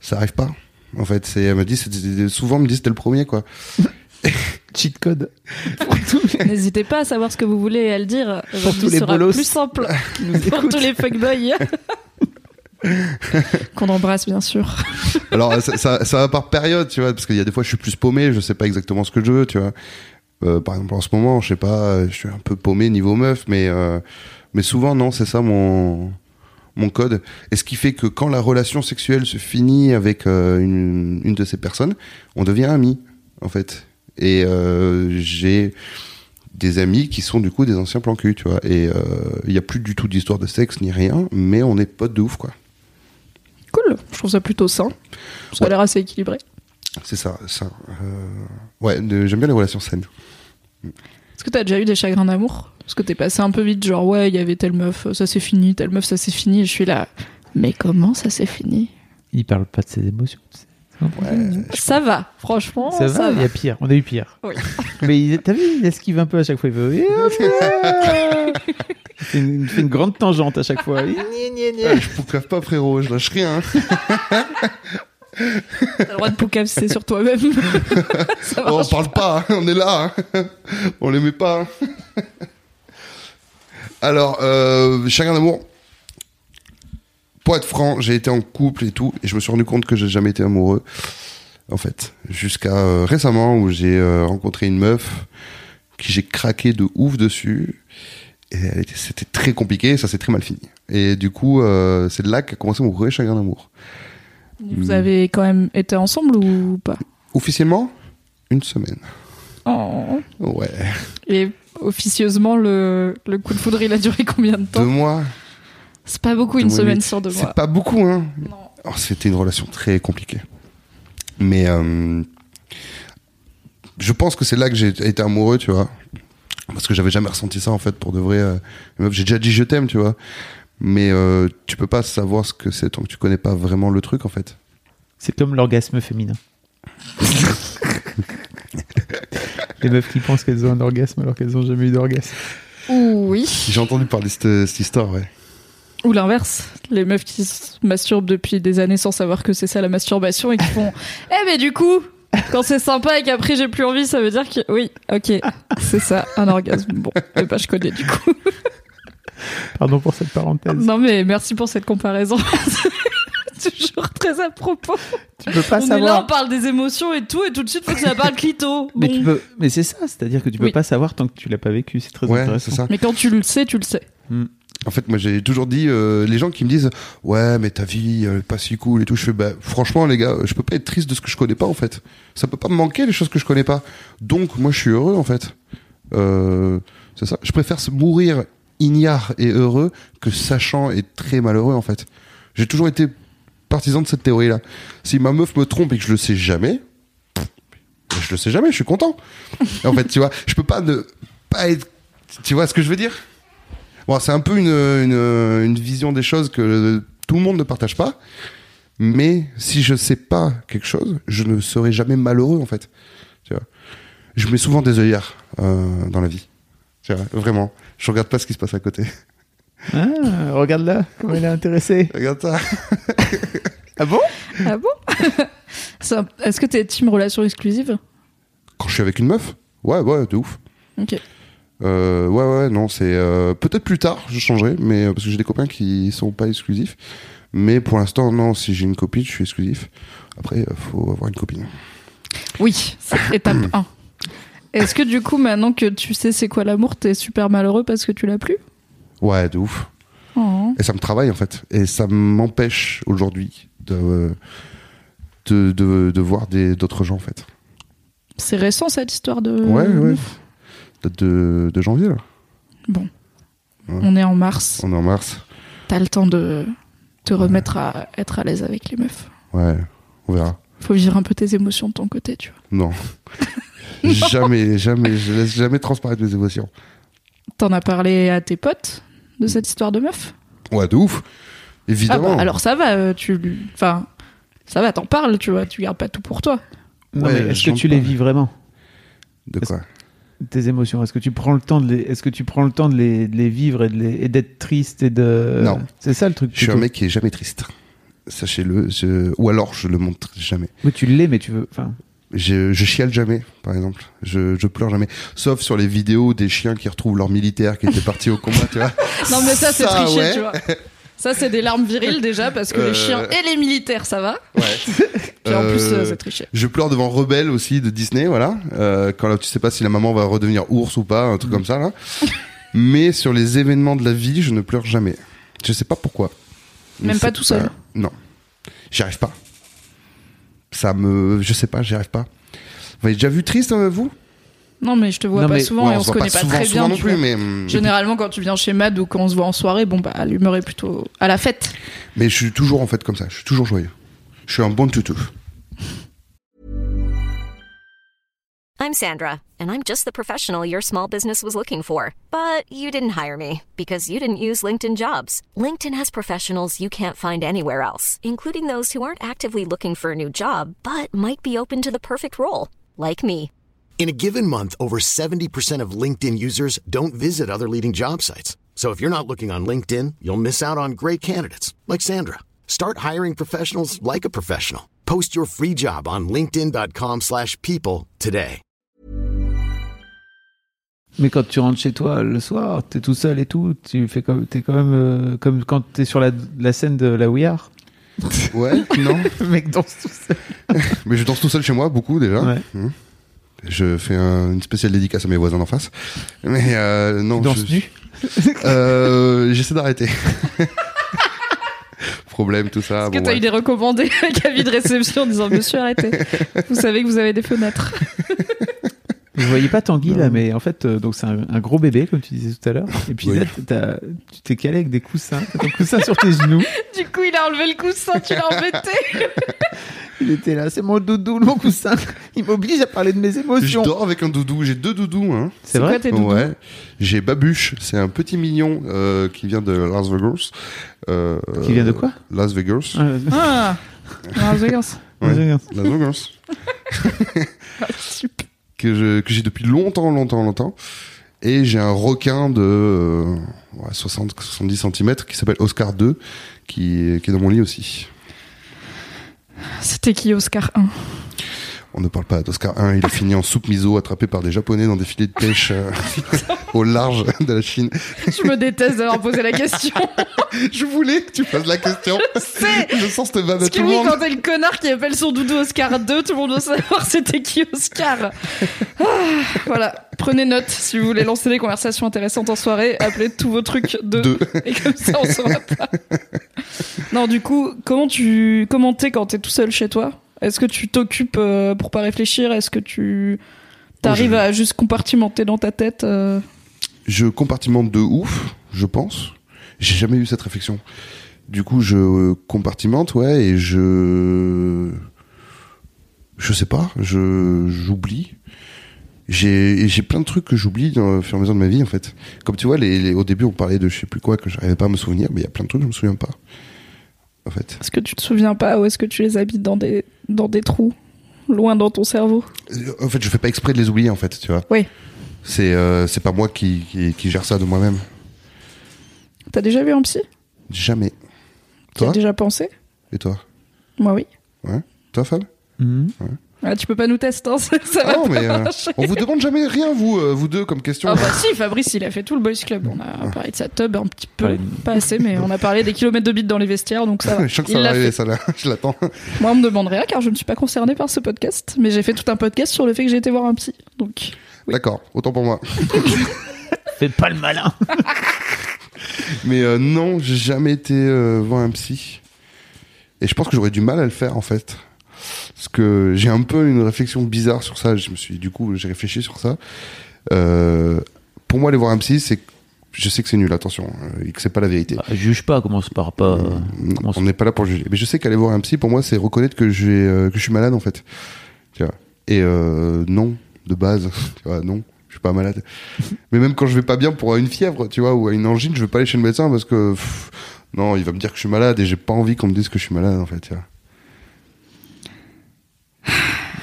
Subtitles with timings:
[0.00, 0.48] ça arrive pas.
[0.96, 1.76] En fait, c'est elle me dit
[2.28, 3.44] souvent elle me dit c'était le premier quoi.
[4.74, 5.30] Cheat code.
[6.46, 8.42] N'hésitez pas à savoir ce que vous voulez et à le dire.
[8.62, 9.86] Pour tous les sera bolos plus simple
[10.50, 11.54] pour tous les fuckboys.
[13.74, 14.76] Qu'on embrasse bien sûr.
[15.30, 17.62] Alors ça, ça, ça va par période, tu vois, parce qu'il y a des fois
[17.62, 19.72] je suis plus paumé, je sais pas exactement ce que je veux, tu vois.
[20.44, 23.16] Euh, par exemple en ce moment, je sais pas, je suis un peu paumé niveau
[23.16, 23.98] meuf, mais euh,
[24.54, 26.12] mais souvent non, c'est ça mon
[26.78, 27.20] mon code.
[27.50, 31.34] Et ce qui fait que quand la relation sexuelle se finit avec euh, une, une
[31.34, 31.94] de ces personnes,
[32.36, 32.98] on devient amis
[33.42, 33.86] en fait.
[34.16, 35.74] Et euh, j'ai
[36.54, 38.60] des amis qui sont du coup des anciens plans cul, tu vois.
[38.64, 38.94] Et euh,
[39.46, 42.14] il y a plus du tout d'histoire de sexe ni rien, mais on est potes
[42.14, 42.50] de ouf quoi.
[43.72, 43.96] Cool.
[44.12, 44.88] Je trouve ça plutôt sain.
[45.52, 46.38] Ça a l'air assez équilibré.
[47.04, 47.70] C'est ça, ça.
[48.02, 48.44] Euh,
[48.80, 50.04] ouais, j'aime bien les relations saines.
[50.84, 52.72] Est-ce que t'as déjà eu des chagrins d'amour?
[52.88, 55.26] Parce que t'es passé un peu vite, genre ouais, il y avait telle meuf, ça
[55.26, 56.62] s'est fini, telle meuf, ça s'est fini.
[56.62, 57.06] Et je suis là.
[57.54, 58.88] Mais comment ça s'est fini?
[59.34, 60.40] Il parle pas de ses émotions.
[60.50, 60.66] c'est-
[61.78, 62.90] Ça va, franchement.
[62.90, 63.76] Ça va, il y a pire.
[63.82, 64.38] On a eu pire.
[64.42, 64.54] Oui.
[65.02, 66.70] Mais t'as vu, il esquive un peu à chaque fois.
[66.70, 67.06] Il fait.
[69.20, 71.02] Il fait une, il fait une grande tangente à chaque fois.
[71.02, 71.14] Ouais,
[72.00, 73.60] je poucave pas, frérot, je lâche rien.
[75.36, 77.38] T'as le droit de poucasser sur toi-même.
[78.40, 80.12] ça Oh, on parle pas, hein, on est là.
[80.34, 80.44] hein.
[81.00, 81.66] On les met pas.
[84.00, 85.60] Alors, euh, chagrin d'amour.
[87.44, 89.86] Pour être franc, j'ai été en couple et tout, et je me suis rendu compte
[89.86, 90.82] que j'ai jamais été amoureux.
[91.70, 95.26] En fait, jusqu'à euh, récemment où j'ai euh, rencontré une meuf
[95.98, 97.82] qui j'ai craqué de ouf dessus.
[98.50, 98.58] Et
[98.94, 100.60] c'était très compliqué, ça s'est très mal fini.
[100.88, 103.70] Et du coup, euh, c'est de là qu'a commencé mon vrai chagrin d'amour.
[104.60, 106.98] Vous avez quand même été ensemble ou pas?
[107.34, 107.92] Officiellement,
[108.50, 108.98] une semaine.
[109.66, 110.20] Oh.
[110.40, 110.70] Ouais.
[111.26, 111.50] Et
[111.80, 115.22] officieusement, le, le coup de foudre, il a duré combien de Deux temps mois.
[116.04, 117.52] C'est pas beaucoup, deux une semaine sur deux C'est mois.
[117.54, 118.24] pas beaucoup, hein.
[118.38, 118.56] Non.
[118.84, 120.40] Oh, C'était une relation très compliquée.
[121.38, 122.22] Mais euh,
[123.98, 125.90] je pense que c'est là que j'ai été amoureux, tu vois.
[126.68, 128.38] Parce que j'avais jamais ressenti ça, en fait, pour de vrai.
[128.38, 128.58] euh,
[129.10, 130.16] J'ai déjà dit je t'aime, tu vois.
[130.80, 133.90] Mais euh, tu peux pas savoir ce que c'est tant que tu connais pas vraiment
[133.90, 134.56] le truc, en fait.
[135.18, 136.34] C'est comme l'orgasme féminin.
[139.82, 142.34] Les meufs qui pensent qu'elles ont un orgasme alors qu'elles ont jamais eu d'orgasme.
[142.88, 143.46] Oui.
[143.68, 145.28] J'ai entendu parler de cette, cette histoire, ouais.
[146.04, 149.80] Ou l'inverse, les meufs qui se masturbent depuis des années sans savoir que c'est ça
[149.80, 150.92] la masturbation et qui font
[151.30, 152.02] Eh mais du coup,
[152.52, 155.32] quand c'est sympa et qu'après j'ai plus envie, ça veut dire que oui, ok,
[155.80, 156.92] c'est ça, un orgasme.
[156.92, 158.32] Bon, eh ben, je connais du coup.
[159.78, 160.74] Pardon pour cette parenthèse.
[160.74, 162.36] Non mais merci pour cette comparaison.
[163.78, 164.96] Toujours très à propos.
[165.44, 166.22] Tu peux pas on est là, savoir.
[166.24, 168.90] on parle des émotions et tout, et tout de suite faut que ça parle clito.
[168.96, 169.14] Mais Bon.
[169.14, 169.40] tu peux.
[169.58, 170.72] Mais c'est ça, c'est-à-dire que tu peux Oui.
[170.72, 172.00] pas savoir tant que tu l'as pas vécu.
[172.00, 172.70] C'est très Ouais, intéressant.
[172.70, 172.86] c'est ça.
[172.90, 174.02] Mais quand tu le sais, tu le sais.
[174.86, 176.90] En fait, moi, j'ai toujours dit, euh, les gens qui me disent,
[177.24, 180.06] ouais, mais ta vie, elle est pas si cool et tout, je fais, bah, franchement,
[180.06, 182.00] les gars, je peux pas être triste de ce que je connais pas, en fait.
[182.36, 183.82] Ça peut pas me manquer, les choses que je connais pas.
[184.20, 185.54] Donc, moi, je suis heureux, en fait.
[186.14, 186.78] Euh,
[187.16, 187.38] c'est ça.
[187.42, 188.44] Je préfère mourir
[188.78, 189.90] ignare et heureux
[190.20, 192.06] que sachant et très malheureux, en fait.
[192.54, 193.08] J'ai toujours été
[193.68, 194.60] partisan de cette théorie-là.
[195.04, 196.80] Si ma meuf me trompe et que je le sais jamais,
[198.20, 199.16] je le sais jamais, je suis content.
[199.84, 201.06] en fait, tu vois, je peux pas ne
[201.50, 201.88] pas être,
[202.42, 203.16] tu vois ce que je veux dire?
[204.06, 205.12] Bon, c'est un peu une, une,
[205.64, 208.18] une vision des choses que tout le monde ne partage pas.
[208.98, 212.90] Mais si je sais pas quelque chose, je ne serai jamais malheureux en fait.
[213.44, 213.62] Tu vois.
[214.34, 216.48] Je mets souvent des œillères euh, dans la vie.
[217.02, 217.72] Tu vois, vraiment.
[217.96, 219.04] Je regarde pas ce qui se passe à côté.
[219.92, 222.10] Ah, regarde là, comment il est intéressé.
[222.12, 222.58] Regarde ça.
[223.98, 224.20] Ah bon?
[224.64, 224.88] Ah bon?
[226.44, 227.98] Est-ce que t'es team relation exclusive?
[228.78, 230.60] Quand je suis avec une meuf, ouais, ouais, de ouf.
[230.96, 231.20] Ok.
[231.82, 235.30] Euh, ouais, ouais, non, c'est euh, peut-être plus tard, je changerai, mais euh, parce que
[235.30, 236.96] j'ai des copains qui sont pas exclusifs.
[237.52, 239.90] Mais pour l'instant, non, si j'ai une copine, je suis exclusif.
[240.38, 241.66] Après, euh, faut avoir une copine.
[242.60, 243.84] Oui, c'est étape 1.
[244.74, 248.06] Est-ce que du coup, maintenant que tu sais c'est quoi l'amour, t'es super malheureux parce
[248.06, 248.58] que tu l'as plus?
[249.20, 249.90] Ouais, de ouf.
[250.36, 250.74] Oh.
[250.78, 251.64] Et ça me travaille en fait.
[251.70, 254.34] Et ça m'empêche aujourd'hui de,
[255.46, 257.46] de, de, de voir d'autres gens en fait.
[258.36, 259.62] C'est récent cette histoire de.
[259.64, 260.14] Ouais, ouais.
[261.02, 262.16] Date de, de janvier là.
[263.88, 264.80] On est en mars.
[264.84, 265.38] On est en mars.
[265.88, 266.66] T'as le temps de
[267.24, 269.30] te remettre à être à l'aise avec les meufs.
[269.52, 269.76] Ouais,
[270.26, 270.58] on verra.
[270.80, 272.60] Faut vivre un peu tes émotions de ton côté, tu vois.
[272.70, 272.90] Non.
[274.04, 276.68] jamais, jamais, je laisse jamais transparaître mes émotions.
[277.56, 279.02] T'en as parlé à tes potes
[279.40, 280.34] de cette histoire de meuf?
[280.70, 281.22] Ouais, de ouf.
[282.10, 283.38] Ah bah, alors ça va, euh, tu.
[283.74, 284.06] Enfin,
[284.66, 285.66] ça va, t'en parles, tu vois.
[285.66, 286.60] Tu gardes pas tout pour toi.
[287.14, 288.52] Non, Ouais, mais est-ce que tu les vis vraiment?
[289.46, 289.80] De quoi?
[290.50, 292.70] Tes émotions Est-ce que tu prends le temps de les Est-ce que tu prends le
[292.70, 295.80] temps de les, de les vivre et de les- et d'être triste et de Non.
[295.98, 296.50] C'est ça le truc.
[296.54, 297.64] Je suis un mec qui est jamais triste.
[298.26, 298.88] Sachez-le.
[298.88, 300.68] je- Ou alors je le montre jamais.
[300.84, 301.66] Oui, tu l'es, mais tu veux.
[301.72, 301.92] Enfin,
[302.34, 304.04] Je, je chiale jamais, par exemple.
[304.22, 305.08] Je, je pleure jamais.
[305.34, 308.66] Sauf sur les vidéos des chiens qui retrouvent leurs militaires qui étaient partis au combat,
[308.70, 308.92] tu vois.
[309.30, 310.32] Non, mais ça, c'est triché, ouais.
[310.34, 310.52] tu vois.
[311.18, 312.88] Ça, c'est des larmes viriles déjà, parce que Euh.
[312.88, 314.38] les chiens et les militaires, ça va.
[314.56, 314.62] Ouais.
[315.44, 316.46] Puis en plus, Euh, euh, c'est triché.
[316.52, 318.56] Je pleure devant Rebelle aussi de Disney, voilà.
[318.74, 321.36] Euh, quand là, tu sais pas si la maman va redevenir ours ou pas, un
[321.38, 321.90] truc comme ça, là.
[322.74, 325.16] Mais sur les événements de la vie, je ne pleure jamais.
[325.64, 326.30] Je sais pas pourquoi.
[327.00, 328.10] Mais Même pas tout seul Non.
[328.90, 329.32] J'y arrive pas.
[330.70, 331.40] Ça me.
[331.42, 332.26] Je sais pas, j'y arrive pas.
[333.00, 334.10] Vous avez déjà vu triste, euh, vous?
[334.80, 336.38] Non, mais je te vois Non, pas souvent Ouais, et on se se connaît pas,
[336.40, 336.96] souvent, très souvent bien.
[336.96, 337.34] non plus, mais.
[337.34, 339.98] hum, Généralement, quand tu viens chez Mad ou quand on se voit en soirée, bon,
[339.98, 341.72] bah, l'humeur est plutôt à la fête.
[342.16, 343.26] Mais je suis toujours en fait comme ça.
[343.28, 343.90] Je suis toujours joyeux.
[344.46, 345.16] Je suis un bon toutou.
[348.80, 352.14] I'm Sandra, and I'm just the professional your small business was looking for.
[352.30, 355.42] But you didn't hire me because you didn't use LinkedIn jobs.
[355.56, 360.12] LinkedIn has professionals you can't find anywhere else, including those who aren't actively looking for
[360.12, 363.50] a new job but might be open to the perfect role, like me.
[363.98, 368.56] In a given month, over 70% of LinkedIn users don't visit other leading job sites.
[368.76, 372.38] So if you're not looking on LinkedIn, you'll miss out on great candidates like Sandra.
[372.68, 374.88] Start hiring professionals like a professional.
[375.04, 378.60] Post your free job on linkedin.com/people slash people today.
[381.18, 384.22] mais quand tu rentres chez toi le soir, t'es tout seul et tout, tu fais
[384.22, 387.44] comme, t'es quand même euh, comme quand t'es sur la, la scène de la We
[387.44, 387.70] Are.
[388.54, 389.18] Ouais, non.
[389.40, 390.36] Le mec danse tout seul.
[391.06, 392.40] Mais je danse tout seul chez moi, beaucoup déjà.
[392.40, 392.62] Ouais.
[392.74, 392.92] Hum.
[393.66, 395.90] Je fais un- une spéciale dédicace à mes voisins d'en face.
[396.44, 397.38] Mais euh, non.
[397.38, 397.82] Tu danses je- nu
[398.64, 400.08] Euh, J'essaie d'arrêter.
[402.30, 403.02] Problème, tout ça.
[403.02, 403.36] Est-ce que bon, t'as ouais.
[403.38, 406.10] eu des recommandés avec avis de réception en disant Monsieur, arrêtez.
[406.70, 407.92] Vous savez que vous avez des fenêtres.
[409.38, 412.06] Vous voyez pas Tanguy là, mais en fait, euh, donc c'est un, un gros bébé
[412.06, 412.88] comme tu disais tout à l'heure.
[413.10, 413.38] Et puis Oui.
[413.38, 413.98] là, t'as-
[414.32, 416.62] tu t'es calé avec des coussins, t'as ton coussin sur tes genoux.
[416.98, 418.90] Du coup, il a enlevé le coussin, tu l'as embêté.
[420.20, 421.94] Il était là, c'est mon doudou, mon coussin.
[422.34, 423.82] Il m'oblige à parler de mes Je émotions.
[423.82, 424.64] dors avec un doudou.
[424.64, 425.32] J'ai deux doudous.
[425.32, 425.52] Hein.
[425.62, 426.32] C'est vrai tes doudous?
[426.32, 426.54] Ouais.
[426.98, 427.76] J'ai Babuche.
[427.78, 430.50] C'est un petit mignon euh, qui vient de Las Vegas.
[431.08, 432.10] Euh, Qui vient de quoi?
[432.32, 432.96] Las Vegas.
[433.30, 433.76] Ah,
[434.34, 434.98] Las Vegas.
[435.22, 435.34] Ouais.
[435.72, 436.30] Las Vegas.
[437.96, 438.47] Super.
[438.78, 440.74] Que j'ai depuis longtemps, longtemps, longtemps.
[441.42, 443.36] Et j'ai un requin de euh,
[443.74, 446.18] ouais, 60, 70 cm qui s'appelle Oscar 2,
[446.66, 448.08] qui, qui est dans mon lit aussi.
[449.80, 450.86] C'était qui Oscar 1
[451.94, 454.52] On ne parle pas d'Oscar 1, il a fini en soupe miso attrapé par des
[454.52, 455.90] japonais dans des filets de pêche euh,
[456.74, 457.88] au large de la Chine.
[458.26, 459.94] Je me déteste d'avoir posé la question.
[460.72, 462.18] Je voulais que tu fasses la question.
[462.36, 464.06] C'est Je sens cette vanne à Parce tout que le oui, monde.
[464.06, 467.06] quand t'es le connard qui appelle son doudou Oscar 2, tout le monde doit savoir
[467.06, 468.32] c'était qui Oscar.
[469.00, 469.04] Ah,
[469.66, 473.62] voilà, prenez note si vous voulez lancer des conversations intéressantes en soirée, appelez tous vos
[473.62, 474.38] trucs de Deux.
[474.66, 475.88] et comme ça on saura pas.
[477.12, 480.12] Non, du coup, comment tu comment t'es quand t'es tout seul chez toi?
[480.40, 483.38] Est-ce que tu t'occupes euh, pour pas réfléchir Est-ce que tu
[484.02, 486.40] t'arrives à juste compartimenter dans ta tête euh,
[487.06, 489.32] Je compartimente de ouf, je pense.
[489.80, 490.78] J'ai jamais eu cette réflexion.
[491.48, 494.90] Du coup, je compartimente, ouais, et je,
[496.36, 498.34] je sais pas, je j'oublie.
[499.28, 501.68] J'ai j'ai plein de trucs que j'oublie dans- au fur et à mesure de ma
[501.68, 502.14] vie, en fait.
[502.44, 504.48] Comme tu vois, les, les- au début, on parlait de je sais plus quoi que
[504.48, 505.92] j'arrivais pas à me souvenir, mais il y a plein de trucs que je me
[505.92, 506.30] souviens pas.
[507.46, 509.76] En fait, Est-ce que tu te souviens pas ou est-ce que tu les habites dans
[509.76, 510.92] des dans des trous
[511.48, 512.44] loin dans ton cerveau
[513.00, 514.62] en fait, je fais pas exprès de les oublier, en fait, tu vois.
[514.70, 514.86] Oui.
[515.42, 517.96] C'est euh, c'est pas moi qui, qui qui gère ça de moi-même.
[519.50, 520.20] T'as déjà vu un psy?
[520.70, 521.08] Jamais.
[521.94, 522.12] T'y as Toi?
[522.12, 522.68] déjà pensé?
[523.12, 523.38] Et toi?
[523.98, 524.26] Moi oui.
[524.64, 524.80] Ouais.
[525.12, 525.44] Toi, Fab
[525.78, 526.08] Mhm.
[526.62, 528.58] Ah, tu peux pas nous tester, hein, ça, ça Ah va non, pas mais euh,
[528.58, 528.90] marcher.
[528.96, 531.08] on vous demande jamais rien, vous, euh, vous deux, comme question.
[531.08, 532.88] Ah bah si, Fabrice, il a fait tout le boys club.
[532.88, 533.26] On Ah.
[533.26, 535.92] a parlé de sa tub un petit peu, pas assez, mais on a parlé des
[535.92, 537.46] kilomètres de bits dans les vestiaires, donc ça va.
[537.46, 538.12] je sens que Il ça va l'a arriver, fait.
[538.12, 538.38] ça là.
[538.56, 538.96] Je l'attends.
[539.40, 541.90] Moi, on me demande rien car je ne suis pas concernée par ce podcast, mais
[541.92, 543.72] j'ai fait tout un podcast sur le fait que j'ai été voir un psy.
[543.98, 544.32] Donc,
[544.66, 544.72] Oui.
[544.74, 545.60] D'accord, autant pour moi.
[546.98, 547.72] Fais pas le malin.
[549.44, 552.20] Mais euh, non, j'ai jamais été euh, voir un psy.
[553.20, 554.76] Et je pense que j'aurais du mal à le faire, en fait.
[555.54, 557.96] Parce que j'ai un peu une réflexion bizarre sur ça.
[557.96, 559.56] Je me suis, du coup, j'ai réfléchi sur ça.
[560.32, 561.00] Euh,
[561.46, 562.38] pour moi, aller voir un psy, c'est,
[562.92, 564.96] je sais que c'est nul, attention, euh, et que c'est pas la vérité.
[564.96, 566.36] Bah, juge pas, commence par pas.
[566.36, 567.84] Mm, commence- on n'est pas là pour juger.
[567.90, 570.42] Mais je sais qu'aller voir un psy, pour moi, c'est reconnaître que euh, que je
[570.42, 571.04] suis malade, en fait.
[571.72, 571.94] Tu vois.
[572.26, 573.34] Et euh, non,
[573.66, 575.62] de base, tu vois, non, je suis pas malade.
[576.32, 578.46] Mais même quand je vais pas bien pour une fièvre, tu vois, ou à une
[578.46, 580.30] angine, je vais pas aller chez le médecin parce que pff,
[580.76, 582.52] non, il va me dire que je suis malade et j'ai pas envie qu'on me
[582.52, 583.40] dise que je suis malade, en fait.
[583.40, 583.62] Tu vois.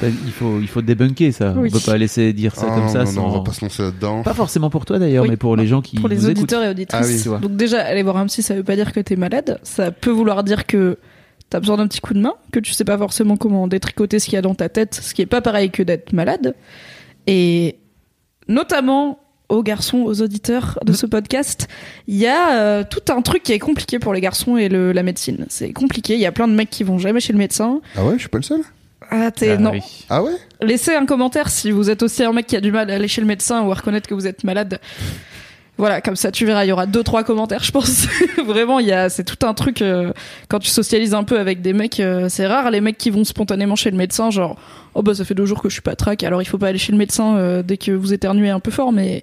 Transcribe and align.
Bah, 0.01 0.07
il 0.25 0.31
faut, 0.33 0.59
il 0.59 0.67
faut 0.67 0.81
débunker 0.81 1.31
ça. 1.33 1.53
Oui. 1.55 1.69
On 1.69 1.71
peut 1.71 1.83
pas 1.85 1.97
laisser 1.97 2.33
dire 2.33 2.53
ça 2.55 2.67
Ah, 2.69 2.75
comme 2.75 2.89
ça 2.89 2.99
non, 2.99 3.05
sans. 3.05 3.21
non, 3.21 3.27
on 3.27 3.37
va 3.37 3.39
pas 3.43 3.53
se 3.53 3.61
lancer 3.63 3.81
là-dedans. 3.83 4.23
Pas 4.23 4.33
forcément 4.33 4.69
pour 4.69 4.83
toi 4.85 4.99
d'ailleurs, 4.99 5.23
Oui. 5.23 5.29
mais 5.29 5.37
pour 5.37 5.55
les 5.55 5.67
gens 5.67 5.81
qui 5.81 5.95
pour 5.97 6.09
les 6.09 6.17
nous 6.17 6.25
auditeurs 6.29 6.59
écoutent. 6.63 6.67
et 6.67 6.81
auditrices. 6.81 7.01
Ah 7.01 7.07
oui. 7.15 7.21
Tu 7.21 7.29
vois. 7.29 7.37
Donc 7.39 7.55
déjà, 7.55 7.81
aller 7.81 8.03
voir 8.03 8.17
un 8.17 8.25
psy, 8.25 8.41
ça 8.43 8.55
veut 8.55 8.63
pas 8.63 8.75
dire 8.75 8.91
que 8.91 8.99
t'es 8.99 9.15
malade. 9.15 9.57
Ça 9.63 9.91
peut 9.91 10.09
vouloir 10.11 10.43
dire 10.43 10.65
que 10.65 10.97
t'as 11.49 11.59
besoin 11.61 11.77
d'un 11.77 11.87
petit 11.87 12.01
coup 12.01 12.13
de 12.13 12.19
main, 12.19 12.33
que 12.51 12.59
tu 12.59 12.73
sais 12.73 12.83
pas 12.83 12.97
forcément 12.97 13.37
comment 13.37 13.67
détricoter 13.69 14.19
ce 14.19 14.25
qu'il 14.25 14.33
y 14.33 14.37
a 14.37 14.41
dans 14.41 14.55
ta 14.55 14.67
tête, 14.67 14.95
ce 15.01 15.13
qui 15.13 15.21
est 15.21 15.25
pas 15.27 15.39
pareil 15.41 15.69
que 15.69 15.81
d'être 15.81 16.11
malade. 16.11 16.55
Et 17.27 17.77
notamment 18.49 19.19
aux 19.47 19.63
garçons, 19.63 19.99
aux 19.99 20.21
auditeurs 20.21 20.79
de 20.85 20.91
ce 20.91 21.05
podcast, 21.05 21.67
il 22.07 22.15
y 22.15 22.25
a 22.27 22.59
euh, 22.59 22.83
tout 22.89 23.13
un 23.13 23.21
truc 23.21 23.43
qui 23.43 23.53
est 23.53 23.59
compliqué 23.59 23.99
pour 23.99 24.13
les 24.13 24.19
garçons 24.21 24.57
et 24.57 24.69
le, 24.69 24.91
la 24.91 25.03
médecine. 25.03 25.45
C'est 25.49 25.71
compliqué. 25.71 26.15
Il 26.15 26.19
y 26.19 26.25
a 26.25 26.31
plein 26.31 26.47
de 26.47 26.53
mecs 26.53 26.69
qui 26.71 26.83
vont 26.83 26.97
jamais 26.97 27.19
chez 27.19 27.31
le 27.31 27.37
médecin. 27.39 27.79
Ah 27.95 28.03
ouais, 28.05 28.15
je 28.15 28.19
suis 28.21 28.29
pas 28.29 28.39
le 28.39 28.43
seul. 28.43 28.61
Ah, 29.11 29.31
t'es 29.31 29.57
non. 29.57 29.71
Ah 30.09 30.23
ouais? 30.23 30.33
Laissez 30.61 30.95
un 30.95 31.05
commentaire 31.05 31.49
si 31.49 31.71
vous 31.71 31.89
êtes 31.89 32.03
aussi 32.03 32.23
un 32.23 32.33
mec 32.33 32.47
qui 32.47 32.55
a 32.55 32.61
du 32.61 32.71
mal 32.71 32.89
à 32.89 32.95
aller 32.95 33.07
chez 33.07 33.21
le 33.21 33.27
médecin 33.27 33.61
ou 33.63 33.71
à 33.71 33.75
reconnaître 33.75 34.07
que 34.07 34.13
vous 34.13 34.27
êtes 34.27 34.43
malade. 34.43 34.79
Voilà, 35.77 35.99
comme 35.99 36.15
ça 36.15 36.31
tu 36.31 36.45
verras, 36.45 36.63
il 36.63 36.69
y 36.69 36.71
aura 36.71 36.85
deux 36.85 37.03
trois 37.03 37.23
commentaires, 37.25 37.63
je 37.63 37.71
pense. 37.71 38.07
Vraiment, 38.45 38.79
il 38.79 38.87
y 38.87 38.93
a, 38.93 39.09
c'est 39.09 39.25
tout 39.25 39.45
un 39.45 39.53
truc. 39.53 39.81
euh, 39.81 40.13
quand 40.47 40.59
tu 40.59 40.69
socialises 40.69 41.13
un 41.13 41.25
peu 41.25 41.37
avec 41.37 41.61
des 41.61 41.73
mecs, 41.73 41.99
euh, 41.99 42.27
c'est 42.29 42.47
rare 42.47 42.71
les 42.71 42.79
mecs 42.79 42.97
qui 42.97 43.09
vont 43.09 43.25
spontanément 43.25 43.75
chez 43.75 43.91
le 43.91 43.97
médecin, 43.97 44.29
genre 44.31 44.57
oh 44.93 45.01
bah 45.01 45.13
ça 45.13 45.25
fait 45.25 45.33
deux 45.33 45.45
jours 45.45 45.61
que 45.61 45.67
je 45.67 45.73
suis 45.73 45.81
pas 45.81 45.97
trac, 45.97 46.23
alors 46.23 46.41
il 46.41 46.45
faut 46.45 46.57
pas 46.57 46.69
aller 46.69 46.77
chez 46.77 46.93
le 46.93 46.97
médecin 46.97 47.35
euh, 47.35 47.61
dès 47.61 47.75
que 47.75 47.91
vous 47.91 48.13
éternuez 48.13 48.49
un 48.51 48.61
peu 48.61 48.71
fort, 48.71 48.93
mais 48.93 49.21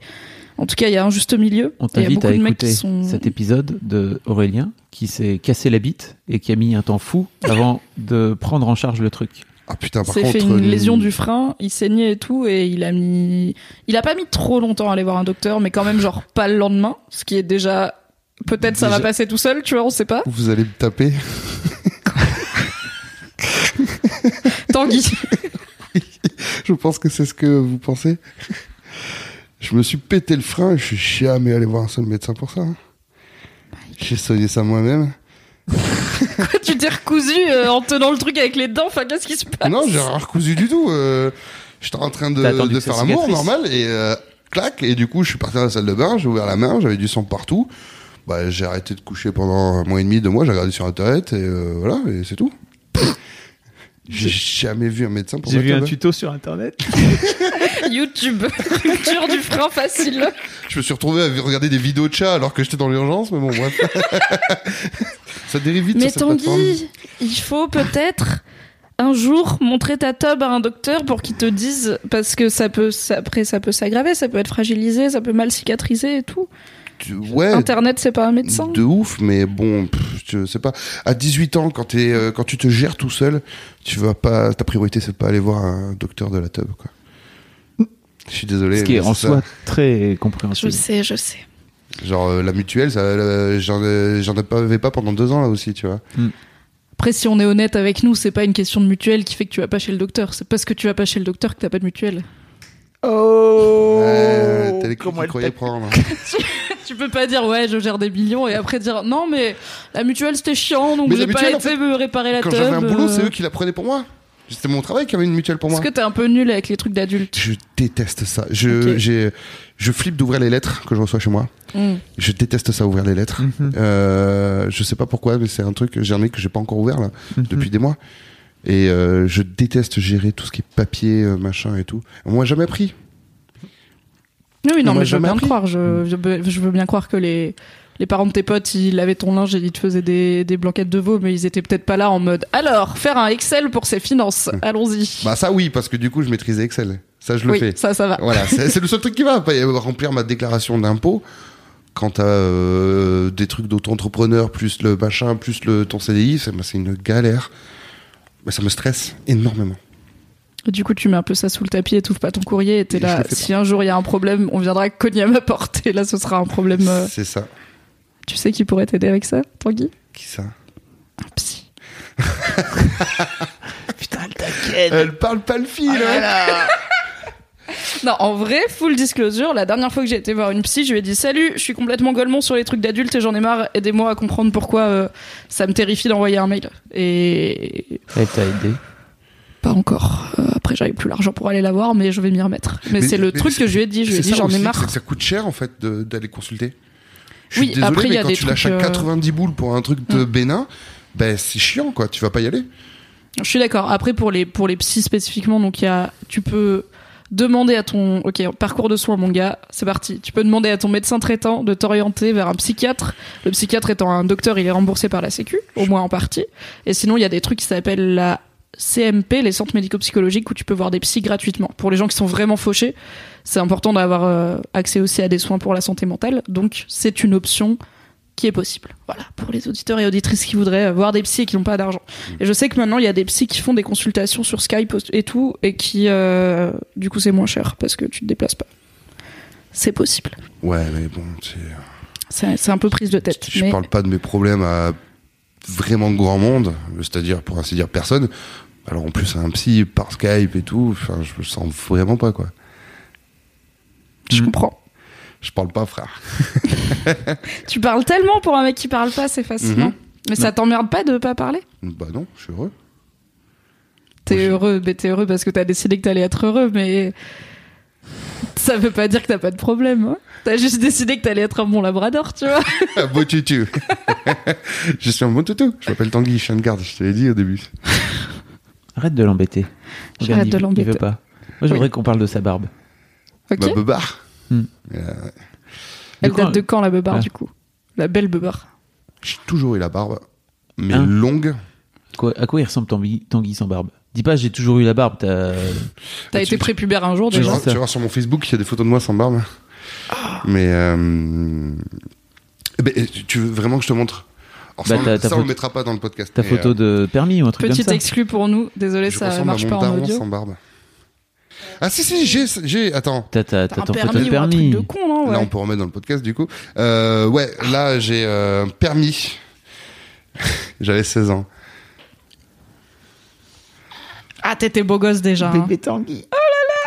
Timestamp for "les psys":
204.68-205.02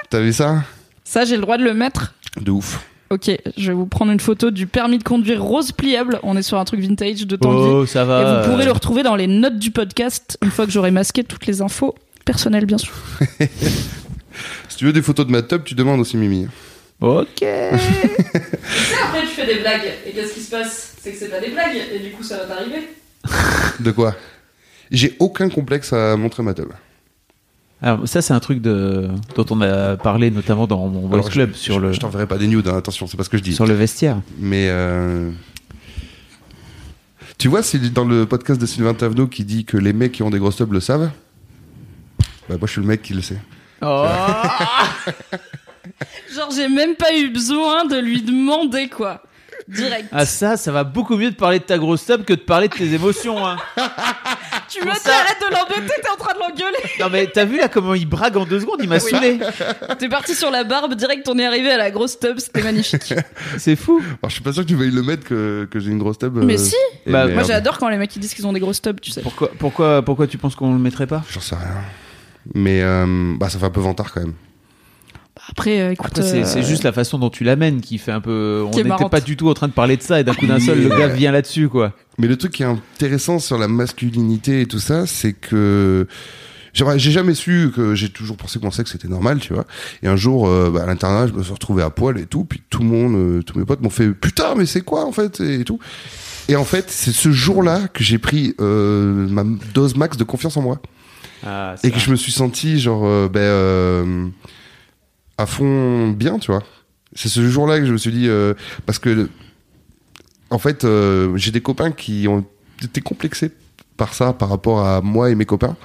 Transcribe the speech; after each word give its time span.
T'as 0.09 0.19
vu 0.19 0.33
ça? 0.33 0.63
Ça, 1.03 1.23
j'ai 1.25 1.35
le 1.35 1.41
droit 1.41 1.57
de 1.57 1.63
le 1.63 1.73
mettre? 1.73 2.13
De 2.41 2.51
ouf. 2.51 2.83
Ok, 3.11 3.31
je 3.55 3.67
vais 3.67 3.73
vous 3.73 3.85
prendre 3.85 4.11
une 4.11 4.19
photo 4.19 4.49
du 4.51 4.65
permis 4.67 4.97
de 4.97 5.03
conduire 5.03 5.41
rose 5.41 5.71
pliable. 5.71 6.19
On 6.23 6.35
est 6.35 6.41
sur 6.41 6.57
un 6.57 6.65
truc 6.65 6.79
vintage 6.81 7.25
de 7.27 7.35
Tanguy. 7.35 7.69
Oh, 7.69 7.85
ça 7.85 8.03
va. 8.03 8.21
Et 8.21 8.25
vous 8.43 8.49
pourrez 8.51 8.65
le 8.65 8.71
retrouver 8.71 9.03
dans 9.03 9.15
les 9.15 9.27
notes 9.27 9.57
du 9.59 9.71
podcast 9.71 10.37
une 10.43 10.49
fois 10.51 10.65
que 10.65 10.71
j'aurai 10.71 10.91
masqué 10.91 11.23
toutes 11.23 11.45
les 11.45 11.61
infos 11.61 11.95
personnelles, 12.25 12.65
bien 12.65 12.79
sûr. 12.79 12.93
Si 14.69 14.77
tu 14.77 14.85
veux 14.85 14.93
des 14.93 15.01
photos 15.01 15.25
de 15.25 15.31
ma 15.31 15.41
top, 15.41 15.63
tu 15.65 15.75
demandes 15.75 15.99
aussi 15.99 16.17
Mimi. 16.17 16.47
Ok. 17.01 17.43
Après, 17.43 19.21
tu 19.21 19.27
fais 19.27 19.45
des 19.45 19.59
blagues. 19.61 19.91
Et 20.05 20.11
qu'est-ce 20.11 20.33
qui 20.33 20.41
se 20.41 20.49
passe? 20.51 20.95
C'est 21.01 21.11
que 21.11 21.17
c'est 21.17 21.29
pas 21.29 21.39
des 21.39 21.49
blagues. 21.51 21.75
Et 21.93 21.99
du 21.99 22.11
coup, 22.11 22.23
ça 22.23 22.37
va 22.37 22.45
t'arriver. 22.45 22.89
De 23.79 23.91
quoi? 23.91 24.15
J'ai 24.91 25.15
aucun 25.19 25.49
complexe 25.49 25.93
à 25.93 26.15
montrer 26.15 26.43
ma 26.43 26.53
top. 26.53 26.73
Alors 27.81 28.07
ça 28.07 28.21
c'est 28.21 28.33
un 28.33 28.39
truc 28.39 28.61
de 28.61 29.09
dont 29.35 29.45
on 29.49 29.59
a 29.61 29.97
parlé 29.97 30.31
notamment 30.31 30.65
dans 30.65 30.87
mon 30.87 31.01
Voice 31.07 31.13
Alors, 31.15 31.29
Club 31.29 31.51
je, 31.53 31.57
sur 31.57 31.75
je- 31.75 31.79
le 31.81 31.91
Je 31.91 31.99
t'enverrai 31.99 32.25
pas 32.25 32.37
des 32.37 32.47
nudes, 32.47 32.67
hein, 32.69 32.77
attention, 32.77 33.05
c'est 33.05 33.17
pas 33.17 33.23
ce 33.25 33.29
que 33.29 33.37
je 33.37 33.43
dis. 33.43 33.53
sur 33.53 33.65
le 33.67 33.73
vestiaire. 33.73 34.21
Mais 34.39 34.67
euh, 34.69 35.29
tu 37.37 37.47
vois, 37.49 37.61
c'est 37.63 37.79
dans 37.93 38.05
le 38.05 38.25
podcast 38.25 38.59
de 38.61 38.65
Sylvain 38.65 38.93
Tavenot 38.93 39.27
qui 39.27 39.43
dit 39.43 39.65
que 39.65 39.75
les 39.77 39.91
mecs 39.91 40.13
qui 40.13 40.23
ont 40.23 40.29
des 40.29 40.39
grosses 40.39 40.55
tubs 40.55 40.71
le 40.71 40.79
savent. 40.79 41.11
Bah 42.47 42.55
moi 42.57 42.59
je 42.65 42.71
suis 42.71 42.81
le 42.81 42.87
mec 42.87 43.01
qui 43.01 43.13
le 43.13 43.21
sait. 43.21 43.37
Genre, 46.33 46.49
j'ai 46.55 46.67
même 46.67 46.95
pas 46.95 47.15
eu 47.15 47.29
besoin 47.29 47.85
de 47.85 47.97
lui 47.97 48.21
demander 48.21 48.87
quoi. 48.89 49.21
Direct. 49.67 50.09
Ah 50.11 50.25
ça, 50.27 50.57
ça 50.57 50.71
va 50.71 50.83
beaucoup 50.83 51.15
mieux 51.17 51.31
de 51.31 51.35
parler 51.35 51.57
de 51.59 51.63
ta 51.63 51.77
grosse 51.79 52.05
tub 52.05 52.23
que 52.23 52.33
de 52.33 52.39
parler 52.39 52.67
de 52.67 52.73
tes 52.75 52.93
émotions. 52.93 53.43
Hein. 53.47 53.55
tu 54.69 54.79
me 54.81 54.85
dis, 54.93 55.09
arrête 55.09 55.37
de 55.41 55.51
l'embêter, 55.51 55.93
t'es 56.03 56.09
en 56.11 56.17
train 56.17 56.33
de 56.35 56.39
l'engueuler. 56.39 56.77
Non 56.99 57.07
mais 57.11 57.25
t'as 57.27 57.45
vu 57.45 57.57
là 57.57 57.67
comment 57.67 57.95
il 57.95 58.05
brague 58.07 58.37
en 58.37 58.45
deux 58.45 58.59
secondes, 58.59 58.79
il 58.83 58.89
m'a 58.89 58.97
Oui. 58.97 59.09
saoulé. 59.09 59.39
T'es 59.97 60.07
parti 60.09 60.35
sur 60.35 60.51
la 60.51 60.63
barbe, 60.65 60.93
direct, 60.93 61.27
on 61.29 61.39
est 61.39 61.45
arrivé 61.45 61.71
à 61.71 61.77
la 61.77 61.89
grosse 61.89 62.19
tub, 62.19 62.37
c'était 62.37 62.61
magnifique. 62.61 63.13
C'est 63.57 63.75
fou. 63.75 64.01
Alors 64.21 64.29
je 64.29 64.33
suis 64.35 64.43
pas 64.43 64.53
sûr 64.53 64.63
que 64.63 64.67
tu 64.67 64.75
veuilles 64.75 64.91
le 64.91 65.01
mettre 65.01 65.23
que, 65.23 65.67
que 65.71 65.79
j'ai 65.79 65.89
une 65.89 65.99
grosse 65.99 66.19
tub. 66.19 66.37
euh, 66.37 66.43
Mais 66.43 66.57
si 66.57 66.75
et 67.07 67.11
Bah. 67.11 67.25
Moi, 67.27 67.41
j'adore 67.43 67.79
quand 67.79 67.89
les 67.89 67.97
mecs 67.97 68.15
ils 68.15 68.19
disent 68.19 68.35
qu'ils 68.35 68.45
ont 68.45 68.53
des 68.53 68.59
grosses 68.59 68.81
tubs, 68.83 68.99
tu 68.99 69.09
sais. 69.11 69.21
Pourquoi, 69.21 69.49
pourquoi, 69.57 70.03
pourquoi 70.03 70.27
tu 70.27 70.37
penses 70.37 70.55
qu'on 70.55 70.73
le 70.73 70.79
mettrait 70.79 71.07
pas? 71.07 71.23
J'en 71.31 71.41
sais 71.41 71.55
rien. 71.55 71.81
Mais 72.53 72.81
euh, 72.81 73.35
bah 73.39 73.49
ça 73.49 73.59
fait 73.59 73.65
un 73.65 73.71
peu 73.71 73.81
vantard 73.81 74.13
quand 74.13 74.21
même. 74.21 74.33
Après, 75.49 75.81
euh, 75.81 75.91
écoute. 75.91 76.07
Après, 76.07 76.21
c'est 76.21 76.41
euh, 76.41 76.45
c'est 76.45 76.63
juste 76.63 76.83
la 76.83 76.91
façon 76.91 77.19
dont 77.19 77.29
tu 77.29 77.43
l'amènes 77.43 77.81
qui 77.81 77.97
fait 77.97 78.11
un 78.11 78.21
peu. 78.21 78.63
On 78.65 78.71
Qui 78.71 78.83
n'était 78.83 79.09
pas 79.09 79.21
du 79.21 79.35
tout 79.37 79.49
en 79.49 79.53
train 79.53 79.67
de 79.67 79.73
parler 79.73 79.97
de 79.97 80.01
ça 80.01 80.19
et 80.19 80.23
d'un 80.23 80.33
coup 80.33 80.47
d'un 80.47 80.59
seul, 80.59 80.81
le 80.81 80.89
gars 80.89 81.07
vient 81.07 81.31
là-dessus, 81.31 81.69
quoi. 81.69 81.93
Mais 82.17 82.27
le 82.27 82.37
truc 82.37 82.53
qui 82.53 82.63
est 82.63 82.67
intéressant 82.67 83.39
sur 83.39 83.57
la 83.57 83.67
masculinité 83.67 84.61
et 84.61 84.65
tout 84.65 84.79
ça, 84.79 85.05
c'est 85.05 85.33
que 85.33 86.07
j'ai 86.75 87.11
jamais 87.11 87.33
su 87.33 87.71
que 87.73 87.95
j'ai 87.95 88.09
toujours 88.09 88.37
pensé 88.37 88.59
que 88.59 88.65
mon 88.65 88.71
sexe 88.71 88.91
c'était 88.91 89.07
normal, 89.07 89.39
tu 89.39 89.53
vois. 89.53 89.65
Et 90.03 90.07
un 90.07 90.15
jour, 90.15 90.47
euh, 90.47 90.69
bah, 90.69 90.83
à 90.83 90.85
l'internat, 90.85 91.27
je 91.27 91.33
me 91.33 91.43
suis 91.43 91.53
retrouvé 91.53 91.83
à 91.83 91.89
poil 91.89 92.17
et 92.19 92.25
tout, 92.25 92.43
puis 92.43 92.61
tout 92.69 92.79
le 92.79 92.85
monde, 92.85 93.15
euh, 93.15 93.43
tous 93.43 93.57
mes 93.57 93.65
potes 93.65 93.81
m'ont 93.81 93.89
fait 93.89 94.09
putain, 94.09 94.55
mais 94.55 94.65
c'est 94.65 94.81
quoi 94.81 95.05
en 95.05 95.11
fait 95.11 95.39
et 95.39 95.63
tout? 95.63 95.79
Et 96.47 96.55
en 96.55 96.65
fait, 96.65 96.85
c'est 96.89 97.11
ce 97.11 97.31
jour-là 97.31 97.87
que 97.87 98.03
j'ai 98.03 98.19
pris 98.19 98.53
euh, 98.59 99.27
ma 99.29 99.43
dose 99.73 99.95
max 99.95 100.17
de 100.17 100.23
confiance 100.23 100.57
en 100.57 100.61
moi 100.61 100.79
Ah, 101.43 101.75
et 101.83 101.91
que 101.91 101.99
je 101.99 102.09
me 102.09 102.15
suis 102.15 102.31
senti 102.31 102.79
genre 102.79 103.05
euh, 103.05 103.29
ben 103.29 103.39
euh, 103.39 104.27
à 105.37 105.45
fond 105.45 106.09
bien, 106.09 106.39
tu 106.39 106.51
vois. 106.51 106.63
C'est 107.13 107.29
ce 107.29 107.47
jour-là 107.47 107.79
que 107.79 107.85
je 107.85 107.91
me 107.91 107.97
suis 107.97 108.11
dit 108.11 108.27
euh, 108.27 108.53
parce 108.85 108.99
que 108.99 109.29
en 110.49 110.59
fait, 110.59 110.85
j'ai 111.35 111.51
des 111.51 111.61
copains 111.61 111.91
qui 111.91 112.27
ont 112.27 112.45
été 112.81 113.01
complexés 113.01 113.51
par 113.97 114.13
ça 114.13 114.31
par 114.33 114.49
rapport 114.49 114.85
à 114.85 115.01
moi 115.01 115.29
et 115.29 115.35
mes 115.35 115.45
copains 115.45 115.75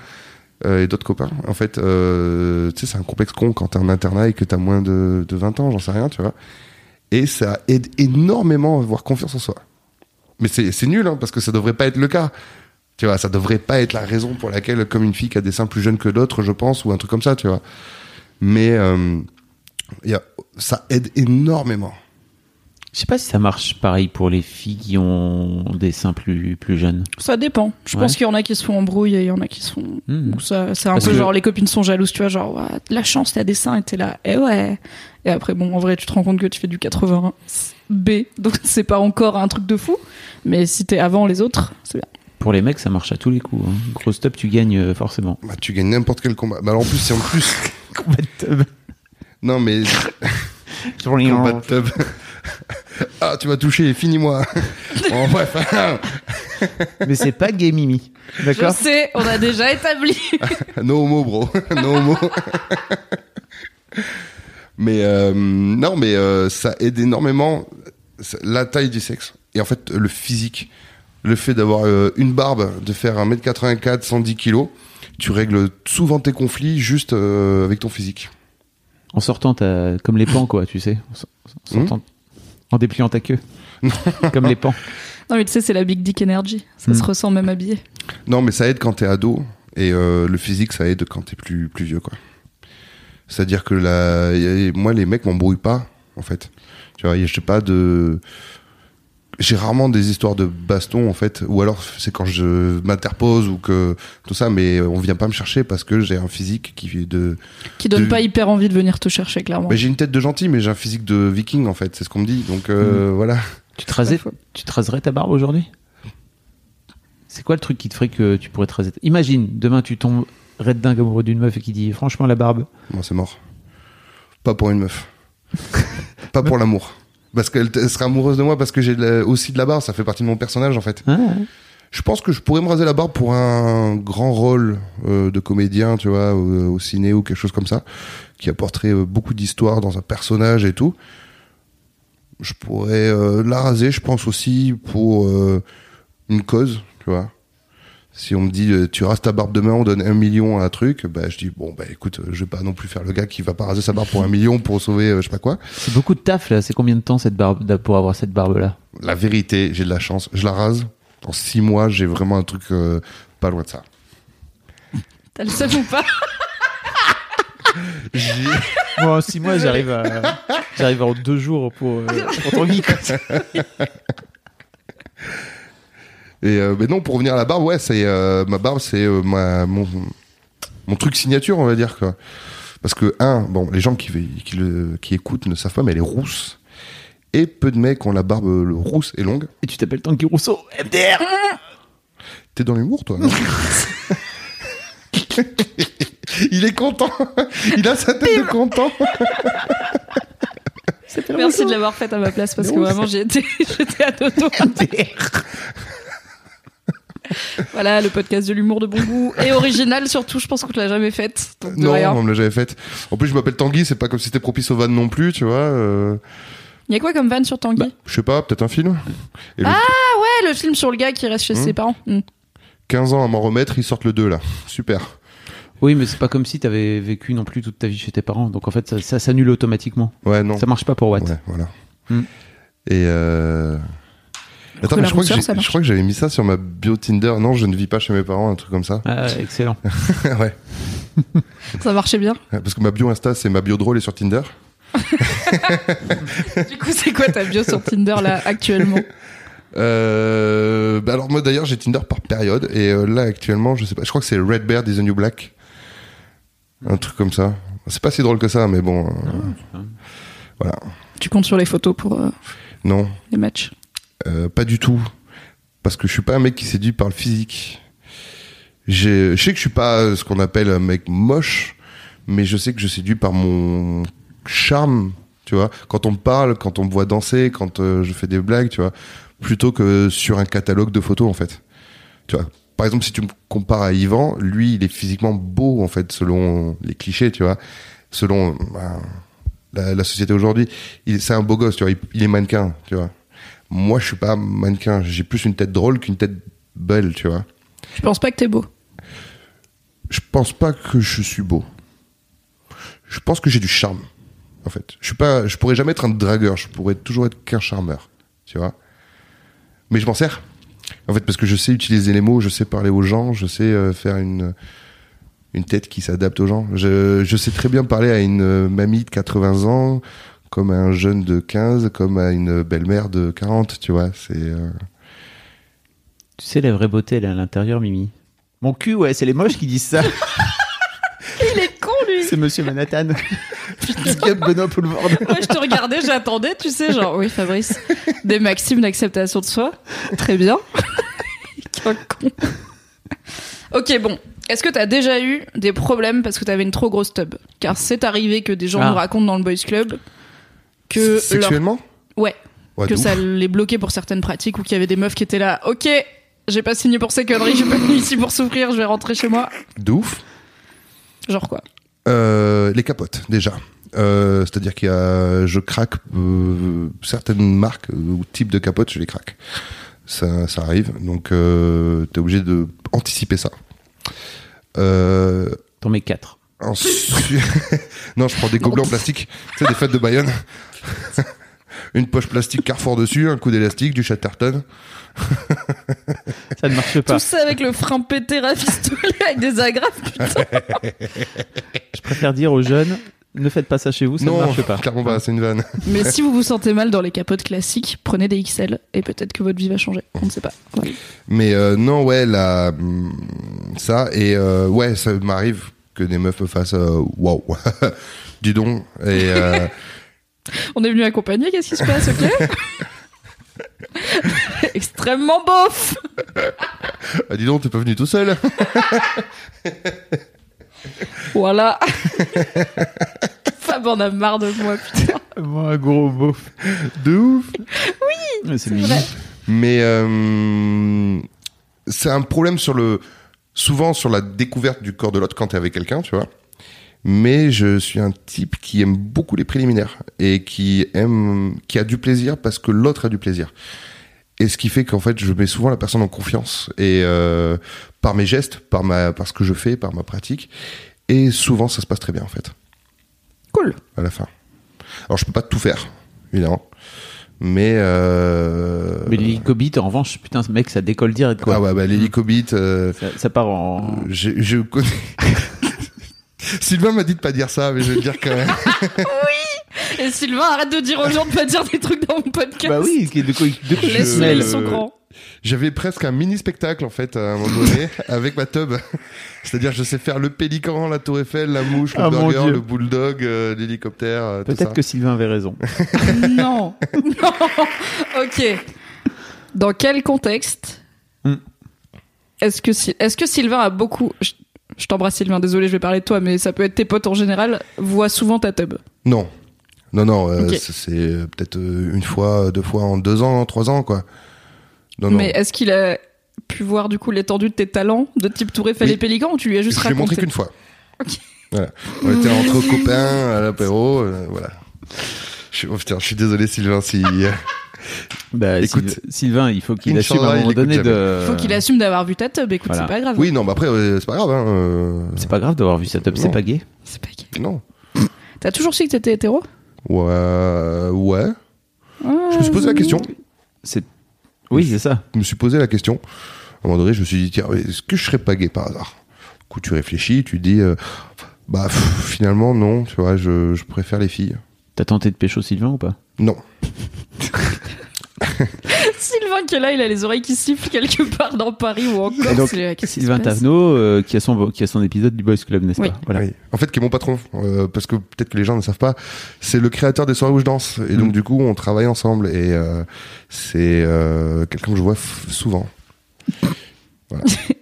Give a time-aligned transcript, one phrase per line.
[0.65, 1.31] et d'autres copains.
[1.49, 4.59] En fait, tu sais, c'est un complexe con quand t'es en internat et que t'as
[4.59, 6.35] moins de, de 20 ans, j'en sais rien, tu vois.
[7.11, 9.57] Et ça aide énormément à avoir confiance en soi.
[10.41, 12.31] Mais c'est c'est nul, hein, parce que ça devrait pas être le cas.
[13.01, 15.41] Tu vois, ça devrait pas être la raison pour laquelle, comme une fille qui a
[15.41, 17.63] des seins plus jeunes que d'autres, je pense, ou un truc comme ça, tu vois.
[18.43, 19.21] Mais euh,
[20.05, 20.21] y a,
[20.59, 21.95] ça aide énormément.
[22.93, 26.57] Je sais pas si ça marche pareil pour les filles qui ont des seins plus,
[26.57, 27.05] plus jeunes.
[27.17, 27.73] Ça dépend.
[27.87, 28.03] Je Ouais.
[28.03, 29.63] pense qu'il y en a qui se font embrouiller et il y en a qui
[29.63, 30.03] se font.
[30.07, 30.39] Hmm.
[30.39, 32.79] ça- C'est un Parce peu que- genre les copines sont jalouses, tu vois, genre ouais,
[32.91, 34.79] la chance, t'as des seins et t'es là, eh ouais.
[35.25, 37.33] Et après, bon, en vrai, tu te rends compte que tu fais du 81
[37.89, 39.97] B, donc c'est pas encore un truc de fou.
[40.45, 42.07] Mais si t'es avant les autres, c'est bien.
[42.41, 43.63] Pour les mecs, ça marche à tous les coups.
[43.69, 43.73] Hein.
[43.95, 45.39] Gros stop, tu gagnes euh, forcément.
[45.43, 46.61] Bah, tu gagnes n'importe quel combat.
[46.63, 47.55] Bah, alors, en plus, c'est en plus.
[49.43, 49.83] Non, mais.
[51.05, 51.87] Combat tub.
[53.21, 54.45] ah, tu m'as touché, finis-moi.
[55.13, 55.57] en bref.
[57.07, 58.13] Mais c'est pas gay Mimi.
[58.39, 60.17] Je D'accord sais, on a déjà établi.
[60.83, 61.51] no homo, bro.
[61.77, 62.19] no homo.
[64.79, 67.67] mais euh, non, mais euh, ça aide énormément
[68.43, 69.35] la taille du sexe.
[69.55, 70.71] Et en fait, le physique.
[71.23, 74.67] Le fait d'avoir euh, une barbe, de faire 1m84, 110 kg,
[75.19, 78.31] tu règles souvent tes conflits juste euh, avec ton physique.
[79.13, 80.99] En sortant, t'as comme les pans, quoi, tu sais.
[81.75, 82.01] En
[82.73, 83.39] en dépliant ta queue.
[84.33, 84.75] comme les pans.
[85.29, 86.65] non, mais tu sais, c'est la Big Dick Energy.
[86.77, 86.95] Ça Hmm.
[86.95, 87.79] se ressent même habillé.
[88.27, 89.43] Non, mais ça aide quand t'es ado
[89.77, 92.13] et euh, le physique ça aide quand t'es plus plus vieux quoi.
[93.29, 94.33] C'est-à-dire que la,
[94.75, 96.51] moi les mecs m'embrouillent pas en fait.
[96.99, 98.21] Tu vois, y a- je sais pas de,
[99.41, 103.57] j'ai rarement des histoires de baston en fait, ou alors c'est quand je m'interpose ou
[103.57, 107.07] que tout ça, mais on vient pas me chercher parce que j'ai un physique qui
[107.07, 107.37] de,
[107.79, 109.69] Qui donne De- pas hyper envie de venir te chercher, clairement.
[109.69, 112.05] mais j'ai une tête de gentil, mais j'ai un physique de viking en fait, c'est
[112.05, 112.45] ce qu'on me dit.
[112.49, 113.39] Donc euh, voilà.
[113.79, 114.21] Tu te, rasais,
[114.53, 115.71] tu te raserais ta barbe aujourd'hui?
[117.29, 119.97] C'est quoi le truc qui te ferait que tu pourrais te raser Imagine, demain tu
[119.97, 120.27] tombes
[120.59, 122.67] red dingue amoureux d'une meuf et qui dit franchement la barbe.
[122.93, 123.39] Bon, c'est mort.
[124.45, 125.09] Pas pour une meuf.
[126.33, 126.93] pas pour l'amour.
[127.35, 129.93] Parce qu'elle elle sera amoureuse de moi parce que j'ai aussi de la barbe, ça
[129.93, 131.03] fait partie de mon personnage en fait.
[131.07, 131.47] Ah, ouais.
[131.93, 134.79] Je pense que je pourrais me raser la barbe pour un grand rôle
[135.09, 137.85] euh, de comédien, tu vois, au, au ciné ou quelque chose comme ça,
[138.39, 140.95] qui apporterait euh, beaucoup d'histoire dans un personnage et tout.
[142.41, 145.63] Je pourrais euh, la raser, je pense aussi pour euh,
[146.29, 147.31] une cause, tu vois.
[148.13, 150.65] Si on me dit euh, tu rases ta barbe demain, on donne un million à
[150.65, 153.05] un truc, bah je dis bon bah écoute, euh, je vais pas non plus faire
[153.05, 155.23] le gars qui va pas raser sa barbe pour un million pour sauver euh, je
[155.23, 155.59] sais pas quoi.
[155.73, 156.61] C'est beaucoup de taf là.
[156.61, 159.91] C'est combien de temps cette barbe pour avoir cette barbe là La vérité, j'ai de
[159.91, 160.87] la chance, je la rase.
[161.23, 163.01] Dans six mois, j'ai vraiment un truc euh,
[163.41, 163.83] pas loin de ça.
[165.35, 166.03] T'as le seum ou pas?
[169.03, 170.03] Moi, si moi j'arrive à
[170.77, 172.07] j'arrive en deux jours pour, euh,
[172.43, 172.97] pour Tanguy, quoi.
[176.43, 179.05] Et euh, mais non, pour revenir à la barbe, ouais, c'est euh, ma barbe, c'est
[179.05, 179.87] euh, ma mon,
[180.87, 182.17] mon truc signature, on va dire quoi.
[182.83, 184.11] Parce que un, bon, les gens qui
[184.45, 186.59] qui, le, qui écoutent ne savent pas, mais elle est rousse.
[187.33, 189.47] Et peu de mecs ont la barbe euh, rousse et longue.
[189.63, 191.23] Et tu t'appelles Tanguy Rousseau MDR
[192.55, 193.19] T'es dans l'humour, toi.
[193.19, 193.29] non
[196.51, 197.11] Il est content.
[197.77, 198.91] Il a sa tête de content.
[201.37, 204.49] Merci de l'avoir fait à ma place parce que vraiment j'ai été, j'étais à dodo.
[207.73, 210.39] voilà, le podcast de l'humour de bon goût et original surtout.
[210.39, 211.53] Je pense qu'on te l'a jamais faite.
[211.61, 212.13] Donc de non, rien.
[212.13, 212.77] on me l'a jamais fait.
[213.11, 215.33] En plus, je m'appelle Tanguy, c'est pas comme si c'était propice aux vannes non plus,
[215.33, 215.55] tu vois.
[215.55, 216.17] euh,
[216.89, 217.93] Il y a quoi comme van sur Tanguy?
[218.07, 218.99] Je sais pas, peut-être un film.
[219.59, 219.73] Et le Ah
[220.21, 221.65] ouais, le film sur le gars qui reste chez Hmm.
[221.65, 221.97] ses parents.
[222.07, 222.21] Hmm.
[222.89, 224.41] 15 ans à m'en remettre, ils sortent le 2 là.
[224.67, 225.19] Super.
[225.83, 228.21] Oui, mais c'est pas comme si t'avais vécu non plus toute ta vie chez tes
[228.21, 228.51] parents.
[228.51, 230.13] Donc en fait, ça, ça s'annule automatiquement.
[230.27, 230.59] Ouais, non.
[230.59, 231.23] Ça marche pas pour Watt.
[231.23, 231.69] Ouais, voilà.
[232.11, 232.23] Hmm.
[232.89, 233.79] Et euh...
[234.83, 235.65] Attends, mais je crois, que rousseur, j'ai- ça marche.
[235.65, 237.35] je crois que j'avais mis ça sur ma bio Tinder.
[237.39, 239.03] Non, je ne vis pas chez mes parents, un truc comme ça.
[239.05, 239.77] Ah, excellent.
[240.41, 240.55] ouais.
[241.81, 242.35] Ça marchait bien.
[242.51, 244.43] Parce que ma bio Insta, c'est ma bio drôle et sur Tinder.
[246.71, 248.99] Du coup, c'est quoi ta bio sur Tinder là actuellement?
[249.77, 251.01] Euh...
[251.01, 254.03] Bah alors moi d'ailleurs j'ai Tinder par période et euh, là actuellement je sais pas,
[254.03, 255.53] je crois que c'est Red Bear is the New Black,
[256.89, 257.55] un truc comme ça.
[257.87, 259.07] C'est pas si drôle que ça, mais bon.
[259.07, 259.79] euh,
[260.59, 260.77] voilà.
[261.21, 262.31] Tu comptes sur les photos pour euh,
[262.85, 263.71] Non, les matchs?
[264.27, 265.01] Euh, pas du tout.
[265.83, 267.81] Parce que je suis pas un mec qui séduit par le physique.
[268.87, 271.77] Je sais que je suis pas euh, ce qu'on appelle un mec moche,
[272.27, 274.03] mais je sais que je séduis par mon
[274.47, 275.13] charme,
[275.45, 275.71] tu vois.
[275.89, 278.69] Quand on me parle, quand on me voit danser, quand euh, je fais des blagues,
[278.69, 278.93] tu vois,
[279.41, 281.63] plutôt que sur un catalogue de photos, en fait.
[282.27, 282.47] Tu vois.
[282.77, 286.13] Par exemple, si tu me compares à Yvan, lui, il est physiquement beau, en fait,
[286.13, 287.59] selon les clichés, tu vois.
[288.11, 288.57] Selon
[289.73, 290.69] ben, la, société aujourd'hui.
[291.19, 291.91] C'est un beau gosse, tu vois.
[291.93, 293.11] Il, il est mannequin, tu vois.
[293.71, 295.03] Moi, je suis pas mannequin.
[295.03, 296.33] J'ai plus une tête drôle qu'une tête
[296.75, 297.45] belle, tu vois.
[297.95, 298.65] Je pense pas que t'es beau.
[300.11, 301.65] Je pense pas que je suis beau.
[303.07, 304.01] Je pense que j'ai du charme,
[304.65, 304.95] en fait.
[305.01, 306.57] Je suis pas, je pourrais jamais être un dragueur.
[306.57, 308.11] Je pourrais toujours être qu'un charmeur,
[308.45, 308.75] tu vois.
[309.91, 310.43] Mais je m'en sers.
[311.07, 313.47] En fait, parce que je sais utiliser les mots, je sais parler aux gens, je
[313.47, 314.55] sais euh, faire une
[315.53, 316.67] une tête qui s'adapte aux gens.
[316.75, 320.01] Je, je sais très bien parler à une euh, mamie de 80 ans,
[320.51, 324.11] comme à un jeune de 15, comme à une belle-mère de 40, tu vois.
[324.15, 324.71] C'est euh,
[326.37, 328.11] Tu sais, la vraie beauté, elle est à l'intérieur, Mimi.
[328.61, 330.03] Mon cul, ouais, c'est les moches qui disent ça.
[331.55, 333.09] Il est con, lui c'est Monsieur Manhattan.
[334.05, 335.01] Big Benoît Poulvord.
[335.03, 337.79] Moi, je te regardais, j'attendais, tu sais, genre, oui, Fabrice,
[338.25, 339.73] des maximes d'acceptation de soi.
[340.19, 340.59] Très bien.
[341.73, 342.31] Quel con.
[343.73, 344.19] Ok, bon.
[344.49, 347.37] Est-ce que t'as déjà eu des problèmes parce que t'avais une trop grosse tub?
[347.61, 348.89] Car c'est arrivé que des gens Ah.
[348.91, 349.97] nous racontent dans le Boys Club
[350.91, 351.21] que leur...
[351.23, 351.81] sexuellement.
[352.17, 352.35] Ouais,
[352.77, 353.19] Ouais, que ça ouf.
[353.21, 355.61] les bloquait pour certaines pratiques ou qu'il y avait des meufs qui étaient là.
[355.67, 355.89] Ok,
[356.49, 358.85] j'ai pas signé pour ces conneries, je suis pas venu ici pour souffrir, je vais
[358.85, 359.49] rentrer chez moi.
[359.79, 360.23] De ouf.
[361.29, 361.61] Genre quoi
[362.09, 363.53] Euh, les capotes, déjà.
[363.97, 368.99] Euh, C'est-à-dire qu'il y a, je craque euh, certaines marques ou types de capotes, je
[368.99, 369.37] les craque.
[370.07, 373.51] Ça, ça arrive, donc euh, t'es obligé de anticiper ça.
[374.79, 376.39] Euh, T'en mets 4.
[376.61, 377.13] Ensuite,
[378.17, 380.31] non, je prends des gobelets en plastique, tu sais, des fêtes de Bayonne.
[381.95, 384.63] Une poche plastique Carrefour dessus, un coup d'élastique, du Chatterton.
[386.61, 387.15] Ça ne marche pas.
[387.15, 390.27] Tout ça avec le frein pété rafistolé avec des agrafes, putain.
[391.95, 392.97] Je préfère dire aux jeunes,
[393.35, 394.77] ne faites pas ça chez vous, ça non, ne marche pas.
[394.79, 395.65] clairement pas, c'est une vanne.
[395.87, 399.33] Mais si vous vous sentez mal dans les capotes classiques, prenez des XL et peut-être
[399.33, 400.03] que votre vie va changer.
[400.15, 400.53] On ne sait pas.
[400.77, 400.93] Ouais.
[401.29, 403.13] Mais euh, non, ouais, la, hum,
[403.79, 405.71] ça, et euh, ouais, ça m'arrive
[406.01, 407.45] que des meufs me fassent euh, waouh,
[408.43, 408.85] dis donc.
[409.03, 409.69] Et euh,
[410.75, 412.49] On est venu accompagner, qu'est-ce qui se passe, ok
[414.75, 415.95] Extrêmement bof
[417.29, 418.37] ah, dis donc, t'es pas venu tout seul.
[421.35, 421.79] Voilà
[423.59, 425.21] Fab en a marre de moi, putain.
[425.37, 426.51] Moi, un gros beauf.
[427.05, 427.47] De ouf.
[427.59, 429.01] Oui, c'est vrai.
[429.49, 431.21] Mais euh,
[431.87, 433.01] c'est un problème sur le,
[433.55, 436.27] souvent sur la découverte du corps de l'autre quand t'es avec quelqu'un, tu vois.
[437.03, 441.85] Mais je suis un type qui aime beaucoup les préliminaires et qui aime, qui a
[441.85, 443.55] du plaisir parce que l'autre a du plaisir.
[444.39, 447.57] Et ce qui fait qu'en fait, je mets souvent la personne en confiance et euh,
[448.01, 450.51] par mes gestes, par ma, par ce que je fais, par ma pratique.
[451.09, 452.53] Et souvent, ça se passe très bien en fait
[453.53, 453.75] Cool.
[453.97, 454.27] à la fin.
[455.09, 455.89] Alors, je peux pas tout faire,
[456.33, 456.69] évidemment,
[457.41, 458.99] mais euh...
[459.09, 461.57] Mais l'hélicobite, en revanche, putain, ce mec, ça décolle direct, quoi.
[461.57, 463.97] ah ouais, bah l'hélicobite, euh, Ça, ça part en.
[464.09, 464.87] je, je connais.
[466.61, 468.49] Sylvain m'a dit de pas dire ça, mais je vais le dire quand même.
[469.99, 472.69] Et Sylvain, arrête de dire aux gens de pas dire des trucs dans mon podcast.
[472.69, 474.93] Bah oui, de quoi, de quoi il se Laisse-les, mêle ils sont grands.
[475.43, 478.75] J'avais presque un mini spectacle en fait à un moment donné avec ma tub.
[479.43, 482.61] C'est-à-dire, je sais faire le pélican, la tour Eiffel, la mouche, le Ah, burger, le
[482.61, 484.23] bulldog, euh, l'hélicoptère.
[484.23, 484.45] euh.
[484.45, 485.57] Peut-être que Sylvain avait raison.
[486.31, 486.75] Non.
[486.95, 487.33] non.
[488.23, 488.45] Ok.
[489.55, 490.77] Dans quel contexte
[491.25, 491.35] Hmm.
[492.41, 494.13] est-ce que, Sylvain a beaucoup.
[494.23, 494.33] Je,
[494.79, 497.07] je t'embrasse Sylvain, désolé, je vais parler de toi, mais ça peut être tes potes
[497.07, 498.75] en général, voient souvent ta tub.
[499.05, 499.29] Non,
[499.93, 500.31] non, non.
[500.31, 504.05] euh, c'est- peut-être une fois, deux fois en deux ans, trois ans, quoi.
[505.01, 505.17] Non, non.
[505.17, 505.99] Mais est-ce qu'il a
[506.49, 508.95] pu voir du coup l'étendue de tes talents de type Tour Eiffel Oui.
[508.95, 510.51] et Pélican ou tu lui as juste je l'ai montré raconté qu'une fois.
[511.01, 511.19] Ok.
[511.53, 511.69] Voilà.
[512.05, 514.51] On était entre copains à l'apéro, euh, voilà.
[515.53, 517.03] Je suis, oh putain, je suis désolé Sylvain si.
[517.05, 517.31] euh,
[518.33, 521.21] Bah, Écoute, Syl- Sylvain, il faut qu'il assume à un moment il donné de.
[521.27, 522.87] Faut qu'il assume d'avoir vu ta tub, écoute, Voilà.
[522.87, 523.17] c'est pas grave.
[523.19, 524.31] Oui, non, mais après euh, c'est pas grave.
[524.31, 526.61] Hein, euh, C'est pas grave d'avoir vu sa top, c'est pas gay.
[526.85, 527.41] C'est pas gay.
[527.41, 527.61] Non.
[528.39, 529.43] T'as toujours su que t'étais hétéro?
[529.89, 531.25] Ouais, ouais.
[532.05, 533.01] Ah, Je me suis posé la question.
[533.65, 533.85] C'est.
[534.51, 535.03] Oui, c'est ça.
[535.15, 536.01] Je me suis posé la question.
[536.63, 538.49] À un moment donné, je me suis dit tiens, est-ce que je serais pas gay
[538.49, 538.95] par hasard?
[539.41, 540.75] Du coup, tu réfléchis, tu dis euh,
[541.49, 544.37] bah pff, finalement non, tu vois, je, je préfère les filles.
[544.77, 545.95] T'as tenté de pécho Sylvain ou pas?
[546.19, 546.37] Non.
[548.99, 552.01] Sylvain qui est là, il a les oreilles qui sifflent quelque part dans Paris ou
[552.01, 552.51] en Corse.
[552.85, 555.89] Sylvain Tavenot, euh, qui, a son, qui a son épisode du Boys Club, n'est-ce Oui.
[555.91, 556.01] pas?
[556.07, 556.21] Voilà.
[556.21, 556.33] Oui.
[556.53, 558.79] En fait, qui est mon patron, euh, parce que peut-être que les gens ne savent
[558.79, 558.95] pas,
[559.41, 560.79] c'est le créateur des soirées où je danse.
[560.91, 561.13] Et donc, Mm.
[561.13, 562.85] du coup, on travaille ensemble et euh,
[563.29, 564.97] c'est euh, quelqu'un que je vois
[565.29, 565.67] souvent.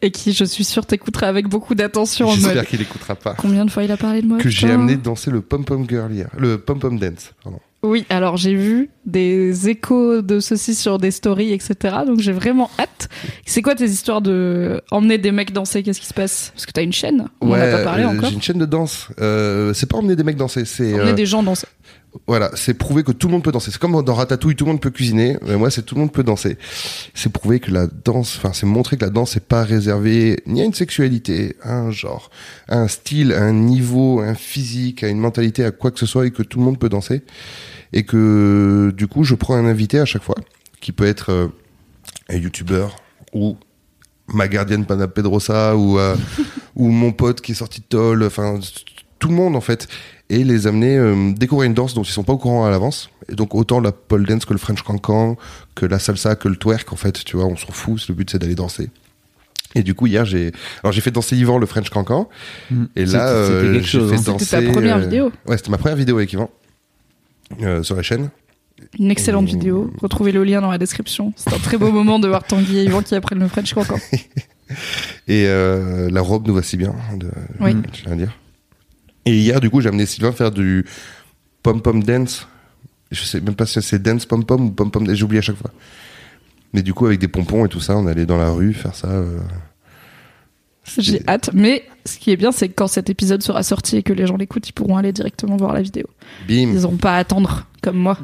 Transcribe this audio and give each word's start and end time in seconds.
Et 0.03 0.11
qui, 0.11 0.33
je 0.35 0.45
suis 0.45 0.63
sûre, 0.65 0.85
t'écoutera 0.85 1.27
avec 1.27 1.49
beaucoup 1.49 1.75
d'attention 1.75 2.27
en 2.27 2.33
mode. 2.33 2.41
J'espère 2.41 2.67
qu'il 2.67 2.83
écoutera 2.83 3.15
pas. 3.15 3.35
Combien 3.35 3.65
de 3.65 3.71
fois 3.71 3.83
il 3.83 3.91
a 3.91 3.97
parlé 3.97 4.21
de 4.21 4.27
moi 4.27 4.37
Que 4.39 4.51
j'ai 4.51 4.71
amené 4.71 4.97
danser 4.97 5.31
le 5.31 5.41
pom 5.41 5.65
pom 5.65 5.87
girl 5.89 6.13
hier, 6.13 6.29
le 6.37 6.59
pom 6.59 6.79
pom 6.79 6.99
dance. 6.99 7.33
Pardon. 7.43 7.59
Oui, 7.85 8.05
alors 8.11 8.37
j'ai 8.37 8.55
vu 8.55 8.91
des 9.07 9.69
échos 9.69 10.21
de 10.21 10.41
ceci 10.41 10.75
sur 10.75 10.99
des 10.99 11.13
stories, 11.13 11.53
etc. 11.53 11.99
Donc 12.05 12.19
j'ai 12.19 12.33
vraiment 12.33 12.71
hâte. 12.79 13.09
C'est 13.47 13.63
quoi 13.63 13.77
tes 13.77 13.85
histoires 13.85 14.21
de 14.21 14.83
emmener 14.91 15.17
des 15.17 15.31
mecs 15.31 15.53
danser? 15.53 15.85
Qu'est-ce 15.85 16.01
qui 16.01 16.07
se 16.07 16.15
passe? 16.15 16.51
Parce 16.55 16.67
que 16.67 16.73
t'as 16.73 16.83
une 16.83 16.93
chaîne. 16.93 17.29
On 17.41 17.51
en 17.51 17.55
a 17.55 17.71
pas 17.71 17.85
parlé 17.85 18.03
euh, 18.03 18.09
encore. 18.09 18.31
J'ai 18.31 18.35
une 18.35 18.43
chaîne 18.43 18.59
de 18.59 18.67
danse. 18.67 19.09
Euh, 19.21 19.73
c'est 19.75 19.89
pas 19.89 19.99
emmener 19.99 20.17
des 20.17 20.25
mecs 20.25 20.37
danser, 20.37 20.65
c'est 20.65 20.93
Emmener 20.93 21.11
euh, 21.11 21.15
des 21.15 21.27
gens 21.27 21.45
danser. 21.45 21.69
Voilà, 22.27 22.51
c'est 22.55 22.75
prouver 22.75 23.05
que 23.05 23.13
tout 23.13 23.27
le 23.29 23.33
monde 23.33 23.45
peut 23.45 23.53
danser. 23.53 23.71
C'est 23.71 23.79
comme 23.79 24.03
dans 24.03 24.15
Ratatouille, 24.15 24.57
tout 24.57 24.65
le 24.65 24.73
monde 24.73 24.81
peut 24.81 24.91
cuisiner. 24.91 25.37
Mais 25.47 25.57
moi, 25.57 25.71
c'est 25.71 25.83
tout 25.83 25.95
le 25.95 26.01
monde 26.01 26.13
peut 26.13 26.23
danser. 26.23 26.57
C'est 27.15 27.31
prouver 27.31 27.61
que 27.61 27.71
la 27.71 27.87
danse, 27.87 28.37
enfin, 28.37 28.53
c'est 28.53 28.67
montrer 28.67 28.97
que 28.97 29.05
la 29.05 29.11
danse 29.11 29.35
n'est 29.35 29.41
pas 29.41 29.63
réservée 29.63 30.43
ni 30.47 30.63
à 30.63 30.65
une 30.65 30.75
sexualité, 30.75 31.57
à 31.63 31.77
un 31.77 31.91
genre, 31.91 32.31
à 32.69 32.79
un 32.79 32.89
style, 32.89 33.33
à 33.33 33.43
un 33.43 33.53
niveau, 33.53 34.21
à 34.21 34.25
un 34.25 34.35
physique, 34.35 35.05
à 35.05 35.09
une 35.09 35.19
mentalité, 35.19 35.65
à 35.65 35.71
quoi 35.71 35.91
que 35.91 35.99
ce 35.99 36.07
soit, 36.07 36.27
et 36.27 36.31
que 36.31 36.43
tout 36.43 36.59
le 36.59 36.65
monde 36.65 36.79
peut 36.79 36.89
danser. 36.89 37.23
Et 37.93 38.05
que, 38.05 38.93
du 38.97 39.07
coup, 39.07 39.25
je 39.25 39.35
prends 39.35 39.55
un 39.55 39.67
invité 39.67 39.99
à 39.99 40.05
chaque 40.05 40.23
fois, 40.23 40.37
qui 40.81 40.93
peut 40.93 41.07
être 41.07 41.31
euh, 41.31 41.49
un 42.29 42.37
youtubeur 42.37 42.97
ou 43.35 43.57
ma 44.29 44.49
gardienne 44.49 44.85
Pana 44.85 45.09
Pedrosa 45.09 45.77
ou 45.77 45.99
euh, 45.99 46.17
ou 46.77 46.89
mon 46.89 47.13
pote 47.13 47.41
qui 47.41 47.53
est 47.53 47.57
sorti 47.57 47.81
de 47.81 47.87
Toll, 47.87 48.23
enfin 48.25 48.59
tout 49.19 49.29
le 49.29 49.35
monde 49.35 49.57
en 49.57 49.61
fait, 49.61 49.89
et 50.31 50.45
les 50.45 50.67
amener 50.67 50.97
euh, 50.97 51.33
découvrir 51.33 51.67
une 51.69 51.75
danse 51.75 51.95
dont 51.95 52.03
ils 52.03 52.11
sont 52.13 52.23
pas 52.25 52.35
au 52.35 52.39
courant 52.39 52.67
à 52.67 52.71
l'avance. 52.71 53.11
Et 53.31 53.35
donc 53.35 53.55
autant 53.55 53.81
la 53.81 53.93
pole 53.93 54.25
dance 54.27 54.45
que 54.45 54.53
le 54.53 54.59
French 54.59 54.83
cancan, 54.83 55.37
que 55.75 55.87
la 55.87 55.99
salsa, 55.99 56.37
que 56.37 56.49
le 56.49 56.57
twerk 56.57 56.93
en 56.93 56.97
fait, 56.97 57.25
tu 57.25 57.37
vois, 57.37 57.47
on 57.47 57.57
s'en 57.57 57.73
fout. 57.73 58.07
Le 58.09 58.15
but 58.15 58.31
c'est 58.31 58.39
d'aller 58.39 58.55
danser. 58.55 58.91
Et 59.75 59.83
du 59.83 59.95
coup 59.95 60.07
hier 60.07 60.25
j'ai 60.25 60.53
alors 60.83 60.93
j'ai 60.93 61.01
fait 61.03 61.11
danser 61.11 61.37
Yvan 61.37 61.59
le 61.59 61.67
French 61.67 61.91
cancan 61.91 62.29
Mm. 62.71 62.85
et 62.97 63.05
là 63.05 63.07
c'était 63.07 63.21
euh, 63.21 63.81
j'ai 63.83 63.99
fait 64.09 64.15
hein. 64.15 64.23
danser 64.25 64.45
C'était 64.47 64.67
ta 64.67 64.73
première 64.73 64.97
euh, 64.97 65.01
vidéo 65.01 65.33
Ouais, 65.47 65.57
c'était 65.59 65.71
ma 65.71 65.77
première 65.79 65.97
vidéo 65.97 66.17
avec 66.17 66.33
Yvan 66.33 66.51
euh, 67.63 67.83
sur 67.83 67.95
la 67.97 68.03
chaîne. 68.03 68.31
Une 68.99 69.11
excellente 69.11 69.45
Et- 69.49 69.53
vidéo. 69.53 69.93
Retrouvez 70.01 70.33
le 70.33 70.43
lien 70.45 70.61
dans 70.63 70.71
la 70.71 70.79
description. 70.79 71.33
C'est 71.37 71.53
un 71.53 71.59
très 71.59 71.77
beau 71.77 71.91
moment 71.91 72.19
de 72.19 72.29
voir 72.29 72.45
Tanguy 72.45 72.79
et 72.79 72.85
Yvan 72.85 73.03
qui 73.03 73.15
apprennent 73.15 73.41
le 73.41 73.49
French 73.49 73.73
Cancan. 73.75 73.99
Et 75.29 75.47
la 75.47 76.21
robe 76.21 76.47
nous 76.47 76.55
va 76.55 76.63
si 76.63 76.77
bien, 76.77 76.95
de, 77.17 77.29
Oui. 77.61 77.75
je 77.95 78.03
tiens 78.03 78.13
à 78.13 78.17
dire. 78.17 78.33
Et 79.29 79.37
hier, 79.37 79.61
du 79.61 79.69
coup, 79.71 79.81
j'ai 79.81 79.89
amené 79.89 80.07
Sylvain 80.07 80.33
faire 80.33 80.51
du 80.51 80.85
pom-pom 81.63 82.03
dance. 82.03 82.49
Je 83.11 83.23
sais 83.25 83.41
même 83.41 83.55
pas 83.55 83.67
si 83.67 83.81
c'est 83.83 84.01
dance 84.03 84.27
pom-pom 84.27 84.67
ou 84.67 84.71
pom-pom 84.71 85.07
dance, 85.07 85.17
j'oublie 85.17 85.39
à 85.39 85.43
chaque 85.43 85.57
fois. 85.57 85.71
Mais 86.73 86.83
du 86.83 86.95
coup, 86.95 87.07
avec 87.07 87.19
des 87.21 87.29
pompons 87.29 87.65
et 87.67 87.69
tout 87.69 87.81
ça, 87.81 87.97
on 87.97 88.07
allait 88.07 88.27
dans 88.27 88.39
la 88.39 88.51
rue 88.51 88.73
faire 88.75 88.95
ça. 88.95 89.09
euh, 89.09 89.39
J'ai 90.99 91.23
hâte. 91.29 91.51
Mais 91.53 91.85
ce 92.05 92.19
qui 92.19 92.31
est 92.31 92.37
bien, 92.37 92.53
c'est 92.53 92.69
que 92.69 92.75
quand 92.75 92.87
cet 92.89 93.11
épisode 93.11 93.43
sera 93.43 93.63
sorti 93.63 93.97
et 93.99 94.03
que 94.03 94.13
les 94.13 94.27
gens 94.27 94.37
l'écoutent, 94.37 94.69
ils 94.69 94.73
pourront 94.73 94.97
aller 94.97 95.13
directement 95.13 95.57
voir 95.57 95.73
la 95.75 95.83
vidéo. 95.83 96.07
Bim 96.47 96.55
Ils 96.73 96.81
n'auront 96.81 96.97
pas 96.97 97.15
à 97.15 97.19
attendre, 97.19 97.67
comme 97.83 97.97
moi. 97.99 98.19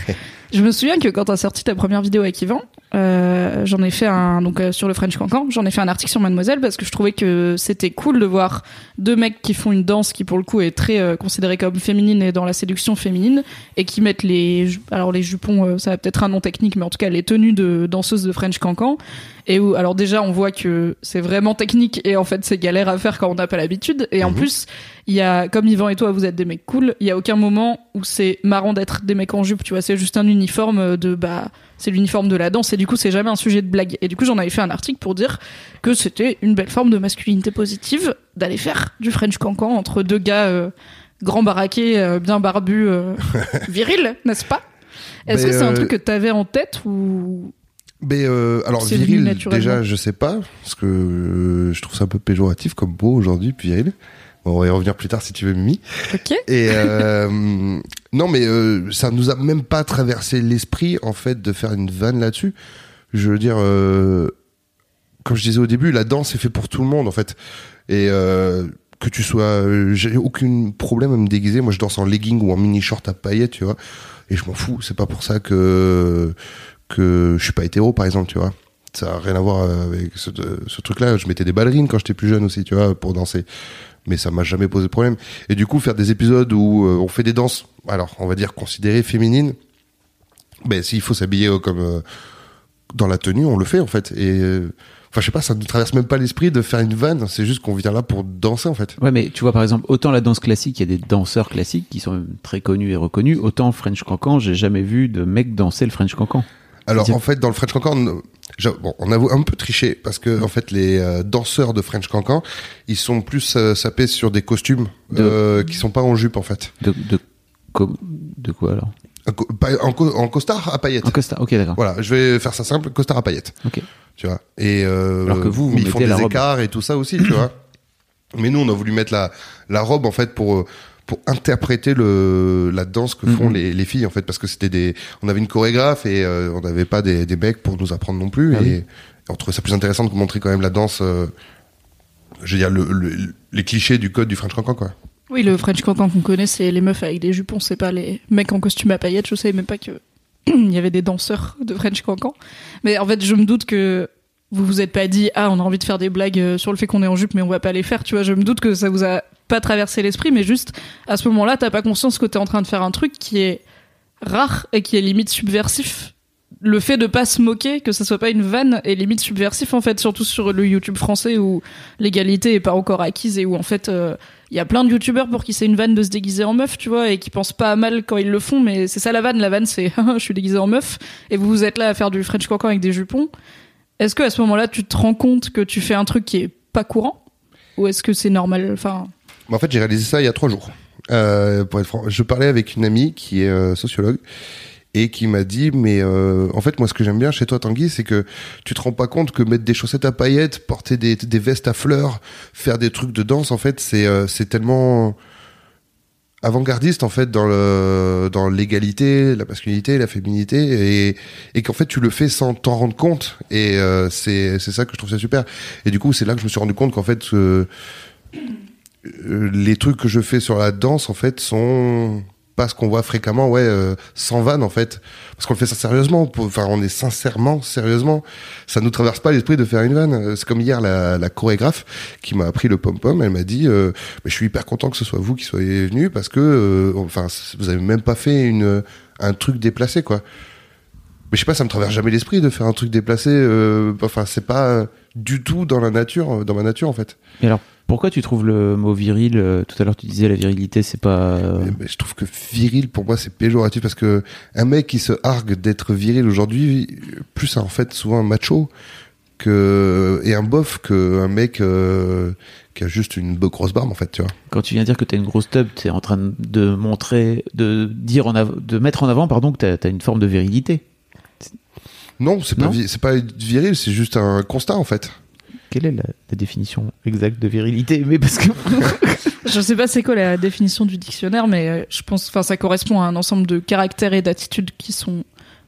Je 0.52 0.62
me 0.62 0.70
souviens 0.70 0.98
que 0.98 1.08
quand 1.08 1.24
t'as 1.24 1.36
sorti 1.36 1.64
ta 1.64 1.74
première 1.74 2.02
vidéo 2.02 2.22
avec 2.22 2.40
Yvan, 2.40 2.62
j'en 2.96 3.82
ai 3.82 3.90
fait 3.90 4.06
un 4.06 4.40
donc 4.42 4.60
euh, 4.60 4.72
sur 4.72 4.88
le 4.88 4.94
French 4.94 5.16
Cancan, 5.16 5.46
j'en 5.50 5.64
ai 5.66 5.70
fait 5.70 5.80
un 5.80 5.88
article 5.88 6.10
sur 6.10 6.20
Mademoiselle 6.20 6.60
parce 6.60 6.76
que 6.76 6.84
je 6.84 6.90
trouvais 6.90 7.12
que 7.12 7.54
c'était 7.58 7.90
cool 7.90 8.18
de 8.20 8.26
voir 8.26 8.62
deux 8.98 9.16
mecs 9.16 9.42
qui 9.42 9.54
font 9.54 9.72
une 9.72 9.84
danse 9.84 10.12
qui 10.12 10.24
pour 10.24 10.38
le 10.38 10.44
coup 10.44 10.60
est 10.60 10.70
très 10.70 10.98
euh, 10.98 11.16
considérée 11.16 11.56
comme 11.56 11.76
féminine 11.76 12.22
et 12.22 12.32
dans 12.32 12.44
la 12.44 12.52
séduction 12.52 12.96
féminine 12.96 13.42
et 13.76 13.84
qui 13.84 14.00
mettent 14.00 14.22
les 14.22 14.78
alors 14.90 15.12
les 15.12 15.22
jupons 15.22 15.64
euh, 15.64 15.78
ça 15.78 15.92
a 15.92 15.96
peut-être 15.98 16.22
un 16.24 16.28
nom 16.28 16.40
technique 16.40 16.76
mais 16.76 16.84
en 16.84 16.90
tout 16.90 16.98
cas 16.98 17.08
les 17.08 17.22
tenues 17.22 17.52
de 17.52 17.86
danseuses 17.90 18.22
de 18.24 18.32
French 18.32 18.58
Cancan 18.58 18.98
et 19.46 19.58
où 19.60 19.74
alors 19.74 19.94
déjà 19.94 20.22
on 20.22 20.32
voit 20.32 20.50
que 20.50 20.96
c'est 21.02 21.20
vraiment 21.20 21.54
technique 21.54 22.00
et 22.04 22.16
en 22.16 22.24
fait 22.24 22.44
c'est 22.44 22.58
galère 22.58 22.88
à 22.88 22.98
faire 22.98 23.18
quand 23.18 23.28
on 23.30 23.34
n'a 23.34 23.46
pas 23.46 23.56
l'habitude 23.56 24.08
et 24.10 24.24
en 24.24 24.30
Mhm. 24.30 24.36
plus 24.36 24.66
il 25.06 25.14
y 25.14 25.20
a 25.20 25.48
comme 25.48 25.66
Yvan 25.66 25.88
et 25.88 25.96
toi 25.96 26.10
vous 26.10 26.24
êtes 26.24 26.34
des 26.34 26.44
mecs 26.44 26.66
cool 26.66 26.94
il 27.00 27.06
y 27.06 27.10
a 27.10 27.16
aucun 27.16 27.36
moment 27.36 27.78
où 27.94 28.02
c'est 28.04 28.38
marrant 28.42 28.72
d'être 28.72 29.04
des 29.04 29.14
mecs 29.14 29.34
en 29.34 29.44
jupe 29.44 29.62
tu 29.62 29.72
vois. 29.72 29.82
C'est 29.82 29.96
juste 29.96 30.16
un 30.16 30.26
uniforme 30.26 30.96
de 30.96 31.14
bah 31.14 31.48
c'est 31.78 31.90
l'uniforme 31.90 32.28
de 32.28 32.36
la 32.36 32.50
danse 32.50 32.72
et 32.72 32.76
du 32.76 32.86
coup 32.86 32.96
c'est 32.96 33.10
jamais 33.10 33.30
un 33.30 33.36
sujet 33.36 33.62
de 33.62 33.68
blague. 33.68 33.96
Et 34.00 34.08
du 34.08 34.16
coup 34.16 34.24
j'en 34.24 34.38
avais 34.38 34.50
fait 34.50 34.62
un 34.62 34.70
article 34.70 34.98
pour 34.98 35.14
dire 35.14 35.38
que 35.82 35.94
c'était 35.94 36.38
une 36.42 36.54
belle 36.54 36.70
forme 36.70 36.90
de 36.90 36.98
masculinité 36.98 37.50
positive 37.50 38.14
d'aller 38.36 38.56
faire 38.56 38.94
du 39.00 39.10
French 39.10 39.38
cancan 39.38 39.76
entre 39.76 40.02
deux 40.02 40.18
gars 40.18 40.46
euh, 40.46 40.70
grands 41.22 41.42
baraqués 41.42 41.98
euh, 41.98 42.18
bien 42.18 42.40
barbus 42.40 42.88
euh, 42.88 43.14
virils 43.68 44.16
n'est-ce 44.24 44.44
pas? 44.44 44.62
Est-ce 45.26 45.46
que 45.46 45.52
c'est 45.52 45.62
un 45.62 45.72
euh, 45.72 45.74
truc 45.74 45.88
que 45.88 45.96
t'avais 45.96 46.30
en 46.30 46.44
tête 46.44 46.80
ou 46.84 47.52
Mais 48.00 48.24
euh, 48.24 48.62
alors 48.66 48.84
viril, 48.84 49.36
déjà, 49.50 49.82
je 49.82 49.96
sais 49.96 50.12
pas, 50.12 50.38
parce 50.62 50.74
que 50.74 50.86
euh, 50.86 51.72
je 51.72 51.82
trouve 51.82 51.96
ça 51.96 52.04
un 52.04 52.08
peu 52.08 52.18
péjoratif 52.18 52.74
comme 52.74 52.92
beau 52.92 53.12
aujourd'hui, 53.12 53.52
puis 53.52 53.68
viril. 53.68 53.92
On 54.46 54.60
va 54.60 54.66
y 54.66 54.70
revenir 54.70 54.94
plus 54.94 55.08
tard 55.08 55.22
si 55.22 55.32
tu 55.32 55.44
veux, 55.44 55.52
Mimi. 55.54 55.80
ok 56.14 56.32
Et 56.46 56.68
euh, 56.70 57.80
non, 58.12 58.28
mais 58.28 58.46
euh, 58.46 58.90
ça 58.92 59.10
nous 59.10 59.28
a 59.30 59.34
même 59.34 59.62
pas 59.62 59.82
traversé 59.82 60.40
l'esprit 60.40 60.98
en 61.02 61.12
fait 61.12 61.42
de 61.42 61.52
faire 61.52 61.72
une 61.72 61.90
vanne 61.90 62.20
là-dessus. 62.20 62.54
Je 63.12 63.30
veux 63.30 63.38
dire, 63.38 63.56
euh, 63.58 64.28
comme 65.24 65.36
je 65.36 65.42
disais 65.42 65.58
au 65.58 65.66
début, 65.66 65.90
la 65.90 66.04
danse 66.04 66.34
est 66.34 66.38
fait 66.38 66.48
pour 66.48 66.68
tout 66.68 66.82
le 66.82 66.88
monde 66.88 67.08
en 67.08 67.10
fait. 67.10 67.34
Et 67.88 68.08
euh, 68.08 68.66
que 69.00 69.08
tu 69.08 69.22
sois, 69.24 69.42
euh, 69.42 69.94
j'ai 69.94 70.16
aucun 70.16 70.70
problème 70.70 71.12
à 71.12 71.16
me 71.16 71.26
déguiser. 71.26 71.60
Moi, 71.60 71.72
je 71.72 71.78
danse 71.78 71.98
en 71.98 72.04
legging 72.04 72.40
ou 72.40 72.52
en 72.52 72.56
mini 72.56 72.80
short 72.80 73.08
à 73.08 73.14
paillettes, 73.14 73.50
tu 73.50 73.64
vois. 73.64 73.76
Et 74.30 74.36
je 74.36 74.44
m'en 74.46 74.54
fous. 74.54 74.80
C'est 74.80 74.96
pas 74.96 75.06
pour 75.06 75.22
ça 75.24 75.40
que 75.40 76.32
que 76.88 77.34
je 77.36 77.42
suis 77.42 77.52
pas 77.52 77.64
hétéro, 77.64 77.92
par 77.92 78.06
exemple, 78.06 78.30
tu 78.30 78.38
vois. 78.38 78.54
Ça 78.92 79.14
a 79.14 79.18
rien 79.18 79.34
à 79.34 79.40
voir 79.40 79.68
avec 79.68 80.12
ce, 80.14 80.30
ce 80.66 80.80
truc-là. 80.80 81.16
Je 81.16 81.26
mettais 81.26 81.44
des 81.44 81.52
ballerines 81.52 81.88
quand 81.88 81.98
j'étais 81.98 82.14
plus 82.14 82.28
jeune 82.28 82.44
aussi, 82.44 82.64
tu 82.64 82.74
vois, 82.74 82.98
pour 82.98 83.12
danser. 83.12 83.44
Mais 84.06 84.16
ça 84.16 84.30
m'a 84.30 84.44
jamais 84.44 84.68
posé 84.68 84.88
problème. 84.88 85.16
Et 85.48 85.54
du 85.54 85.66
coup, 85.66 85.80
faire 85.80 85.94
des 85.94 86.10
épisodes 86.10 86.52
où 86.52 86.86
euh, 86.86 86.96
on 86.96 87.08
fait 87.08 87.22
des 87.22 87.32
danses, 87.32 87.66
alors 87.88 88.14
on 88.18 88.26
va 88.26 88.34
dire 88.34 88.54
considérées 88.54 89.02
féminines, 89.02 89.54
ben 90.64 90.82
s'il 90.82 91.00
faut 91.00 91.14
s'habiller 91.14 91.48
euh, 91.48 91.58
comme 91.58 91.80
euh, 91.80 92.00
dans 92.94 93.06
la 93.06 93.18
tenue, 93.18 93.44
on 93.44 93.56
le 93.56 93.64
fait 93.64 93.80
en 93.80 93.86
fait. 93.86 94.12
Et 94.12 94.40
enfin, 95.10 95.20
je 95.20 95.26
sais 95.26 95.32
pas, 95.32 95.42
ça 95.42 95.54
ne 95.54 95.64
traverse 95.64 95.92
même 95.92 96.04
pas 96.04 96.18
l'esprit 96.18 96.50
de 96.50 96.62
faire 96.62 96.80
une 96.80 96.94
vanne. 96.94 97.26
C'est 97.28 97.44
juste 97.44 97.60
qu'on 97.60 97.74
vient 97.74 97.90
là 97.90 98.02
pour 98.02 98.22
danser 98.22 98.68
en 98.68 98.74
fait. 98.74 98.96
Ouais, 99.02 99.10
mais 99.10 99.30
tu 99.30 99.40
vois, 99.40 99.52
par 99.52 99.62
exemple, 99.62 99.84
autant 99.88 100.12
la 100.12 100.20
danse 100.20 100.38
classique, 100.38 100.78
il 100.78 100.88
y 100.88 100.94
a 100.94 100.96
des 100.96 101.04
danseurs 101.04 101.48
classiques 101.48 101.88
qui 101.90 101.98
sont 101.98 102.24
très 102.42 102.60
connus 102.60 102.92
et 102.92 102.96
reconnus, 102.96 103.38
autant 103.40 103.72
French 103.72 104.04
Cancan, 104.04 104.38
j'ai 104.38 104.54
jamais 104.54 104.82
vu 104.82 105.08
de 105.08 105.24
mec 105.24 105.54
danser 105.54 105.84
le 105.84 105.90
French 105.90 106.14
Cancan. 106.14 106.44
Alors 106.86 107.10
en 107.10 107.18
fait, 107.20 107.38
dans 107.40 107.48
le 107.48 107.54
French 107.54 107.72
Cancan, 107.72 107.96
bon, 108.80 108.94
on 108.98 109.12
a 109.12 109.16
un 109.34 109.42
peu 109.42 109.56
triché 109.56 109.94
parce 109.94 110.18
que 110.18 110.42
en 110.42 110.48
fait, 110.48 110.70
les 110.70 110.98
euh, 110.98 111.22
danseurs 111.22 111.74
de 111.74 111.82
French 111.82 112.06
Cancan, 112.08 112.42
ils 112.88 112.96
sont 112.96 113.20
plus 113.22 113.56
euh, 113.56 113.74
sapés 113.74 114.06
sur 114.06 114.30
des 114.30 114.42
costumes 114.42 114.86
De- 115.10 115.22
euh, 115.22 115.64
qui 115.64 115.74
sont 115.74 115.90
pas 115.90 116.02
en 116.02 116.14
jupe 116.16 116.36
en 116.36 116.42
fait. 116.42 116.72
De, 116.82 116.92
de, 116.92 117.18
co- 117.72 117.96
de 118.02 118.52
quoi 118.52 118.72
alors? 118.72 118.90
En 119.82 119.92
co- 119.92 120.28
costard 120.28 120.72
à 120.72 120.78
paillettes. 120.78 121.04
En 121.06 121.10
costard, 121.10 121.40
ok, 121.40 121.50
d'accord. 121.54 121.74
Voilà, 121.76 122.00
je 122.00 122.14
vais 122.14 122.38
faire 122.38 122.54
ça 122.54 122.62
simple, 122.62 122.90
costard 122.90 123.16
à 123.16 123.22
paillettes. 123.22 123.52
Ok. 123.64 123.80
tu 124.14 124.28
vois. 124.28 124.40
Et 124.56 124.84
euh, 124.84 125.24
Alors 125.24 125.40
que 125.40 125.48
vous, 125.48 125.70
vous 125.72 125.78
ils 125.78 125.88
font 125.88 125.98
des 125.98 126.12
robe. 126.12 126.26
écarts 126.30 126.60
et 126.60 126.68
tout 126.68 126.80
ça 126.82 126.96
aussi, 126.96 127.16
tu 127.18 127.32
vois. 127.32 127.50
Mais 128.38 128.50
nous, 128.50 128.60
on 128.60 128.68
a 128.68 128.72
voulu 128.72 128.92
mettre 128.92 129.12
la 129.12 129.32
la 129.68 129.80
robe 129.80 130.06
en 130.06 130.12
fait 130.12 130.34
pour 130.34 130.64
pour 131.06 131.20
interpréter 131.26 131.94
le 131.94 132.70
la 132.74 132.84
danse 132.84 133.14
que 133.14 133.26
font 133.26 133.46
Mhm. 133.48 133.54
les, 133.54 133.72
les 133.72 133.84
filles 133.84 134.06
en 134.06 134.10
fait 134.10 134.22
parce 134.22 134.38
que 134.38 134.46
c'était 134.46 134.68
des 134.68 134.94
on 135.22 135.28
avait 135.28 135.38
une 135.38 135.46
chorégraphe 135.46 136.04
et 136.04 136.24
euh, 136.24 136.50
on 136.52 136.60
n'avait 136.60 136.84
pas 136.84 137.00
des, 137.02 137.26
des 137.26 137.36
mecs 137.36 137.62
pour 137.62 137.76
nous 137.76 137.92
apprendre 137.92 138.18
non 138.18 138.28
plus 138.28 138.54
Ah 138.56 138.60
et, 138.60 138.64
oui. 138.64 138.68
et 138.70 138.84
on 139.28 139.34
trouvait 139.34 139.54
ça 139.54 139.62
plus 139.62 139.72
intéressant 139.72 140.04
de 140.04 140.12
montrer 140.14 140.40
quand 140.40 140.48
même 140.50 140.60
la 140.62 140.70
danse 140.70 140.98
euh, 141.02 141.26
je 142.42 142.52
veux 142.54 142.58
dire 142.58 142.70
le, 142.70 142.84
le- 142.90 143.34
les 143.52 143.64
clichés 143.64 143.98
du 143.98 144.10
code 144.10 144.28
du 144.28 144.36
French 144.36 144.52
Cancan 144.54 144.74
quoi. 144.74 144.92
Oui, 145.30 145.42
le 145.42 145.56
French 145.56 145.80
cancan 145.82 146.08
qu'on 146.08 146.20
connaît, 146.20 146.46
c'est 146.46 146.70
les 146.70 146.80
meufs 146.80 147.02
avec 147.02 147.18
des 147.18 147.32
jupons, 147.32 147.58
c'est 147.58 147.74
pas 147.74 147.90
les 147.90 148.20
mecs 148.30 148.52
en 148.52 148.60
costume 148.60 148.92
à 148.92 148.98
paillettes. 148.98 149.26
Je 149.26 149.34
savais 149.34 149.52
même 149.52 149.64
pas 149.66 149.76
que 149.78 149.90
il 150.46 150.70
y 150.72 150.78
avait 150.78 150.90
des 150.92 151.02
danseurs 151.02 151.56
de 151.60 151.74
French 151.74 152.02
cancan. 152.02 152.32
Mais 152.84 152.96
en 152.98 153.06
fait, 153.06 153.24
je 153.24 153.34
me 153.34 153.44
doute 153.44 153.64
que 153.64 154.08
vous 154.52 154.64
vous 154.64 154.80
êtes 154.80 154.92
pas 154.92 155.08
dit 155.08 155.30
ah 155.34 155.50
on 155.50 155.58
a 155.58 155.62
envie 155.64 155.78
de 155.78 155.84
faire 155.84 155.98
des 155.98 156.10
blagues 156.10 156.38
euh, 156.38 156.58
sur 156.58 156.70
le 156.70 156.78
fait 156.78 156.86
qu'on 156.86 157.02
est 157.02 157.08
en 157.08 157.16
jupe 157.16 157.34
mais 157.34 157.42
on 157.42 157.48
va 157.48 157.58
pas 157.58 157.72
les 157.72 157.82
faire. 157.82 158.04
Tu 158.04 158.14
vois, 158.14 158.22
je 158.22 158.34
me 158.34 158.44
doute 158.44 158.60
que 158.60 158.72
ça 158.76 158.88
vous 158.88 159.02
a 159.02 159.22
pas 159.48 159.60
traversé 159.60 160.02
l'esprit, 160.02 160.30
mais 160.32 160.42
juste 160.42 160.72
à 161.06 161.16
ce 161.16 161.28
moment-là, 161.28 161.56
t'as 161.56 161.70
pas 161.70 161.82
conscience 161.82 162.18
que 162.18 162.26
t'es 162.26 162.38
en 162.38 162.44
train 162.44 162.62
de 162.62 162.66
faire 162.66 162.82
un 162.82 162.90
truc 162.90 163.12
qui 163.12 163.38
est 163.38 163.62
rare 164.22 164.66
et 164.72 164.82
qui 164.82 164.96
est 164.96 165.00
limite 165.00 165.28
subversif 165.28 166.14
le 166.60 166.80
fait 166.80 166.96
de 166.96 167.06
pas 167.06 167.24
se 167.24 167.42
moquer, 167.42 167.80
que 167.80 167.92
ça 167.92 168.04
soit 168.04 168.18
pas 168.18 168.30
une 168.30 168.42
vanne, 168.42 168.80
est 168.84 168.94
limite 168.94 169.20
subversif 169.20 169.74
en 169.74 169.80
fait, 169.80 170.00
surtout 170.00 170.24
sur 170.24 170.52
le 170.52 170.66
YouTube 170.66 170.96
français 170.96 171.36
où 171.38 171.62
l'égalité 171.98 172.54
est 172.54 172.60
pas 172.60 172.72
encore 172.72 173.02
acquise 173.02 173.38
et 173.38 173.44
où 173.44 173.54
en 173.54 173.62
fait 173.62 173.88
euh, 173.88 174.16
il 174.50 174.56
y 174.56 174.60
a 174.60 174.64
plein 174.64 174.84
de 174.84 174.90
youtubeurs 174.90 175.28
pour 175.28 175.44
qui 175.44 175.52
c'est 175.52 175.66
une 175.66 175.76
vanne 175.76 175.94
de 175.94 176.02
se 176.02 176.08
déguiser 176.08 176.44
en 176.44 176.54
meuf, 176.54 176.78
tu 176.78 176.88
vois, 176.88 177.10
et 177.10 177.18
qui 177.18 177.30
pensent 177.30 177.52
pas 177.52 177.72
à 177.72 177.76
mal 177.76 178.04
quand 178.04 178.16
ils 178.16 178.30
le 178.30 178.38
font, 178.38 178.60
mais 178.60 178.86
c'est 178.86 179.00
ça 179.00 179.12
la 179.12 179.20
vanne. 179.20 179.38
La 179.38 179.50
vanne 179.50 179.66
c'est 179.66 179.92
je 180.14 180.18
suis 180.18 180.34
déguisé 180.34 180.56
en 180.56 180.66
meuf 180.66 180.98
et 181.30 181.36
vous 181.36 181.48
vous 181.48 181.64
êtes 181.64 181.78
là 181.78 181.88
à 181.88 181.94
faire 181.94 182.10
du 182.10 182.22
French 182.24 182.46
cancan 182.46 182.68
avec 182.68 182.80
des 182.80 182.92
jupons. 182.92 183.28
Est-ce 183.98 184.14
que 184.14 184.22
à 184.22 184.30
ce 184.30 184.40
moment-là 184.40 184.66
tu 184.68 184.84
te 184.84 184.96
rends 184.96 185.14
compte 185.14 185.50
que 185.50 185.60
tu 185.60 185.80
fais 185.80 185.94
un 185.94 186.04
truc 186.04 186.24
qui 186.24 186.38
est 186.38 186.50
pas 186.72 186.84
courant? 186.84 187.24
Ou 187.76 187.86
est-ce 187.86 188.02
que 188.02 188.14
c'est 188.14 188.30
normal? 188.30 188.70
Enfin, 188.72 189.08
En 189.50 189.58
fait, 189.58 189.70
j'ai 189.70 189.78
réalisé 189.78 190.04
ça 190.04 190.20
il 190.20 190.24
y 190.24 190.28
a 190.28 190.32
trois 190.32 190.48
jours. 190.48 190.70
Euh, 191.10 191.64
pour 191.64 191.80
être 191.80 191.86
franc, 191.86 192.04
je 192.08 192.22
parlais 192.22 192.46
avec 192.46 192.74
une 192.74 192.84
amie 192.84 193.12
qui 193.14 193.42
est 193.42 193.48
euh, 193.48 193.74
sociologue 193.76 194.18
et 194.94 195.10
qui 195.10 195.26
m'a 195.26 195.44
dit 195.44 195.70
mais 195.72 196.00
euh, 196.00 196.48
en 196.54 196.60
fait 196.60 196.78
moi 196.78 196.88
ce 196.88 196.94
que 196.94 197.04
j'aime 197.04 197.18
bien 197.18 197.30
chez 197.30 197.44
toi 197.46 197.58
Tanguy 197.58 197.90
c'est 197.90 198.02
que 198.02 198.24
tu 198.64 198.72
te 198.72 198.80
rends 198.80 198.92
pas 198.92 199.06
compte 199.06 199.30
que 199.30 199.42
mettre 199.42 199.62
des 199.62 199.74
chaussettes 199.74 200.06
à 200.06 200.12
paillettes 200.12 200.66
porter 200.66 200.96
des, 200.96 201.16
des 201.16 201.38
vestes 201.38 201.68
à 201.68 201.74
fleurs 201.74 202.20
faire 202.54 202.78
des 202.78 202.90
trucs 202.90 203.12
de 203.12 203.22
danse 203.22 203.50
en 203.50 203.58
fait 203.58 203.78
c'est 203.78 204.06
c'est 204.26 204.48
tellement 204.48 205.14
avant-gardiste 206.42 207.02
en 207.02 207.10
fait 207.10 207.30
dans 207.30 207.46
le 207.46 208.30
dans 208.32 208.48
l'égalité 208.48 209.36
la 209.36 209.44
masculinité 209.44 209.98
la 209.98 210.06
féminité 210.06 211.08
et 211.08 211.16
et 211.54 211.62
qu'en 211.62 211.74
fait 211.74 211.86
tu 211.86 212.00
le 212.00 212.08
fais 212.08 212.30
sans 212.30 212.54
t'en 212.54 212.76
rendre 212.76 212.96
compte 212.96 213.38
et 213.50 213.78
c'est 214.10 214.58
c'est 214.58 214.72
ça 214.72 214.86
que 214.86 214.92
je 214.92 214.96
trouve 214.96 215.10
ça 215.10 215.18
super 215.18 215.44
et 215.84 215.90
du 215.90 215.98
coup 215.98 216.14
c'est 216.14 216.24
là 216.24 216.32
que 216.32 216.40
je 216.40 216.44
me 216.44 216.48
suis 216.48 216.60
rendu 216.60 216.72
compte 216.72 216.94
qu'en 216.94 217.02
fait 217.02 217.22
les 219.24 219.76
trucs 219.76 219.96
que 219.96 220.08
je 220.08 220.20
fais 220.20 220.40
sur 220.40 220.58
la 220.58 220.72
danse 220.72 221.10
en 221.10 221.14
fait 221.14 221.40
sont 221.40 222.22
pas 222.56 222.68
ce 222.68 222.74
qu'on 222.74 222.88
voit 222.88 223.02
fréquemment. 223.02 223.48
Ouais 223.48 223.60
euh, 223.62 223.94
sans 224.14 224.40
vanne 224.40 224.62
en 224.62 224.70
fait. 224.70 225.00
Parce 225.36 225.46
qu'on 225.46 225.54
le 225.54 225.58
fait 225.58 225.66
ça 225.66 225.74
sérieusement. 225.74 226.30
Enfin 226.38 226.66
on 226.68 226.82
est 226.82 226.88
sincèrement 226.88 227.62
sérieusement. 227.62 228.24
Ça 228.66 228.80
nous 228.80 228.90
traverse 228.90 229.20
pas 229.20 229.30
l'esprit 229.30 229.56
de 229.56 229.64
faire 229.64 229.82
une 229.82 229.94
vanne. 229.94 230.14
Euh, 230.14 230.36
c'est 230.36 230.46
comme 230.46 230.60
hier 230.60 230.80
la, 230.80 231.18
la 231.18 231.28
chorégraphe 231.28 231.84
qui 232.22 232.34
m'a 232.34 232.46
appris 232.46 232.68
le 232.68 232.78
pom 232.78 232.98
pom 232.98 233.22
elle 233.22 233.30
m'a 233.30 233.44
dit 233.44 233.68
euh, 233.68 233.92
mais 234.24 234.30
je 234.30 234.34
suis 234.34 234.46
hyper 234.46 234.64
content 234.64 234.90
que 234.90 234.96
ce 234.96 235.04
soit 235.04 235.18
vous 235.20 235.34
qui 235.34 235.44
soyez 235.44 235.86
venu 235.86 236.10
parce 236.10 236.28
que 236.28 236.40
euh, 236.40 236.98
enfin 236.98 237.26
vous 237.58 237.68
avez 237.68 237.80
même 237.80 238.02
pas 238.02 238.14
fait 238.14 238.44
une 238.44 238.82
un 239.20 239.32
truc 239.34 239.58
déplacé 239.58 240.02
quoi 240.02 240.22
je 241.36 241.40
sais 241.40 241.46
pas 241.46 241.54
ça 241.54 241.64
me 241.64 241.68
traverse 241.68 241.92
jamais 241.92 242.10
l'esprit 242.10 242.40
de 242.40 242.50
faire 242.50 242.66
un 242.66 242.72
truc 242.72 242.90
déplacé 242.90 243.30
euh, 243.30 243.92
enfin 244.02 244.24
c'est 244.26 244.44
pas 244.46 244.68
euh, 244.68 244.86
du 245.14 245.42
tout 245.42 245.64
dans 245.66 245.80
la 245.80 245.90
nature 245.90 246.44
dans 246.44 246.54
ma 246.54 246.62
nature 246.62 246.88
en 246.88 246.92
fait 246.92 247.16
Mais 247.40 247.46
alors, 247.48 247.60
pourquoi 247.86 248.10
tu 248.10 248.20
trouves 248.20 248.44
le 248.44 248.76
mot 248.76 248.94
viril 248.94 249.34
euh, 249.36 249.62
Tout 249.62 249.80
à 249.80 249.84
l'heure, 249.84 249.94
tu 249.94 250.06
disais 250.06 250.28
la 250.28 250.34
virilité, 250.34 250.82
c'est 250.82 251.00
pas. 251.00 251.36
euh, 251.36 251.60
Mais- 251.64 251.72
mais 251.80 251.86
je 251.88 251.96
trouve 251.96 252.14
que 252.16 252.24
viril 252.52 252.88
pour 252.88 253.04
moi 253.04 253.16
c'est 253.16 253.32
péjoratif 253.32 253.80
parce 253.82 253.94
que 253.94 254.24
un 254.56 254.64
mec 254.64 254.86
qui 254.88 254.98
se 254.98 255.12
hargue 255.22 255.52
d'être 255.54 255.94
viril 255.94 256.26
aujourd'hui 256.26 256.88
plus 257.34 257.56
en 257.56 257.68
fait 257.68 257.92
souvent 257.94 258.18
un 258.18 258.24
macho 258.24 258.68
que 259.38 260.20
et 260.24 260.34
un 260.34 260.42
bof 260.42 260.78
que 260.82 261.20
un 261.22 261.28
mec 261.28 261.60
euh, 261.60 262.32
qui 262.74 262.84
a 262.84 262.88
juste 262.88 263.16
une 263.16 263.36
grosse 263.36 263.72
barbe 263.72 263.90
en 263.90 263.94
fait 263.94 264.10
tu 264.10 264.22
vois 264.22 264.30
Quand 264.50 264.62
tu 264.62 264.74
viens 264.74 264.84
dire 264.84 264.96
que 264.96 265.04
t'as 265.04 265.16
une 265.16 265.24
grosse 265.24 265.48
tub, 265.50 265.68
t'es 265.74 265.90
en 265.90 266.00
train 266.00 266.18
de 266.38 266.74
montrer, 266.74 267.44
de 267.54 267.84
dire 267.92 268.26
en 268.26 268.34
av- 268.34 268.64
de 268.64 268.78
mettre 268.78 269.02
en 269.02 269.08
avant, 269.08 269.28
pardon, 269.28 269.52
que 269.52 269.58
t'as 269.58 269.76
as 269.82 269.90
une 269.90 270.00
forme 270.00 270.18
de 270.20 270.26
virilité. 270.26 270.82
Non 272.18 272.40
c'est 272.42 272.58
pas 272.58 272.70
c'est 272.86 273.00
pas 273.00 273.14
viril 273.14 273.76
c'est 273.76 273.92
juste 273.92 274.16
un 274.16 274.42
constat 274.42 274.76
en 274.76 274.84
fait 274.84 275.10
Quelle 275.70 275.86
est 275.86 275.92
la, 275.92 276.04
la 276.30 276.36
définition 276.36 276.92
exacte 277.04 277.38
de 277.38 277.48
virilité? 277.48 278.02
Mais 278.06 278.18
parce 278.18 278.38
que 278.38 278.48
je 279.46 279.60
sais 279.60 279.76
pas 279.76 279.86
c'est 279.86 280.02
quoi 280.02 280.14
la 280.14 280.36
définition 280.36 280.86
du 280.86 280.96
dictionnaire, 280.96 281.46
mais 281.46 281.68
euh, 281.68 281.84
je 281.90 282.02
pense, 282.02 282.28
enfin, 282.28 282.42
ça 282.42 282.56
correspond 282.56 283.00
à 283.00 283.04
un 283.04 283.16
ensemble 283.16 283.46
de 283.46 283.58
caractères 283.58 284.14
et 284.14 284.22
d'attitudes 284.22 284.70
qui 284.78 284.92
sont 284.92 285.24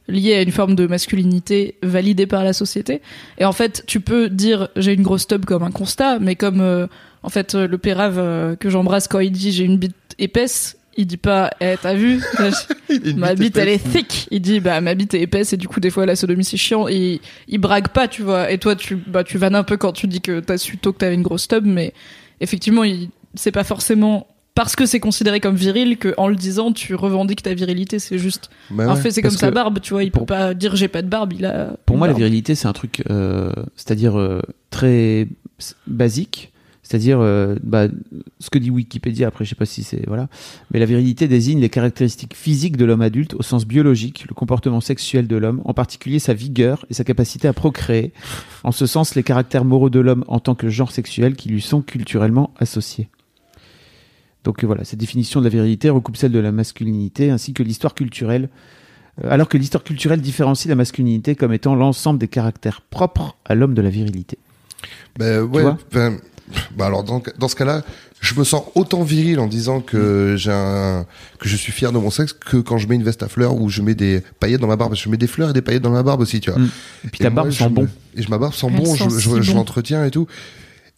liés 0.09 0.35
à 0.35 0.41
une 0.41 0.51
forme 0.51 0.75
de 0.75 0.87
masculinité 0.87 1.75
validée 1.81 2.27
par 2.27 2.43
la 2.43 2.53
société. 2.53 3.01
Et 3.37 3.45
en 3.45 3.53
fait, 3.53 3.83
tu 3.87 4.01
peux 4.01 4.29
dire 4.29 4.69
j'ai 4.75 4.93
une 4.93 5.03
grosse 5.03 5.27
tub 5.27 5.45
comme 5.45 5.63
un 5.63 5.71
constat, 5.71 6.19
mais 6.19 6.35
comme 6.35 6.61
euh, 6.61 6.87
en 7.23 7.29
fait 7.29 7.55
euh, 7.55 7.67
le 7.67 7.77
pérave 7.77 8.17
euh, 8.17 8.55
que 8.55 8.69
j'embrasse 8.69 9.07
quand 9.07 9.19
il 9.19 9.31
dit 9.31 9.51
j'ai 9.51 9.63
une 9.63 9.77
bite 9.77 9.95
épaisse, 10.17 10.77
il 10.97 11.05
dit 11.07 11.17
pas 11.17 11.51
eh 11.61 11.75
t'as 11.81 11.93
vu 11.93 12.19
ma 13.15 13.35
bite 13.35 13.57
elle 13.57 13.69
est 13.69 13.91
thick. 13.91 14.27
Il 14.31 14.41
dit 14.41 14.59
bah 14.59 14.81
ma 14.81 14.95
bite 14.95 15.13
est 15.13 15.21
épaisse 15.21 15.53
et 15.53 15.57
du 15.57 15.67
coup 15.67 15.79
des 15.79 15.89
fois 15.89 16.05
la 16.05 16.15
sodomie 16.15 16.43
c'est 16.43 16.57
chiant 16.57 16.87
et 16.87 17.21
il 17.47 17.57
brague 17.59 17.89
pas 17.89 18.07
tu 18.07 18.21
vois. 18.21 18.51
Et 18.51 18.57
toi 18.57 18.75
tu 18.75 18.95
bah 18.95 19.23
tu 19.23 19.37
vannes 19.37 19.55
un 19.55 19.63
peu 19.63 19.77
quand 19.77 19.93
tu 19.93 20.07
dis 20.07 20.21
que 20.21 20.39
t'as 20.39 20.57
su 20.57 20.77
tôt 20.77 20.91
que 20.93 20.97
t'avais 20.97 21.15
une 21.15 21.21
grosse 21.23 21.47
tub, 21.47 21.65
mais 21.65 21.93
effectivement 22.41 22.83
il 22.83 23.09
c'est 23.35 23.51
pas 23.51 23.63
forcément 23.63 24.27
parce 24.55 24.75
que 24.75 24.85
c'est 24.85 24.99
considéré 24.99 25.39
comme 25.39 25.55
viril 25.55 25.97
que 25.97 26.13
en 26.17 26.27
le 26.27 26.35
disant 26.35 26.73
tu 26.73 26.93
revendiques 26.95 27.43
ta 27.43 27.53
virilité. 27.53 27.97
C'est 27.99 28.17
juste 28.17 28.49
Bah 28.71 28.85
un 28.89 28.95
ouais. 28.95 28.99
fait 29.01 29.11
c'est 29.11 29.21
comme 29.21 29.31
sa 29.31 29.51
barbe 29.51 29.79
tu 29.79 29.93
vois. 29.93 30.03
Il 30.03 30.11
peut 30.11 30.17
pour- 30.17 30.25
pas 30.25 30.53
dire 30.53 30.75
j'ai 30.75 30.89
pas 30.89 31.01
de 31.01 31.07
barbe. 31.07 31.31
Il 31.31 31.45
a 31.45 31.77
pour 31.85 31.95
moi, 31.95 32.07
la 32.07 32.13
virilité, 32.13 32.55
c'est 32.55 32.67
un 32.67 32.73
truc, 32.73 33.03
euh, 33.09 33.53
c'est-à-dire 33.77 34.19
euh, 34.19 34.41
très 34.69 35.27
basique. 35.87 36.48
C'est-à-dire, 36.89 37.19
euh, 37.19 37.55
bah, 37.61 37.85
ce 38.39 38.49
que 38.49 38.57
dit 38.57 38.71
Wikipédia, 38.71 39.27
après 39.27 39.45
je 39.45 39.51
sais 39.51 39.55
pas 39.55 39.67
si 39.67 39.83
c'est... 39.83 40.07
Voilà. 40.07 40.27
Mais 40.73 40.79
la 40.79 40.87
virilité 40.87 41.27
désigne 41.27 41.59
les 41.59 41.69
caractéristiques 41.69 42.35
physiques 42.35 42.77
de 42.77 42.85
l'homme 42.85 43.03
adulte 43.03 43.35
au 43.35 43.43
sens 43.43 43.67
biologique, 43.67 44.25
le 44.27 44.33
comportement 44.33 44.81
sexuel 44.81 45.27
de 45.27 45.35
l'homme, 45.35 45.61
en 45.65 45.75
particulier 45.75 46.17
sa 46.17 46.33
vigueur 46.33 46.87
et 46.89 46.95
sa 46.95 47.03
capacité 47.03 47.47
à 47.47 47.53
procréer. 47.53 48.11
En 48.63 48.71
ce 48.71 48.87
sens, 48.87 49.13
les 49.13 49.21
caractères 49.21 49.65
moraux 49.65 49.91
de 49.91 49.99
l'homme 49.99 50.25
en 50.27 50.39
tant 50.39 50.55
que 50.55 50.67
genre 50.67 50.91
sexuel 50.91 51.35
qui 51.35 51.49
lui 51.49 51.61
sont 51.61 51.83
culturellement 51.83 52.55
associés. 52.57 53.07
Donc 54.43 54.63
voilà, 54.63 54.83
cette 54.83 54.99
définition 54.99 55.41
de 55.41 55.45
la 55.45 55.51
virilité 55.51 55.91
recoupe 55.91 56.17
celle 56.17 56.31
de 56.31 56.39
la 56.39 56.51
masculinité 56.51 57.29
ainsi 57.29 57.53
que 57.53 57.61
l'histoire 57.61 57.93
culturelle 57.93 58.49
euh, 59.23 59.27
alors 59.29 59.47
que 59.47 59.59
l'histoire 59.59 59.83
culturelle 59.83 60.21
différencie 60.21 60.67
la 60.67 60.75
masculinité 60.75 61.35
comme 61.35 61.53
étant 61.53 61.75
l'ensemble 61.75 62.17
des 62.17 62.27
caractères 62.27 62.81
propres 62.81 63.37
à 63.45 63.53
l'homme 63.53 63.75
de 63.75 63.81
la 63.83 63.91
virilité. 63.91 64.39
Bah 65.19 65.43
ouais, 65.43 65.65
enfin, 65.91 66.17
bah 66.75 66.87
alors 66.87 67.03
dans, 67.03 67.21
dans 67.37 67.47
ce 67.47 67.55
cas-là, 67.55 67.83
je 68.21 68.33
me 68.35 68.43
sens 68.43 68.63
autant 68.75 69.03
viril 69.03 69.39
en 69.39 69.47
disant 69.47 69.81
que 69.81 70.35
j'ai 70.37 70.51
un, 70.51 71.05
que 71.39 71.47
je 71.47 71.55
suis 71.55 71.71
fier 71.71 71.91
de 71.91 71.97
mon 71.97 72.09
sexe 72.09 72.33
que 72.33 72.57
quand 72.57 72.77
je 72.77 72.87
mets 72.87 72.95
une 72.95 73.03
veste 73.03 73.23
à 73.23 73.27
fleurs 73.29 73.55
ou 73.55 73.69
je 73.69 73.81
mets 73.81 73.95
des 73.95 74.21
paillettes 74.39 74.61
dans 74.61 74.67
ma 74.67 74.75
barbe. 74.75 74.95
Je 74.95 75.07
mets 75.09 75.17
des 75.17 75.27
fleurs 75.27 75.51
et 75.51 75.53
des 75.53 75.61
paillettes 75.61 75.83
dans 75.83 75.91
ma 75.91 76.03
barbe 76.03 76.21
aussi, 76.21 76.39
tu 76.39 76.51
vois. 76.51 76.59
Mm. 76.59 76.69
Et 77.05 77.07
puis 77.09 77.19
ta 77.19 77.29
moi, 77.29 77.43
barbe 77.43 77.51
sent 77.53 77.69
me- 77.69 77.75
bon. 77.75 77.87
Et 78.15 78.21
je, 78.23 78.29
ma 78.29 78.37
barbe 78.37 78.53
sent 78.53 78.67
Elle 78.69 78.77
bon, 78.77 78.95
sent 78.95 79.03
je, 79.05 79.09
si 79.09 79.29
je, 79.29 79.41
je 79.41 79.51
bon. 79.51 79.57
l'entretiens 79.59 80.03
et 80.05 80.11
tout. 80.11 80.27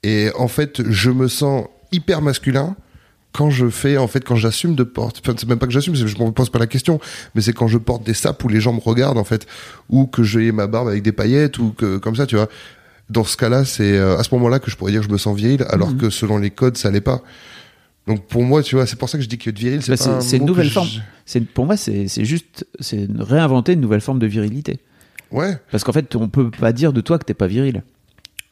Et 0.03 0.29
en 0.37 0.47
fait, 0.47 0.81
je 0.89 1.11
me 1.11 1.27
sens 1.27 1.65
hyper 1.91 2.21
masculin 2.21 2.75
quand 3.33 3.49
je 3.49 3.69
fais, 3.69 3.97
en 3.97 4.07
fait, 4.07 4.25
quand 4.25 4.35
j'assume 4.35 4.75
de 4.75 4.83
porter, 4.83 5.21
enfin, 5.23 5.35
c'est 5.39 5.47
même 5.47 5.59
pas 5.59 5.67
que 5.67 5.71
j'assume, 5.71 5.95
c'est 5.95 6.01
que 6.01 6.07
je 6.07 6.17
me 6.17 6.31
pose 6.31 6.49
pas 6.49 6.59
la 6.59 6.67
question, 6.67 6.99
mais 7.33 7.41
c'est 7.41 7.53
quand 7.53 7.67
je 7.67 7.77
porte 7.77 8.03
des 8.03 8.13
sapes 8.13 8.43
où 8.43 8.49
les 8.49 8.59
gens 8.59 8.73
me 8.73 8.81
regardent, 8.81 9.17
en 9.17 9.23
fait, 9.23 9.47
ou 9.89 10.05
que 10.05 10.21
j'ai 10.21 10.51
ma 10.51 10.67
barbe 10.67 10.89
avec 10.89 11.01
des 11.01 11.13
paillettes, 11.13 11.57
ou 11.57 11.71
que, 11.71 11.97
comme 11.97 12.15
ça, 12.15 12.25
tu 12.25 12.35
vois. 12.35 12.49
Dans 13.11 13.23
ce 13.25 13.35
cas-là, 13.37 13.65
c'est 13.65 13.97
euh, 13.97 14.17
à 14.17 14.23
ce 14.23 14.33
moment-là 14.35 14.59
que 14.59 14.71
je 14.71 14.75
pourrais 14.77 14.91
dire 14.91 15.01
que 15.01 15.07
je 15.07 15.11
me 15.11 15.17
sens 15.17 15.35
viril, 15.35 15.65
alors 15.69 15.89
Mhm. 15.91 15.97
que 15.97 16.09
selon 16.09 16.37
les 16.37 16.49
codes, 16.51 16.77
ça 16.77 16.89
l'est 16.91 17.01
pas. 17.01 17.21
Donc 18.07 18.25
pour 18.27 18.43
moi, 18.43 18.63
tu 18.63 18.75
vois, 18.75 18.85
c'est 18.87 18.95
pour 18.95 19.09
ça 19.09 19.17
que 19.17 19.23
je 19.23 19.29
dis 19.29 19.37
que 19.37 19.49
être 19.49 19.59
viril, 19.59 19.81
c'est 19.81 19.91
Bah, 19.91 19.97
pas 19.97 20.03
c'est- 20.03 20.09
un 20.09 20.21
c'est 20.21 20.37
une 20.37 20.45
nouvelle 20.45 20.67
je- 20.67 20.73
forme. 20.73 20.87
C'est 21.25 21.41
pour 21.41 21.65
moi 21.65 21.77
c'est 21.77 22.07
c'est 22.07 22.25
juste 22.25 22.65
c'est 22.79 23.07
réinventer 23.19 23.73
une 23.73 23.81
nouvelle 23.81 24.01
forme 24.01 24.19
de 24.19 24.27
virilité. 24.27 24.79
Ouais, 25.31 25.57
Parce 25.71 25.83
qu'en 25.83 25.91
fait 25.93 26.15
on 26.15 26.27
peut 26.29 26.49
pas 26.51 26.73
dire 26.73 26.93
de 26.93 27.01
toi 27.01 27.19
que 27.19 27.25
t'es 27.25 27.33
pas 27.33 27.47
viril. 27.47 27.83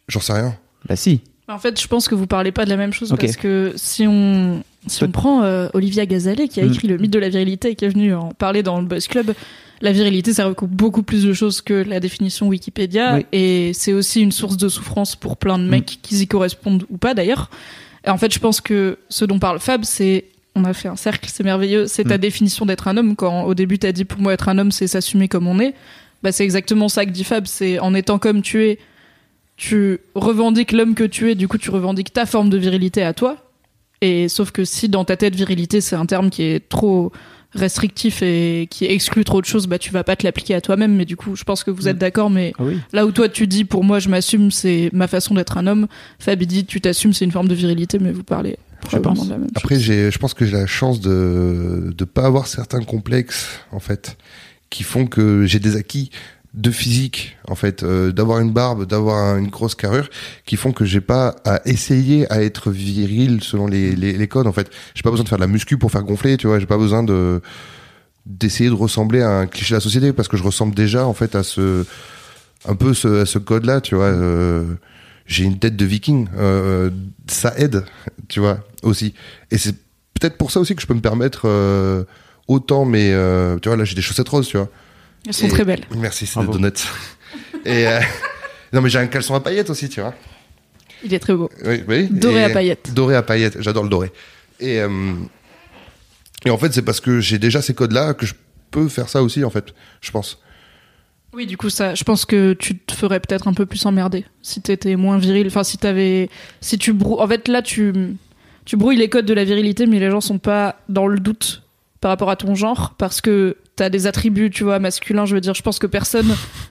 j'en 0.07 0.19
sais 0.19 0.33
rien. 0.33 0.55
Bah 0.87 0.95
si. 0.95 1.21
En 1.47 1.57
fait, 1.57 1.79
je 1.81 1.87
pense 1.87 2.07
que 2.07 2.15
vous 2.15 2.27
parlez 2.27 2.51
pas 2.51 2.63
de 2.65 2.69
la 2.69 2.77
même 2.77 2.93
chose 2.93 3.13
parce 3.19 3.35
que 3.37 3.73
si 3.75 4.05
on 4.07 4.63
si 4.87 5.03
on 5.03 5.11
prend 5.11 5.43
euh, 5.43 5.67
Olivia 5.73 6.05
Gazalet 6.05 6.47
qui 6.47 6.61
a 6.61 6.65
Mm. 6.65 6.71
écrit 6.73 6.87
le 6.87 6.97
mythe 6.97 7.11
de 7.11 7.19
la 7.19 7.29
virilité 7.29 7.69
et 7.71 7.75
qui 7.75 7.85
est 7.85 7.89
venu 7.89 8.13
en 8.13 8.29
parler 8.29 8.63
dans 8.63 8.79
le 8.79 8.85
Buzz 8.87 9.07
Club, 9.07 9.33
la 9.81 9.91
virilité 9.91 10.33
ça 10.33 10.45
recoupe 10.45 10.71
beaucoup 10.71 11.03
plus 11.03 11.23
de 11.23 11.33
choses 11.33 11.61
que 11.61 11.73
la 11.73 11.99
définition 11.99 12.47
Wikipédia 12.47 13.15
Oui. 13.15 13.25
et 13.31 13.71
c'est 13.73 13.93
aussi 13.93 14.21
une 14.21 14.31
source 14.31 14.57
de 14.57 14.67
souffrance 14.69 15.15
pour 15.15 15.37
plein 15.37 15.57
de 15.59 15.63
mecs 15.65 15.99
qui 16.01 16.15
y 16.21 16.27
correspondent 16.27 16.85
ou 16.89 16.97
pas 16.97 17.13
d'ailleurs. 17.13 17.49
Et 18.05 18.09
en 18.09 18.17
fait, 18.17 18.33
je 18.33 18.39
pense 18.39 18.61
que 18.61 18.97
ce 19.09 19.25
dont 19.25 19.39
parle 19.39 19.59
Fab, 19.59 19.83
c'est 19.83 20.25
on 20.55 20.63
a 20.65 20.73
fait 20.73 20.87
un 20.87 20.95
cercle, 20.95 21.29
c'est 21.31 21.43
merveilleux. 21.43 21.85
C'est 21.87 22.03
ta 22.05 22.17
Mm. 22.17 22.21
définition 22.21 22.65
d'être 22.65 22.87
un 22.87 22.97
homme. 22.97 23.15
Quand 23.15 23.43
au 23.43 23.53
début 23.53 23.77
t'as 23.79 23.91
dit 23.91 24.03
pour 24.05 24.19
moi 24.21 24.33
être 24.33 24.49
un 24.49 24.57
homme, 24.57 24.71
c'est 24.71 24.87
s'assumer 24.87 25.27
comme 25.27 25.47
on 25.47 25.59
est. 25.59 25.73
Bah 26.23 26.31
c'est 26.33 26.43
exactement 26.43 26.89
ça 26.89 27.05
que 27.05 27.11
dit 27.11 27.23
Fab. 27.23 27.45
C'est 27.47 27.79
en 27.79 27.93
étant 27.93 28.17
comme 28.19 28.41
tu 28.41 28.65
es, 28.65 28.79
tu 29.57 29.99
revendiques 30.15 30.71
l'homme 30.71 30.95
que 30.95 31.03
tu 31.03 31.29
es. 31.31 31.35
Du 31.35 31.47
coup, 31.47 31.57
tu 31.57 31.69
revendiques 31.69 32.11
ta 32.13 32.25
forme 32.25 32.49
de 32.49 32.57
virilité 32.57 33.03
à 33.03 33.13
toi. 33.13 33.37
Et 34.01 34.29
sauf 34.29 34.51
que 34.51 34.63
si 34.65 34.87
dans 34.89 35.03
ta 35.05 35.17
tête 35.17 35.35
virilité 35.35 35.81
c'est 35.81 35.95
un 35.95 36.05
terme 36.05 36.29
qui 36.29 36.43
est 36.43 36.67
trop 36.69 37.11
restrictif 37.53 38.21
et 38.21 38.67
qui 38.69 38.85
exclut 38.85 39.23
trop 39.23 39.41
de 39.41 39.45
choses, 39.45 39.65
bah 39.67 39.79
tu 39.79 39.91
vas 39.91 40.03
pas 40.03 40.15
te 40.15 40.23
l'appliquer 40.23 40.53
à 40.55 40.61
toi-même. 40.61 40.95
Mais 40.95 41.05
du 41.05 41.15
coup, 41.15 41.35
je 41.35 41.43
pense 41.43 41.63
que 41.63 41.71
vous 41.71 41.87
êtes 41.87 41.97
d'accord. 41.97 42.29
Mais 42.29 42.53
Ah 42.59 42.63
oui. 42.63 42.77
là 42.93 43.05
où 43.05 43.11
toi 43.11 43.27
tu 43.27 43.47
dis 43.47 43.65
pour 43.65 43.83
moi 43.83 43.99
je 43.99 44.07
m'assume, 44.09 44.51
c'est 44.51 44.89
ma 44.93 45.07
façon 45.07 45.33
d'être 45.33 45.57
un 45.57 45.67
homme. 45.67 45.87
Fab 46.19 46.41
il 46.41 46.47
dit 46.47 46.65
tu 46.65 46.79
t'assumes, 46.81 47.13
c'est 47.13 47.25
une 47.25 47.31
forme 47.31 47.47
de 47.47 47.55
virilité. 47.55 47.97
Mais 47.99 48.11
vous 48.11 48.23
parlez 48.23 48.57
probablement 48.81 49.15
pense. 49.15 49.25
de 49.25 49.31
la 49.31 49.37
même 49.39 49.47
chose. 49.47 49.53
Après, 49.57 49.79
j'ai, 49.79 50.11
je 50.11 50.17
pense 50.19 50.33
que 50.33 50.45
j'ai 50.45 50.53
la 50.53 50.67
chance 50.67 51.01
de 51.01 51.91
de 51.95 52.05
pas 52.05 52.25
avoir 52.25 52.47
certains 52.47 52.81
complexes 52.83 53.47
en 53.71 53.79
fait 53.79 54.15
qui 54.69 54.83
font 54.83 55.07
que 55.07 55.45
j'ai 55.47 55.59
des 55.59 55.75
acquis 55.75 56.11
de 56.53 56.71
physique 56.71 57.37
en 57.47 57.55
fait, 57.55 57.83
euh, 57.83 58.11
d'avoir 58.11 58.39
une 58.39 58.51
barbe, 58.51 58.85
d'avoir 58.85 59.37
une 59.37 59.49
grosse 59.49 59.75
carrure, 59.75 60.09
qui 60.45 60.55
font 60.55 60.71
que 60.71 60.83
j'ai 60.83 61.01
pas 61.01 61.35
à 61.45 61.61
essayer 61.65 62.31
à 62.31 62.41
être 62.41 62.71
viril 62.71 63.43
selon 63.43 63.67
les, 63.67 63.95
les, 63.95 64.27
codes 64.27 64.47
en 64.47 64.51
fait. 64.51 64.69
J'ai 64.95 65.03
pas 65.03 65.11
besoin 65.11 65.23
de 65.23 65.29
faire 65.29 65.37
de 65.37 65.43
la 65.43 65.47
muscu 65.47 65.77
pour 65.77 65.91
faire 65.91 66.03
gonfler, 66.03 66.37
tu 66.37 66.47
vois. 66.47 66.59
J'ai 66.59 66.65
pas 66.65 66.77
besoin 66.77 67.03
de 67.03 67.41
d'essayer 68.25 68.69
de 68.69 68.75
ressembler 68.75 69.21
à 69.21 69.29
un 69.29 69.47
cliché 69.47 69.71
de 69.71 69.77
la 69.77 69.81
société 69.81 70.13
parce 70.13 70.27
que 70.27 70.37
je 70.37 70.43
ressemble 70.43 70.75
déjà 70.75 71.05
en 71.07 71.13
fait 71.13 71.35
à 71.35 71.41
ce 71.41 71.85
un 72.67 72.75
peu 72.75 72.93
ce, 72.93 73.21
à 73.21 73.25
ce 73.25 73.39
code 73.39 73.65
là 73.65 73.81
tu 73.81 73.95
vois 73.95 74.05
euh, 74.05 74.75
j'ai 75.25 75.45
une 75.45 75.57
tête 75.57 75.75
de 75.75 75.85
viking 75.85 76.27
euh, 76.37 76.91
ça 77.27 77.53
aide 77.57 77.85
tu 78.27 78.39
vois 78.39 78.59
aussi 78.83 79.15
et 79.49 79.57
c'est 79.57 79.73
peut-être 80.13 80.37
pour 80.37 80.51
ça 80.51 80.59
aussi 80.59 80.75
que 80.75 80.81
je 80.81 80.85
peux 80.85 80.93
me 80.93 81.01
permettre 81.01 81.47
autant 82.47 82.85
mais 82.85 83.13
tu 83.61 83.69
vois 83.69 83.77
là 83.77 83.85
j'ai 83.85 83.95
des 83.95 84.01
chaussettes 84.01 84.29
roses 84.29 84.47
tu 84.47 84.57
vois 84.57 84.69
Elles 85.27 85.33
sont 85.33 85.47
Et- 85.47 85.49
très 85.49 85.65
belles. 85.65 85.83
merci 85.95 86.25
c'est 86.25 86.39
des 86.39 86.47
donuts 86.47 86.69
et 87.65 87.87
euh, 87.87 87.99
non 88.73 88.81
mais 88.81 88.89
j'ai 88.89 88.99
un 88.99 89.07
caleçon 89.07 89.35
à 89.35 89.39
paillettes 89.41 89.69
aussi 89.69 89.89
tu 89.89 89.99
vois 90.01 90.13
Il 91.03 91.13
est 91.13 91.19
très 91.19 91.33
beau. 91.33 91.49
oui, 91.65 91.83
oui. 91.87 92.07
Doré 92.09 92.39
Et- 92.41 92.43
à 92.43 92.49
paillettes. 92.49 92.93
Doré 92.93 93.15
à 93.15 93.21
paillettes, 93.23 93.57
j'adore 93.61 93.83
le 93.83 93.89
doré. 93.89 94.11
Et, 94.59 94.79
euh, 94.81 95.13
et 96.45 96.49
en 96.49 96.57
fait, 96.57 96.73
c'est 96.73 96.81
parce 96.81 96.99
que 96.99 97.19
j'ai 97.21 97.39
déjà 97.39 97.61
ces 97.61 97.73
codes-là 97.73 98.13
que 98.13 98.25
je 98.25 98.33
peux 98.71 98.87
faire 98.89 99.07
ça 99.09 99.23
aussi, 99.23 99.43
en 99.45 99.49
fait, 99.49 99.73
je 100.01 100.11
pense. 100.11 100.39
Oui, 101.33 101.45
du 101.45 101.55
coup, 101.57 101.69
ça, 101.69 101.95
je 101.95 102.03
pense 102.03 102.25
que 102.25 102.53
tu 102.53 102.77
te 102.77 102.93
ferais 102.93 103.19
peut-être 103.19 103.47
un 103.47 103.53
peu 103.53 103.65
plus 103.65 103.85
emmerder 103.85 104.25
si 104.41 104.61
t'étais 104.61 104.95
moins 104.97 105.17
viril. 105.17 105.47
Enfin, 105.47 105.63
si 105.63 105.77
t'avais, 105.77 106.29
si 106.59 106.77
tu 106.77 106.91
brou... 106.91 107.21
en 107.21 107.27
fait, 107.27 107.47
là, 107.47 107.61
tu, 107.61 107.93
tu 108.65 108.75
brouilles 108.77 108.97
les 108.97 109.09
codes 109.09 109.25
de 109.25 109.33
la 109.33 109.43
virilité, 109.45 109.85
mais 109.85 109.99
les 109.99 110.09
gens 110.11 110.21
sont 110.21 110.39
pas 110.39 110.79
dans 110.89 111.07
le 111.07 111.19
doute 111.19 111.63
par 112.01 112.09
rapport 112.09 112.29
à 112.29 112.35
ton 112.35 112.55
genre 112.55 112.95
parce 112.97 113.21
que 113.21 113.57
t'as 113.79 113.89
des 113.89 114.07
attributs, 114.07 114.49
tu 114.49 114.65
vois, 114.65 114.77
masculins. 114.79 115.25
Je 115.25 115.33
veux 115.33 115.39
dire, 115.41 115.53
je 115.53 115.61
pense 115.61 115.79
que 115.79 115.87
personne 115.87 116.27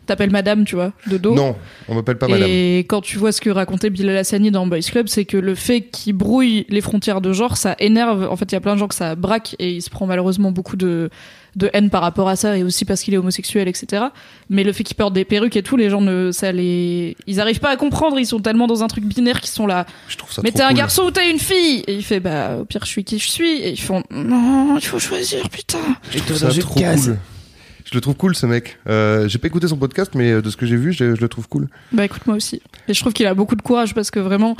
t'appelle 0.06 0.30
madame, 0.30 0.64
tu 0.64 0.74
vois, 0.74 0.93
de 1.06 1.16
dos. 1.16 1.35
Non, 1.35 1.56
on 1.89 1.94
m'appelle 1.94 2.18
pas 2.18 2.28
madame. 2.28 2.48
Et 2.48 2.80
quand 2.80 3.01
tu 3.01 3.16
vois 3.16 3.32
ce 3.32 3.40
que 3.40 3.48
racontait 3.48 3.89
Bilal 3.89 4.18
Hassani 4.18 4.51
dans 4.51 4.66
Boys 4.66 4.80
Club, 4.80 5.09
c'est 5.09 5.24
que 5.24 5.39
le 5.39 5.55
fait 5.55 5.80
qu'il 5.80 6.12
brouille 6.12 6.66
les 6.68 6.82
frontières 6.82 7.22
de 7.22 7.32
genre, 7.32 7.56
ça 7.56 7.76
énerve. 7.78 8.28
En 8.30 8.36
fait, 8.36 8.52
il 8.52 8.55
y 8.55 8.56
a 8.56 8.60
plein 8.60 8.74
de 8.74 8.78
gens 8.78 8.89
que 8.89 8.94
ça 8.94 9.14
braque 9.14 9.56
et 9.59 9.72
il 9.72 9.80
se 9.80 9.89
prend 9.89 10.06
malheureusement 10.06 10.52
beaucoup 10.52 10.76
de, 10.76 11.09
de 11.59 11.68
haine 11.72 11.90
par 11.90 12.01
rapport 12.02 12.28
à 12.28 12.36
ça 12.36 12.56
et 12.56 12.62
aussi 12.62 12.85
parce 12.85 13.02
qu'il 13.02 13.12
est 13.12 13.18
homosexuel, 13.18 13.68
etc. 13.68 14.05
Mais 14.48 14.64
le 14.64 14.72
fait 14.72 14.85
qu'il 14.85 14.97
porte 14.97 15.12
des 15.12 15.24
perruques 15.24 15.56
et 15.56 15.62
tout, 15.62 15.76
les 15.76 15.90
gens 15.90 16.01
ne, 16.01 16.30
ça 16.32 16.52
les, 16.52 17.16
ils 17.26 17.40
arrivent 17.40 17.60
pas 17.60 17.70
à 17.70 17.76
comprendre. 17.76 18.18
Ils 18.18 18.26
sont 18.26 18.40
tellement 18.40 18.66
dans 18.66 18.82
un 18.82 18.86
truc 18.89 19.05
binaire 19.05 19.40
qu'ils 19.40 19.51
sont 19.51 19.66
là. 19.66 19.85
Je 20.09 20.16
trouve 20.16 20.32
ça 20.32 20.40
Mais 20.43 20.52
t'es 20.52 20.62
un 20.62 20.68
cool. 20.68 20.76
garçon 20.76 21.02
ou 21.02 21.10
t'es 21.10 21.30
une 21.30 21.39
fille 21.39 21.85
Et 21.86 21.94
il 21.94 22.05
fait 22.05 22.20
bah 22.20 22.59
au 22.60 22.64
pire 22.64 22.82
je 22.85 22.89
suis 22.89 23.05
qui 23.05 23.18
je 23.18 23.28
suis. 23.28 23.59
Et 23.60 23.70
ils 23.70 23.80
font 23.80 24.02
non, 24.10 24.76
il 24.78 24.85
faut 24.86 24.98
choisir, 24.98 25.48
putain. 25.51 25.78
Je 26.10 26.18
trouve 26.20 26.36
ça 26.36 26.48
trop 26.48 26.74
cool. 26.80 27.18
Je 27.85 27.94
le 27.94 28.01
trouve 28.02 28.16
cool, 28.16 28.35
ce 28.35 28.44
mec. 28.44 28.76
Euh, 28.86 29.28
j'ai 29.28 29.39
pas 29.39 29.47
écouté 29.47 29.66
son 29.66 29.78
podcast, 29.78 30.12
mais 30.14 30.30
euh, 30.30 30.43
de 30.43 30.51
ce 30.51 30.59
que 30.59 30.66
j'ai 30.66 30.76
vu, 30.76 30.93
je, 30.93 31.14
je 31.14 31.20
le 31.22 31.28
trouve 31.28 31.48
cool. 31.48 31.68
Bah 31.90 32.05
écoute 32.05 32.26
moi 32.26 32.36
aussi. 32.36 32.60
Et 32.86 32.93
je 32.93 33.01
trouve 33.01 33.14
qu'il 33.14 33.26
a 33.26 33.32
beaucoup 33.32 33.56
de 33.56 33.62
courage 33.62 33.94
parce 33.94 34.10
que 34.10 34.20
vraiment, 34.20 34.56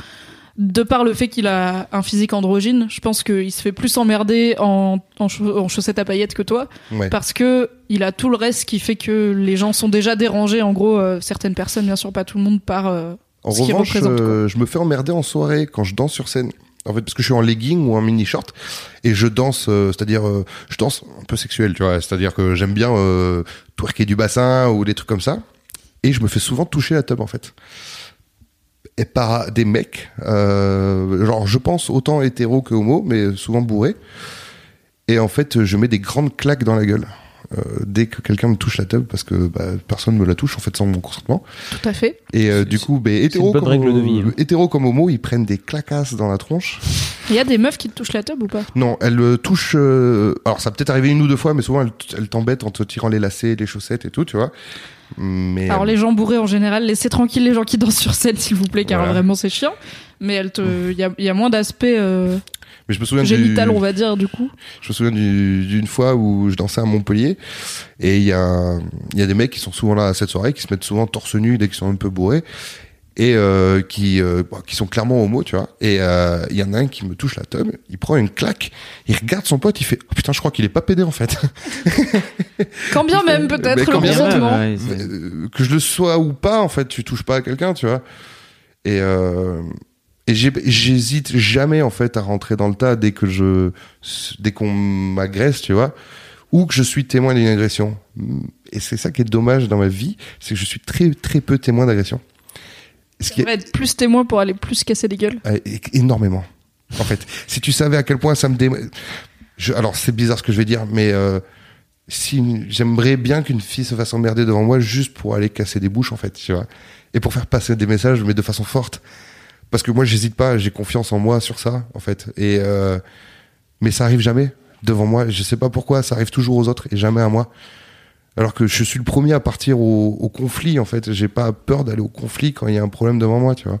de 0.57 0.83
par 0.83 1.03
le 1.03 1.13
fait 1.13 1.27
qu'il 1.29 1.47
a 1.47 1.87
un 1.91 2.01
physique 2.01 2.33
androgyne, 2.33 2.87
je 2.89 2.99
pense 2.99 3.23
qu'il 3.23 3.51
se 3.51 3.61
fait 3.61 3.71
plus 3.71 3.95
emmerder 3.97 4.55
en, 4.59 4.99
en, 5.19 5.27
chau- 5.27 5.57
en 5.57 5.67
chaussettes 5.67 5.99
à 5.99 6.05
paillettes 6.05 6.33
que 6.33 6.41
toi 6.41 6.67
Ouais. 6.91 7.09
parce 7.09 7.31
que 7.33 7.69
il 7.89 8.03
a 8.03 8.11
tout 8.11 8.29
le 8.29 8.35
reste 8.37 8.65
qui 8.65 8.79
fait 8.79 8.95
que 8.95 9.33
les 9.37 9.55
gens 9.57 9.71
sont 9.73 9.89
déjà 9.89 10.15
dérangés. 10.15 10.61
En 10.61 10.73
gros, 10.73 10.97
euh, 10.99 11.21
certaines 11.21 11.55
personnes, 11.55 11.85
bien 11.85 11.95
sûr 11.95 12.11
pas 12.11 12.23
tout 12.25 12.37
le 12.37 12.43
monde, 12.43 12.61
par 12.61 12.87
euh, 12.87 13.13
En 13.43 13.51
ce 13.51 13.61
qu'il 13.61 13.73
revanche, 13.73 13.89
représente. 13.89 14.19
euh, 14.19 14.47
je 14.47 14.57
me 14.57 14.65
fais 14.65 14.79
emmerder 14.79 15.11
en 15.11 15.23
soirée 15.23 15.65
quand 15.65 15.83
je 15.83 15.95
danse 15.95 16.11
sur 16.13 16.27
scène. 16.27 16.51
En 16.85 16.93
fait, 16.93 17.01
parce 17.01 17.13
que 17.13 17.21
je 17.21 17.27
suis 17.27 17.33
en 17.33 17.41
legging 17.41 17.87
ou 17.87 17.95
en 17.95 18.01
mini 18.01 18.25
short 18.25 18.53
et 19.03 19.13
je 19.13 19.27
danse, 19.27 19.65
euh, 19.69 19.91
c'est-à-dire 19.91 20.23
je 20.69 20.77
danse 20.77 21.03
un 21.21 21.25
peu 21.25 21.35
sexuel, 21.35 21.73
tu 21.73 21.83
vois. 21.83 21.99
C'est-à-dire 22.01 22.33
que 22.33 22.55
j'aime 22.55 22.73
bien 22.73 22.89
twerker 23.75 24.05
du 24.05 24.15
bassin 24.15 24.69
ou 24.69 24.85
des 24.85 24.93
trucs 24.93 25.07
comme 25.07 25.21
ça. 25.21 25.39
Et 26.03 26.13
je 26.13 26.21
me 26.21 26.27
fais 26.29 26.39
souvent 26.39 26.65
toucher 26.65 26.95
la 26.95 27.03
tub 27.03 27.19
en 27.19 27.27
fait. 27.27 27.53
Et 28.99 29.05
par 29.05 29.49
des 29.51 29.63
mecs, 29.63 30.09
euh, 30.25 31.25
genre 31.25 31.47
je 31.47 31.57
pense 31.57 31.89
autant 31.89 32.21
hétéro 32.21 32.61
que 32.61 32.73
homo, 32.73 33.01
mais 33.05 33.33
souvent 33.37 33.61
bourré. 33.61 33.95
Et 35.07 35.19
en 35.19 35.29
fait, 35.29 35.63
je 35.63 35.77
mets 35.77 35.87
des 35.87 35.99
grandes 35.99 36.35
claques 36.35 36.65
dans 36.65 36.75
la 36.75 36.85
gueule 36.85 37.07
euh, 37.57 37.61
dès 37.85 38.07
que 38.07 38.21
quelqu'un 38.21 38.49
me 38.49 38.57
touche 38.57 38.77
la 38.77 38.85
tub 38.85 39.05
parce 39.05 39.23
que 39.23 39.47
bah, 39.47 39.63
personne 39.87 40.17
me 40.17 40.25
la 40.25 40.35
touche 40.35 40.57
en 40.57 40.59
fait 40.59 40.75
sans 40.75 40.85
mon 40.85 40.99
consentement. 40.99 41.43
Tout 41.71 41.87
à 41.89 41.93
fait. 41.93 42.19
Et 42.33 42.51
euh, 42.51 42.65
du 42.65 42.77
coup, 42.77 42.99
ben, 42.99 43.23
hétéro, 43.23 43.53
comme, 43.53 43.63
règle 43.63 43.93
de 43.93 44.01
vie, 44.01 44.21
hein. 44.25 44.33
hétéro 44.37 44.67
comme 44.67 44.85
homo, 44.85 45.09
ils 45.09 45.17
prennent 45.17 45.45
des 45.45 45.57
claquasses 45.57 46.13
dans 46.13 46.27
la 46.27 46.37
tronche. 46.37 46.79
Il 47.29 47.35
y 47.35 47.39
a 47.39 47.43
des 47.43 47.57
meufs 47.57 47.77
qui 47.77 47.89
te 47.89 47.93
touchent 47.93 48.13
la 48.13 48.23
tub 48.23 48.43
ou 48.43 48.47
pas? 48.47 48.63
Non, 48.75 48.97
elles 49.01 49.19
euh, 49.19 49.37
touchent. 49.37 49.75
euh, 49.75 50.35
alors, 50.45 50.59
ça 50.59 50.71
peut-être 50.71 50.89
arrivé 50.89 51.09
une 51.09 51.21
ou 51.21 51.27
deux 51.27 51.37
fois, 51.37 51.53
mais 51.53 51.61
souvent 51.61 51.81
elles, 51.81 51.91
elles 52.17 52.29
t'embêtent 52.29 52.63
en 52.63 52.71
te 52.71 52.83
tirant 52.83 53.07
les 53.07 53.19
lacets, 53.19 53.55
les 53.55 53.65
chaussettes 53.65 54.05
et 54.05 54.11
tout, 54.11 54.25
tu 54.25 54.35
vois. 54.35 54.51
Mais 55.17 55.69
Alors 55.69 55.83
euh, 55.83 55.85
les 55.85 55.97
gens 55.97 56.11
bourrés 56.11 56.37
en 56.37 56.45
général, 56.47 56.85
laissez 56.85 57.09
tranquille 57.09 57.43
les 57.43 57.53
gens 57.53 57.63
qui 57.63 57.77
dansent 57.77 57.97
sur 57.97 58.13
scène 58.13 58.37
s'il 58.37 58.55
vous 58.57 58.65
plaît, 58.67 58.85
car 58.85 58.99
Voilà. 58.99 59.13
vraiment 59.13 59.35
c'est 59.35 59.49
chiant. 59.49 59.73
Mais 60.19 60.33
elle 60.35 60.51
te, 60.51 60.91
il 60.91 60.97
y 61.17 61.23
y 61.23 61.29
a 61.29 61.33
moins 61.33 61.49
d'aspect 61.49 61.95
euh, 61.97 62.37
mais 62.87 62.95
je 62.95 62.99
me 62.99 63.05
souviens 63.05 63.23
génital, 63.23 63.69
du, 63.69 63.75
on 63.75 63.79
va 63.79 63.93
dire 63.93 64.17
du 64.17 64.27
coup. 64.27 64.49
je 64.81 64.89
me 64.89 64.93
souviens 64.93 65.11
du- 65.11 65.65
d'une 65.65 65.87
fois 65.87 66.15
où 66.15 66.49
je 66.49 66.55
dansais 66.55 66.81
à 66.81 66.85
Montpellier 66.85 67.37
et 67.99 68.17
il 68.17 68.23
y 68.23 68.33
a 68.33 68.79
il 69.13 69.19
y 69.19 69.21
a 69.21 69.27
des 69.27 69.33
mecs 69.35 69.51
qui 69.51 69.59
sont 69.59 69.71
souvent 69.71 69.93
là 69.95 70.07
à 70.07 70.13
cette 70.13 70.29
soirée 70.29 70.53
qui 70.53 70.61
se 70.61 70.67
mettent 70.71 70.83
souvent 70.83 71.05
torse 71.07 71.35
nu 71.35 71.57
dès 71.57 71.67
qu'ils 71.67 71.77
sont 71.77 71.89
un 71.89 71.95
peu 71.95 72.09
bourrés 72.09 72.43
et 73.19 73.35
euh, 73.35 73.81
qui 73.81 74.21
euh, 74.21 74.41
qui 74.65 74.75
sont 74.75 74.87
clairement 74.87 75.21
homo 75.23 75.43
tu 75.43 75.55
vois 75.55 75.69
et 75.81 75.97
euh, 75.99 76.43
il 76.49 76.55
y 76.55 76.63
en 76.63 76.73
a 76.73 76.79
un 76.79 76.87
qui 76.87 77.05
me 77.05 77.13
touche 77.13 77.35
la 77.35 77.43
tub 77.43 77.69
il 77.89 77.97
prend 77.97 78.15
une 78.15 78.29
claque 78.29 78.71
il 79.07 79.15
regarde 79.15 79.45
son 79.45 79.59
pote 79.59 79.79
il 79.81 79.83
fait 79.83 79.99
oh, 80.01 80.13
putain 80.15 80.31
je 80.31 80.39
crois 80.39 80.51
qu'il 80.51 80.65
est 80.65 80.69
pas 80.69 80.81
pédé 80.81 81.03
en 81.03 81.11
fait 81.11 81.37
Quand 82.93 83.03
bien 83.03 83.23
même 83.23 83.47
peut-être 83.47 83.91
le 83.91 83.99
bien 83.99 84.11
même, 84.11 84.19
consentement. 84.19 84.57
Ouais, 84.57 84.77
Euh, 84.91 85.47
que 85.49 85.63
je 85.63 85.71
le 85.71 85.79
sois 85.79 86.17
ou 86.17 86.33
pas, 86.33 86.61
en 86.61 86.69
fait, 86.69 86.87
tu 86.87 87.03
touches 87.03 87.23
pas 87.23 87.37
à 87.37 87.41
quelqu'un, 87.41 87.73
tu 87.73 87.85
vois. 87.85 88.01
Et, 88.85 88.99
euh, 89.01 89.61
et 90.27 90.35
j'hésite 90.35 91.37
jamais, 91.37 91.81
en 91.81 91.89
fait, 91.89 92.17
à 92.17 92.21
rentrer 92.21 92.55
dans 92.55 92.67
le 92.67 92.75
tas 92.75 92.95
dès 92.95 93.11
que 93.11 93.27
je, 93.27 93.71
dès 94.39 94.51
qu'on 94.51 94.71
m'agresse, 94.71 95.61
tu 95.61 95.73
vois, 95.73 95.95
ou 96.51 96.65
que 96.65 96.73
je 96.73 96.83
suis 96.83 97.05
témoin 97.05 97.33
d'une 97.33 97.47
agression. 97.47 97.97
Et 98.71 98.79
c'est 98.79 98.97
ça 98.97 99.11
qui 99.11 99.21
est 99.21 99.25
dommage 99.25 99.67
dans 99.67 99.77
ma 99.77 99.87
vie, 99.87 100.17
c'est 100.39 100.53
que 100.53 100.59
je 100.59 100.65
suis 100.65 100.79
très, 100.79 101.11
très 101.11 101.41
peu 101.41 101.57
témoin 101.57 101.85
d'agression. 101.85 102.19
Ce 103.19 103.31
qui 103.31 103.41
est 103.41 103.49
être 103.49 103.71
plus 103.71 103.95
témoin 103.95 104.25
pour 104.25 104.39
aller 104.39 104.53
plus 104.53 104.83
casser 104.83 105.07
des 105.07 105.17
gueules. 105.17 105.39
euh, 105.45 105.57
é- 105.65 105.81
énormément. 105.93 106.43
En 106.99 107.03
fait, 107.03 107.25
si 107.47 107.61
tu 107.61 107.71
savais 107.71 107.97
à 107.97 108.03
quel 108.03 108.17
point 108.17 108.33
ça 108.35 108.49
me 108.49 108.55
dé... 108.55 108.69
je, 109.57 109.73
alors 109.73 109.95
c'est 109.95 110.11
bizarre 110.15 110.37
ce 110.39 110.43
que 110.43 110.51
je 110.51 110.57
vais 110.57 110.65
dire, 110.65 110.85
mais 110.91 111.11
euh, 111.11 111.39
si 112.07 112.65
j'aimerais 112.69 113.15
bien 113.17 113.43
qu'une 113.43 113.61
fille 113.61 113.85
se 113.85 113.93
fasse 113.93 114.13
emmerder 114.13 114.45
devant 114.45 114.63
moi 114.63 114.79
juste 114.79 115.13
pour 115.13 115.35
aller 115.35 115.49
casser 115.49 115.79
des 115.79 115.89
bouches 115.89 116.11
en 116.11 116.17
fait, 116.17 116.31
tu 116.31 116.53
vois, 116.53 116.65
et 117.13 117.19
pour 117.19 117.33
faire 117.33 117.45
passer 117.45 117.75
des 117.75 117.85
messages, 117.85 118.23
mais 118.23 118.33
de 118.33 118.41
façon 118.41 118.63
forte, 118.63 119.01
parce 119.69 119.83
que 119.83 119.91
moi 119.91 120.03
j'hésite 120.05 120.33
pas, 120.35 120.57
j'ai 120.57 120.71
confiance 120.71 121.11
en 121.11 121.19
moi 121.19 121.39
sur 121.41 121.59
ça 121.59 121.85
en 121.93 121.99
fait, 121.99 122.27
et 122.37 122.57
euh, 122.59 122.97
mais 123.81 123.91
ça 123.91 124.05
arrive 124.05 124.19
jamais 124.21 124.51
devant 124.81 125.05
moi. 125.05 125.29
Je 125.29 125.43
sais 125.43 125.57
pas 125.57 125.69
pourquoi, 125.69 126.01
ça 126.01 126.15
arrive 126.15 126.31
toujours 126.31 126.57
aux 126.57 126.67
autres 126.67 126.87
et 126.91 126.97
jamais 126.97 127.21
à 127.21 127.29
moi. 127.29 127.51
Alors 128.39 128.55
que 128.55 128.65
je 128.65 128.83
suis 128.83 128.97
le 128.97 129.05
premier 129.05 129.33
à 129.33 129.39
partir 129.39 129.79
au, 129.79 130.17
au 130.19 130.29
conflit 130.29 130.79
en 130.79 130.85
fait, 130.85 131.11
j'ai 131.13 131.27
pas 131.27 131.51
peur 131.53 131.83
d'aller 131.83 132.01
au 132.01 132.07
conflit 132.07 132.53
quand 132.53 132.67
il 132.67 132.73
y 132.73 132.79
a 132.79 132.83
un 132.83 132.89
problème 132.89 133.19
devant 133.19 133.39
moi, 133.39 133.53
tu 133.53 133.67
vois 133.67 133.79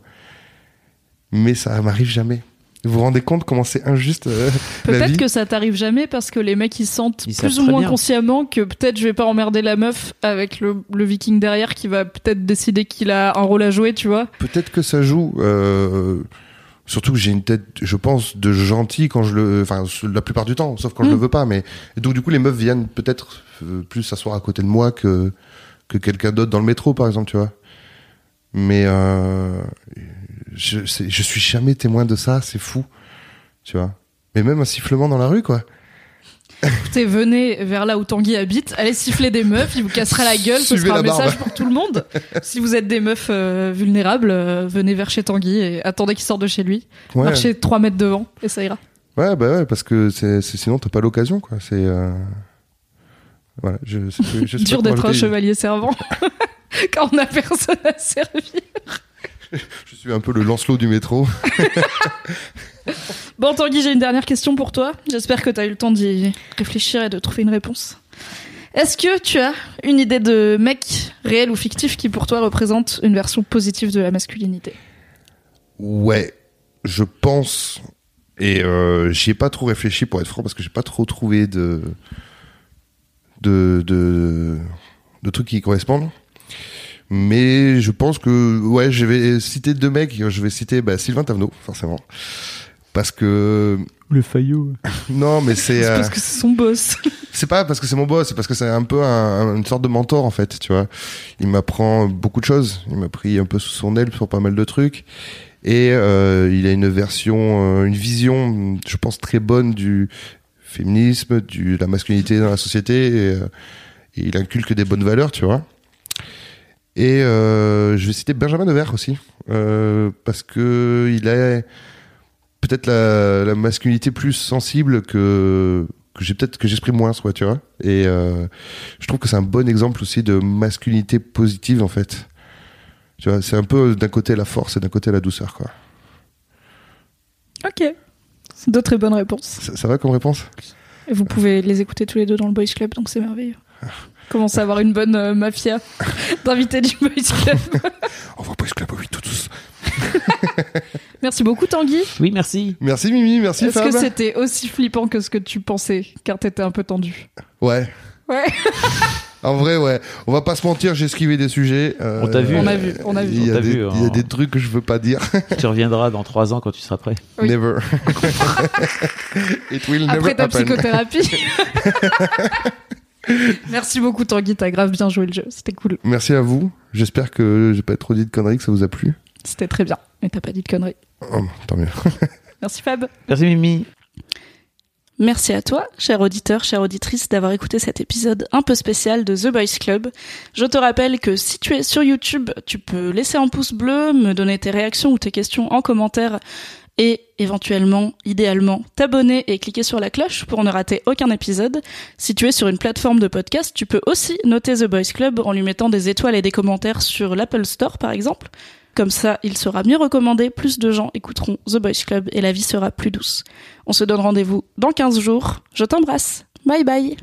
mais 1.31 1.53
ça 1.53 1.81
m'arrive 1.81 2.07
jamais. 2.07 2.41
Vous 2.85 2.93
vous 2.93 2.99
rendez 3.01 3.21
compte 3.21 3.43
comment 3.43 3.65
c'est 3.65 3.85
injuste 3.85 4.27
euh, 4.27 4.49
Peut-être 4.85 5.17
que 5.17 5.27
ça 5.27 5.45
t'arrive 5.45 5.75
jamais 5.75 6.07
parce 6.07 6.31
que 6.31 6.39
les 6.39 6.55
mecs 6.55 6.79
ils 6.79 6.85
sentent 6.85 7.25
Ils 7.27 7.35
plus 7.35 7.59
ou 7.59 7.65
moins 7.65 7.81
bien. 7.81 7.89
consciemment 7.89 8.45
que 8.45 8.61
peut-être 8.61 8.97
je 8.97 9.03
vais 9.03 9.13
pas 9.13 9.25
emmerder 9.25 9.61
la 9.61 9.75
meuf 9.75 10.13
avec 10.21 10.61
le, 10.61 10.77
le 10.93 11.03
viking 11.03 11.41
derrière 11.41 11.75
qui 11.75 11.89
va 11.89 12.05
peut-être 12.05 12.45
décider 12.45 12.85
qu'il 12.85 13.11
a 13.11 13.37
un 13.37 13.41
rôle 13.41 13.63
à 13.63 13.71
jouer, 13.71 13.93
tu 13.93 14.07
vois. 14.07 14.27
Peut-être 14.39 14.71
que 14.71 14.81
ça 14.81 15.01
joue. 15.01 15.33
euh, 15.39 16.23
surtout 16.89 17.13
que 17.13 17.17
j'ai 17.17 17.31
une 17.31 17.43
tête, 17.43 17.63
je 17.81 17.95
pense, 17.95 18.35
de 18.35 18.51
gentil 18.51 19.07
quand 19.07 19.23
je 19.23 19.35
le, 19.35 19.61
enfin 19.61 19.83
la 20.11 20.21
plupart 20.21 20.45
du 20.45 20.55
temps, 20.55 20.75
sauf 20.77 20.93
quand 20.93 21.03
je 21.03 21.09
Mm. 21.09 21.13
le 21.13 21.17
veux 21.17 21.29
pas. 21.29 21.45
Mais 21.45 21.63
et 21.95 22.01
donc 22.01 22.13
du 22.13 22.21
coup 22.21 22.29
les 22.31 22.39
meufs 22.39 22.55
viennent 22.55 22.87
peut-être 22.87 23.43
euh, 23.63 23.81
plus 23.83 24.03
s'asseoir 24.03 24.35
à 24.35 24.41
côté 24.41 24.61
de 24.61 24.67
moi 24.67 24.91
que 24.91 25.31
que 25.87 25.97
quelqu'un 25.97 26.31
d'autre 26.31 26.51
dans 26.51 26.59
le 26.59 26.65
métro, 26.65 26.93
par 26.93 27.07
exemple, 27.07 27.31
tu 27.31 27.37
vois. 27.37 27.51
Mais 28.53 28.83
euh, 28.85 29.61
je, 30.53 30.79
je 30.85 31.23
suis 31.23 31.39
jamais 31.39 31.75
témoin 31.75 32.05
de 32.05 32.15
ça, 32.15 32.41
c'est 32.41 32.59
fou, 32.59 32.85
tu 33.63 33.77
vois. 33.77 33.93
Mais 34.35 34.43
même 34.43 34.59
un 34.61 34.65
sifflement 34.65 35.07
dans 35.09 35.17
la 35.17 35.27
rue, 35.27 35.41
quoi. 35.43 35.63
Écoutez, 36.61 37.05
venez 37.05 37.63
vers 37.63 37.85
là 37.85 37.97
où 37.97 38.03
Tanguy 38.03 38.35
habite, 38.35 38.73
allez 38.77 38.93
siffler 38.93 39.31
des 39.31 39.43
meufs, 39.45 39.75
il 39.77 39.83
vous 39.83 39.89
cassera 39.89 40.25
la 40.25 40.35
gueule, 40.35 40.59
ce 40.59 40.75
Suivez 40.75 40.87
sera 40.87 40.99
un 40.99 41.03
barbe. 41.03 41.19
message 41.21 41.37
pour 41.37 41.53
tout 41.53 41.63
le 41.65 41.71
monde. 41.71 42.05
si 42.41 42.59
vous 42.59 42.75
êtes 42.75 42.87
des 42.87 42.99
meufs 42.99 43.27
euh, 43.29 43.71
vulnérables, 43.73 44.29
euh, 44.31 44.67
venez 44.67 44.93
vers 44.93 45.09
chez 45.09 45.23
Tanguy 45.23 45.57
et 45.59 45.85
attendez 45.85 46.15
qu'il 46.15 46.25
sorte 46.25 46.41
de 46.41 46.47
chez 46.47 46.63
lui. 46.63 46.87
Ouais. 47.15 47.23
Marchez 47.25 47.55
3 47.55 47.79
mètres 47.79 47.95
devant 47.97 48.25
et 48.41 48.49
ça 48.49 48.61
ira. 48.63 48.77
Ouais, 49.15 49.35
bah 49.37 49.51
ouais, 49.57 49.65
parce 49.65 49.83
que 49.83 50.09
c'est, 50.09 50.41
c'est- 50.41 50.57
sinon 50.57 50.79
t'as 50.79 50.89
pas 50.89 50.99
l'occasion, 51.01 51.39
quoi. 51.39 51.57
C'est 51.61 51.75
euh... 51.75 52.11
voilà, 53.61 53.77
je, 53.83 53.99
je, 54.45 54.57
Dur 54.63 54.81
d'être 54.81 55.05
un 55.05 55.13
chevalier 55.13 55.53
servant 55.53 55.95
quand 56.93 57.09
on 57.13 57.17
a 57.17 57.25
personne 57.25 57.77
à 57.85 57.97
servir. 57.97 58.41
Je 59.87 59.95
suis 59.95 60.13
un 60.13 60.19
peu 60.19 60.31
le 60.31 60.43
Lancelot 60.43 60.77
du 60.77 60.87
métro. 60.87 61.25
Bon, 63.39 63.53
Tanguy, 63.53 63.81
j'ai 63.81 63.91
une 63.91 63.99
dernière 63.99 64.25
question 64.25 64.55
pour 64.55 64.71
toi. 64.71 64.93
J'espère 65.09 65.41
que 65.41 65.49
tu 65.49 65.59
as 65.59 65.65
eu 65.65 65.69
le 65.69 65.75
temps 65.75 65.91
d'y 65.91 66.33
réfléchir 66.57 67.03
et 67.03 67.09
de 67.09 67.19
trouver 67.19 67.43
une 67.43 67.49
réponse. 67.49 67.97
Est-ce 68.73 68.97
que 68.97 69.19
tu 69.19 69.39
as 69.39 69.53
une 69.83 69.99
idée 69.99 70.19
de 70.19 70.57
mec 70.59 71.13
réel 71.23 71.49
ou 71.49 71.55
fictif 71.55 71.97
qui 71.97 72.09
pour 72.09 72.27
toi 72.27 72.41
représente 72.41 72.99
une 73.03 73.13
version 73.13 73.43
positive 73.43 73.91
de 73.91 73.99
la 73.99 74.11
masculinité? 74.11 74.73
Ouais, 75.79 76.33
je 76.83 77.03
pense. 77.03 77.81
Et 78.39 78.63
euh, 78.63 79.11
j'y 79.11 79.31
ai 79.31 79.33
pas 79.33 79.49
trop 79.49 79.65
réfléchi 79.65 80.05
pour 80.05 80.21
être 80.21 80.27
franc 80.27 80.43
parce 80.43 80.53
que 80.53 80.63
j'ai 80.63 80.69
pas 80.69 80.83
trop 80.83 81.05
trouvé 81.05 81.47
de 81.47 81.81
de, 83.41 83.83
de, 83.85 85.29
trucs 85.31 85.47
qui 85.47 85.61
correspondent. 85.61 86.09
Mais 87.09 87.81
je 87.81 87.91
pense 87.91 88.19
que, 88.19 88.59
ouais, 88.59 88.91
je 88.91 89.05
vais 89.05 89.39
citer 89.39 89.73
deux 89.73 89.89
mecs. 89.89 90.13
Je 90.13 90.41
vais 90.41 90.49
citer 90.49 90.81
bah, 90.81 90.97
Sylvain 90.97 91.23
Tavenot, 91.23 91.51
forcément. 91.61 91.99
Parce 92.99 93.11
que. 93.11 93.77
Le 94.09 94.21
faillot. 94.21 94.73
Non, 95.09 95.39
mais 95.39 95.55
c'est. 95.55 95.83
C'est 95.83 95.89
euh, 95.89 95.95
parce 95.95 96.09
que 96.09 96.19
c'est 96.19 96.37
son 96.41 96.49
boss. 96.49 96.97
c'est 97.31 97.47
pas 97.47 97.63
parce 97.63 97.79
que 97.79 97.87
c'est 97.87 97.95
mon 97.95 98.05
boss, 98.05 98.27
c'est 98.27 98.35
parce 98.35 98.45
que 98.45 98.53
c'est 98.53 98.67
un 98.67 98.83
peu 98.83 99.01
un- 99.01 99.55
une 99.55 99.65
sorte 99.65 99.81
de 99.83 99.87
mentor 99.87 100.25
en 100.25 100.31
fait, 100.31 100.59
tu 100.59 100.73
vois. 100.73 100.87
Il 101.39 101.47
m'apprend 101.47 102.07
beaucoup 102.09 102.41
de 102.41 102.45
choses. 102.45 102.81
Il 102.91 102.97
m'a 102.97 103.07
pris 103.07 103.39
un 103.39 103.45
peu 103.45 103.57
sous 103.57 103.69
son 103.69 103.95
aile 103.95 104.11
sur 104.11 104.27
pas 104.27 104.41
mal 104.41 104.53
de 104.53 104.63
trucs. 104.65 105.05
Et 105.63 105.91
euh, 105.93 106.53
il 106.53 106.67
a 106.67 106.73
une 106.73 106.89
version, 106.89 107.37
euh, 107.79 107.85
une 107.85 107.95
vision, 107.95 108.77
je 108.85 108.97
pense 108.97 109.17
très 109.17 109.39
bonne 109.39 109.73
du 109.73 110.09
féminisme, 110.61 111.39
du, 111.39 111.77
de 111.77 111.79
la 111.79 111.87
masculinité 111.87 112.37
dans 112.37 112.49
la 112.49 112.57
société. 112.57 113.07
Et, 113.07 113.11
euh, 113.35 113.47
et 114.17 114.23
il 114.27 114.35
inculque 114.35 114.73
des 114.73 114.83
bonnes 114.83 115.05
valeurs, 115.05 115.31
tu 115.31 115.45
vois. 115.45 115.65
Et 116.97 117.23
euh, 117.23 117.95
je 117.95 118.07
vais 118.07 118.11
citer 118.13 118.33
Benjamin 118.33 118.65
Nevers 118.65 118.93
aussi, 118.93 119.17
euh, 119.49 120.09
parce 120.25 120.43
que 120.43 121.09
il 121.17 121.29
a 121.29 121.61
peut-être 122.61 122.87
la, 122.87 123.45
la 123.45 123.55
masculinité 123.55 124.11
plus 124.11 124.33
sensible 124.33 125.01
que 125.01 125.87
que 126.15 126.25
j'ai 126.25 126.33
peut-être 126.33 126.57
que 126.57 126.67
j'exprime 126.67 126.95
moins, 126.97 127.13
quoi, 127.13 127.31
tu 127.31 127.45
vois. 127.45 127.59
Et 127.81 128.05
euh, 128.05 128.47
je 128.99 129.07
trouve 129.07 129.19
que 129.19 129.27
c'est 129.29 129.37
un 129.37 129.41
bon 129.41 129.69
exemple 129.69 130.01
aussi 130.01 130.21
de 130.23 130.33
masculinité 130.33 131.19
positive 131.19 131.81
en 131.81 131.87
fait. 131.87 132.27
Tu 133.17 133.29
vois, 133.29 133.41
c'est 133.41 133.55
un 133.55 133.63
peu 133.63 133.95
d'un 133.95 134.07
côté 134.07 134.35
la 134.35 134.45
force 134.45 134.77
et 134.77 134.79
d'un 134.79 134.89
côté 134.89 135.11
la 135.11 135.19
douceur, 135.19 135.53
quoi. 135.53 135.67
ok. 137.65 137.95
C'est 138.55 138.71
deux 138.71 138.81
très 138.81 138.97
bonnes 138.97 139.13
réponses. 139.13 139.45
Ça, 139.61 139.77
ça 139.77 139.87
va 139.87 139.97
comme 139.97 140.11
réponse? 140.11 140.45
Et 141.07 141.13
vous 141.13 141.23
pouvez 141.25 141.61
les 141.61 141.79
écouter 141.79 142.05
tous 142.05 142.17
les 142.17 142.25
deux 142.25 142.35
dans 142.35 142.47
le 142.47 142.53
Boys 142.53 142.65
Club, 142.65 142.93
donc 142.93 143.07
c'est 143.07 143.21
merveilleux. 143.21 143.55
Commence 144.29 144.57
à 144.57 144.63
avoir 144.63 144.79
une 144.79 144.91
bonne 144.93 145.15
euh, 145.15 145.33
mafia 145.33 145.79
d'invités 146.45 146.81
du 146.81 146.95
Boys 146.97 147.09
Club. 147.43 147.57
Au 148.37 148.41
revoir, 148.41 148.57
Boys 148.57 148.67
Club, 148.75 148.91
oui, 148.97 149.05
tous. 149.09 149.49
Merci 151.21 151.43
beaucoup 151.43 151.67
Tanguy. 151.67 152.01
Oui, 152.19 152.31
merci. 152.31 152.75
Merci 152.79 153.11
Mimi, 153.11 153.39
merci 153.39 153.65
Est-ce 153.65 153.79
que 153.79 153.91
c'était 153.91 154.35
aussi 154.35 154.67
flippant 154.67 155.07
que 155.07 155.19
ce 155.19 155.29
que 155.29 155.37
tu 155.37 155.59
pensais 155.59 156.05
Car 156.23 156.39
t'étais 156.39 156.61
un 156.63 156.71
peu 156.71 156.83
tendu. 156.83 157.29
Ouais. 157.61 157.87
Ouais. 158.27 158.45
En 159.41 159.55
vrai, 159.55 159.77
ouais. 159.77 160.01
On 160.27 160.33
va 160.33 160.41
pas 160.41 160.53
se 160.57 160.67
mentir, 160.67 160.95
j'ai 160.95 161.05
esquivé 161.05 161.37
des 161.37 161.47
sujets. 161.47 161.95
euh, 162.01 162.23
On 162.23 162.27
t'a 162.27 162.41
vu. 162.41 162.57
On 162.57 162.67
a 162.67 162.75
vu, 162.75 162.93
on 163.05 163.15
a 163.15 163.23
vu. 163.23 163.31
Il 163.35 163.47
y 163.47 163.51
On 163.51 163.53
a, 163.53 163.55
t'a 163.55 163.61
des, 163.61 163.69
vu, 163.69 163.75
il 163.93 164.01
y 164.01 164.03
a 164.03 164.07
hein. 164.07 164.09
des 164.09 164.23
trucs 164.23 164.51
que 164.51 164.59
je 164.59 164.67
veux 164.67 164.81
pas 164.81 164.99
dire. 164.99 165.19
tu 165.57 165.65
reviendras 165.65 166.11
dans 166.11 166.23
trois 166.23 166.53
ans 166.53 166.59
quand 166.59 166.71
tu 166.71 166.81
seras 166.81 166.97
prêt. 166.97 167.15
Oui. 167.41 167.47
Never. 167.47 167.75
It 169.71 169.87
will 169.87 170.07
never 170.07 170.17
Après 170.17 170.35
ta 170.35 170.43
happen. 170.43 170.57
psychothérapie. 170.65 171.31
Merci 173.69 174.01
beaucoup 174.01 174.25
Tanguy, 174.25 174.57
t'as 174.57 174.71
grave 174.71 174.91
bien 174.91 175.07
joué 175.07 175.25
le 175.25 175.31
jeu. 175.31 175.45
C'était 175.49 175.71
cool. 175.71 175.97
Merci 176.03 176.33
à 176.33 176.41
vous. 176.41 176.69
J'espère 176.91 177.31
que 177.31 177.71
j'ai 177.73 177.81
pas 177.81 177.95
trop 177.95 178.13
dit 178.15 178.25
de 178.25 178.31
conneries, 178.31 178.57
que 178.57 178.63
ça 178.63 178.73
vous 178.73 178.83
a 178.83 178.89
plu. 178.89 179.13
C'était 179.45 179.67
très 179.69 179.85
bien. 179.85 179.97
Mais 180.21 180.29
t'as 180.29 180.41
pas 180.41 180.51
dit 180.51 180.63
de 180.63 180.67
conneries. 180.67 180.95
Oh, 181.21 181.41
tant 181.67 181.77
mieux. 181.77 181.87
Merci 182.61 182.81
Fab. 182.81 183.07
Merci 183.27 183.45
Mimi. 183.45 183.85
Merci 185.21 185.51
à 185.51 185.61
toi, 185.61 185.85
cher 185.97 186.21
auditeur, 186.21 186.63
chère 186.63 186.79
auditrice, 186.79 187.27
d'avoir 187.27 187.51
écouté 187.51 187.77
cet 187.77 187.99
épisode 187.99 188.47
un 188.53 188.61
peu 188.61 188.73
spécial 188.73 189.25
de 189.25 189.35
The 189.35 189.51
Boys 189.51 189.77
Club. 189.77 190.07
Je 190.53 190.65
te 190.65 190.77
rappelle 190.77 191.19
que 191.19 191.35
si 191.35 191.59
tu 191.59 191.75
es 191.75 191.83
sur 191.83 192.03
YouTube, 192.03 192.51
tu 192.65 192.79
peux 192.79 193.09
laisser 193.09 193.37
un 193.37 193.49
pouce 193.49 193.73
bleu, 193.73 194.13
me 194.13 194.33
donner 194.33 194.57
tes 194.59 194.71
réactions 194.71 195.11
ou 195.11 195.17
tes 195.17 195.31
questions 195.31 195.73
en 195.73 195.81
commentaire 195.81 196.39
et 196.97 197.21
éventuellement, 197.37 198.13
idéalement, 198.23 198.81
t'abonner 198.95 199.43
et 199.51 199.59
cliquer 199.59 199.83
sur 199.83 199.99
la 199.99 200.09
cloche 200.09 200.45
pour 200.45 200.63
ne 200.63 200.69
rater 200.69 201.01
aucun 201.05 201.29
épisode. 201.31 201.81
Si 202.17 202.33
tu 202.33 202.47
es 202.47 202.53
sur 202.53 202.69
une 202.69 202.77
plateforme 202.77 203.19
de 203.19 203.27
podcast, 203.27 203.73
tu 203.75 203.85
peux 203.85 204.01
aussi 204.05 204.37
noter 204.45 204.75
The 204.75 204.85
Boys 204.85 205.11
Club 205.13 205.41
en 205.43 205.51
lui 205.51 205.63
mettant 205.63 205.89
des 205.89 206.07
étoiles 206.07 206.35
et 206.35 206.41
des 206.41 206.51
commentaires 206.51 207.01
sur 207.01 207.35
l'Apple 207.35 207.65
Store 207.65 207.97
par 207.97 208.11
exemple. 208.11 208.49
Comme 208.99 209.11
ça, 209.11 209.39
il 209.43 209.57
sera 209.57 209.83
mieux 209.83 209.95
recommandé, 209.95 210.49
plus 210.49 210.77
de 210.77 210.91
gens 210.91 211.09
écouteront 211.13 211.57
The 211.65 211.77
Boys 211.77 212.03
Club 212.05 212.27
et 212.33 212.41
la 212.41 212.51
vie 212.51 212.61
sera 212.61 212.91
plus 212.91 213.11
douce. 213.11 213.45
On 213.85 213.93
se 213.93 214.03
donne 214.03 214.19
rendez-vous 214.19 214.65
dans 214.77 214.91
15 214.91 215.21
jours. 215.21 215.61
Je 215.73 215.85
t'embrasse. 215.85 216.43
Bye 216.65 216.83
bye. 216.83 217.15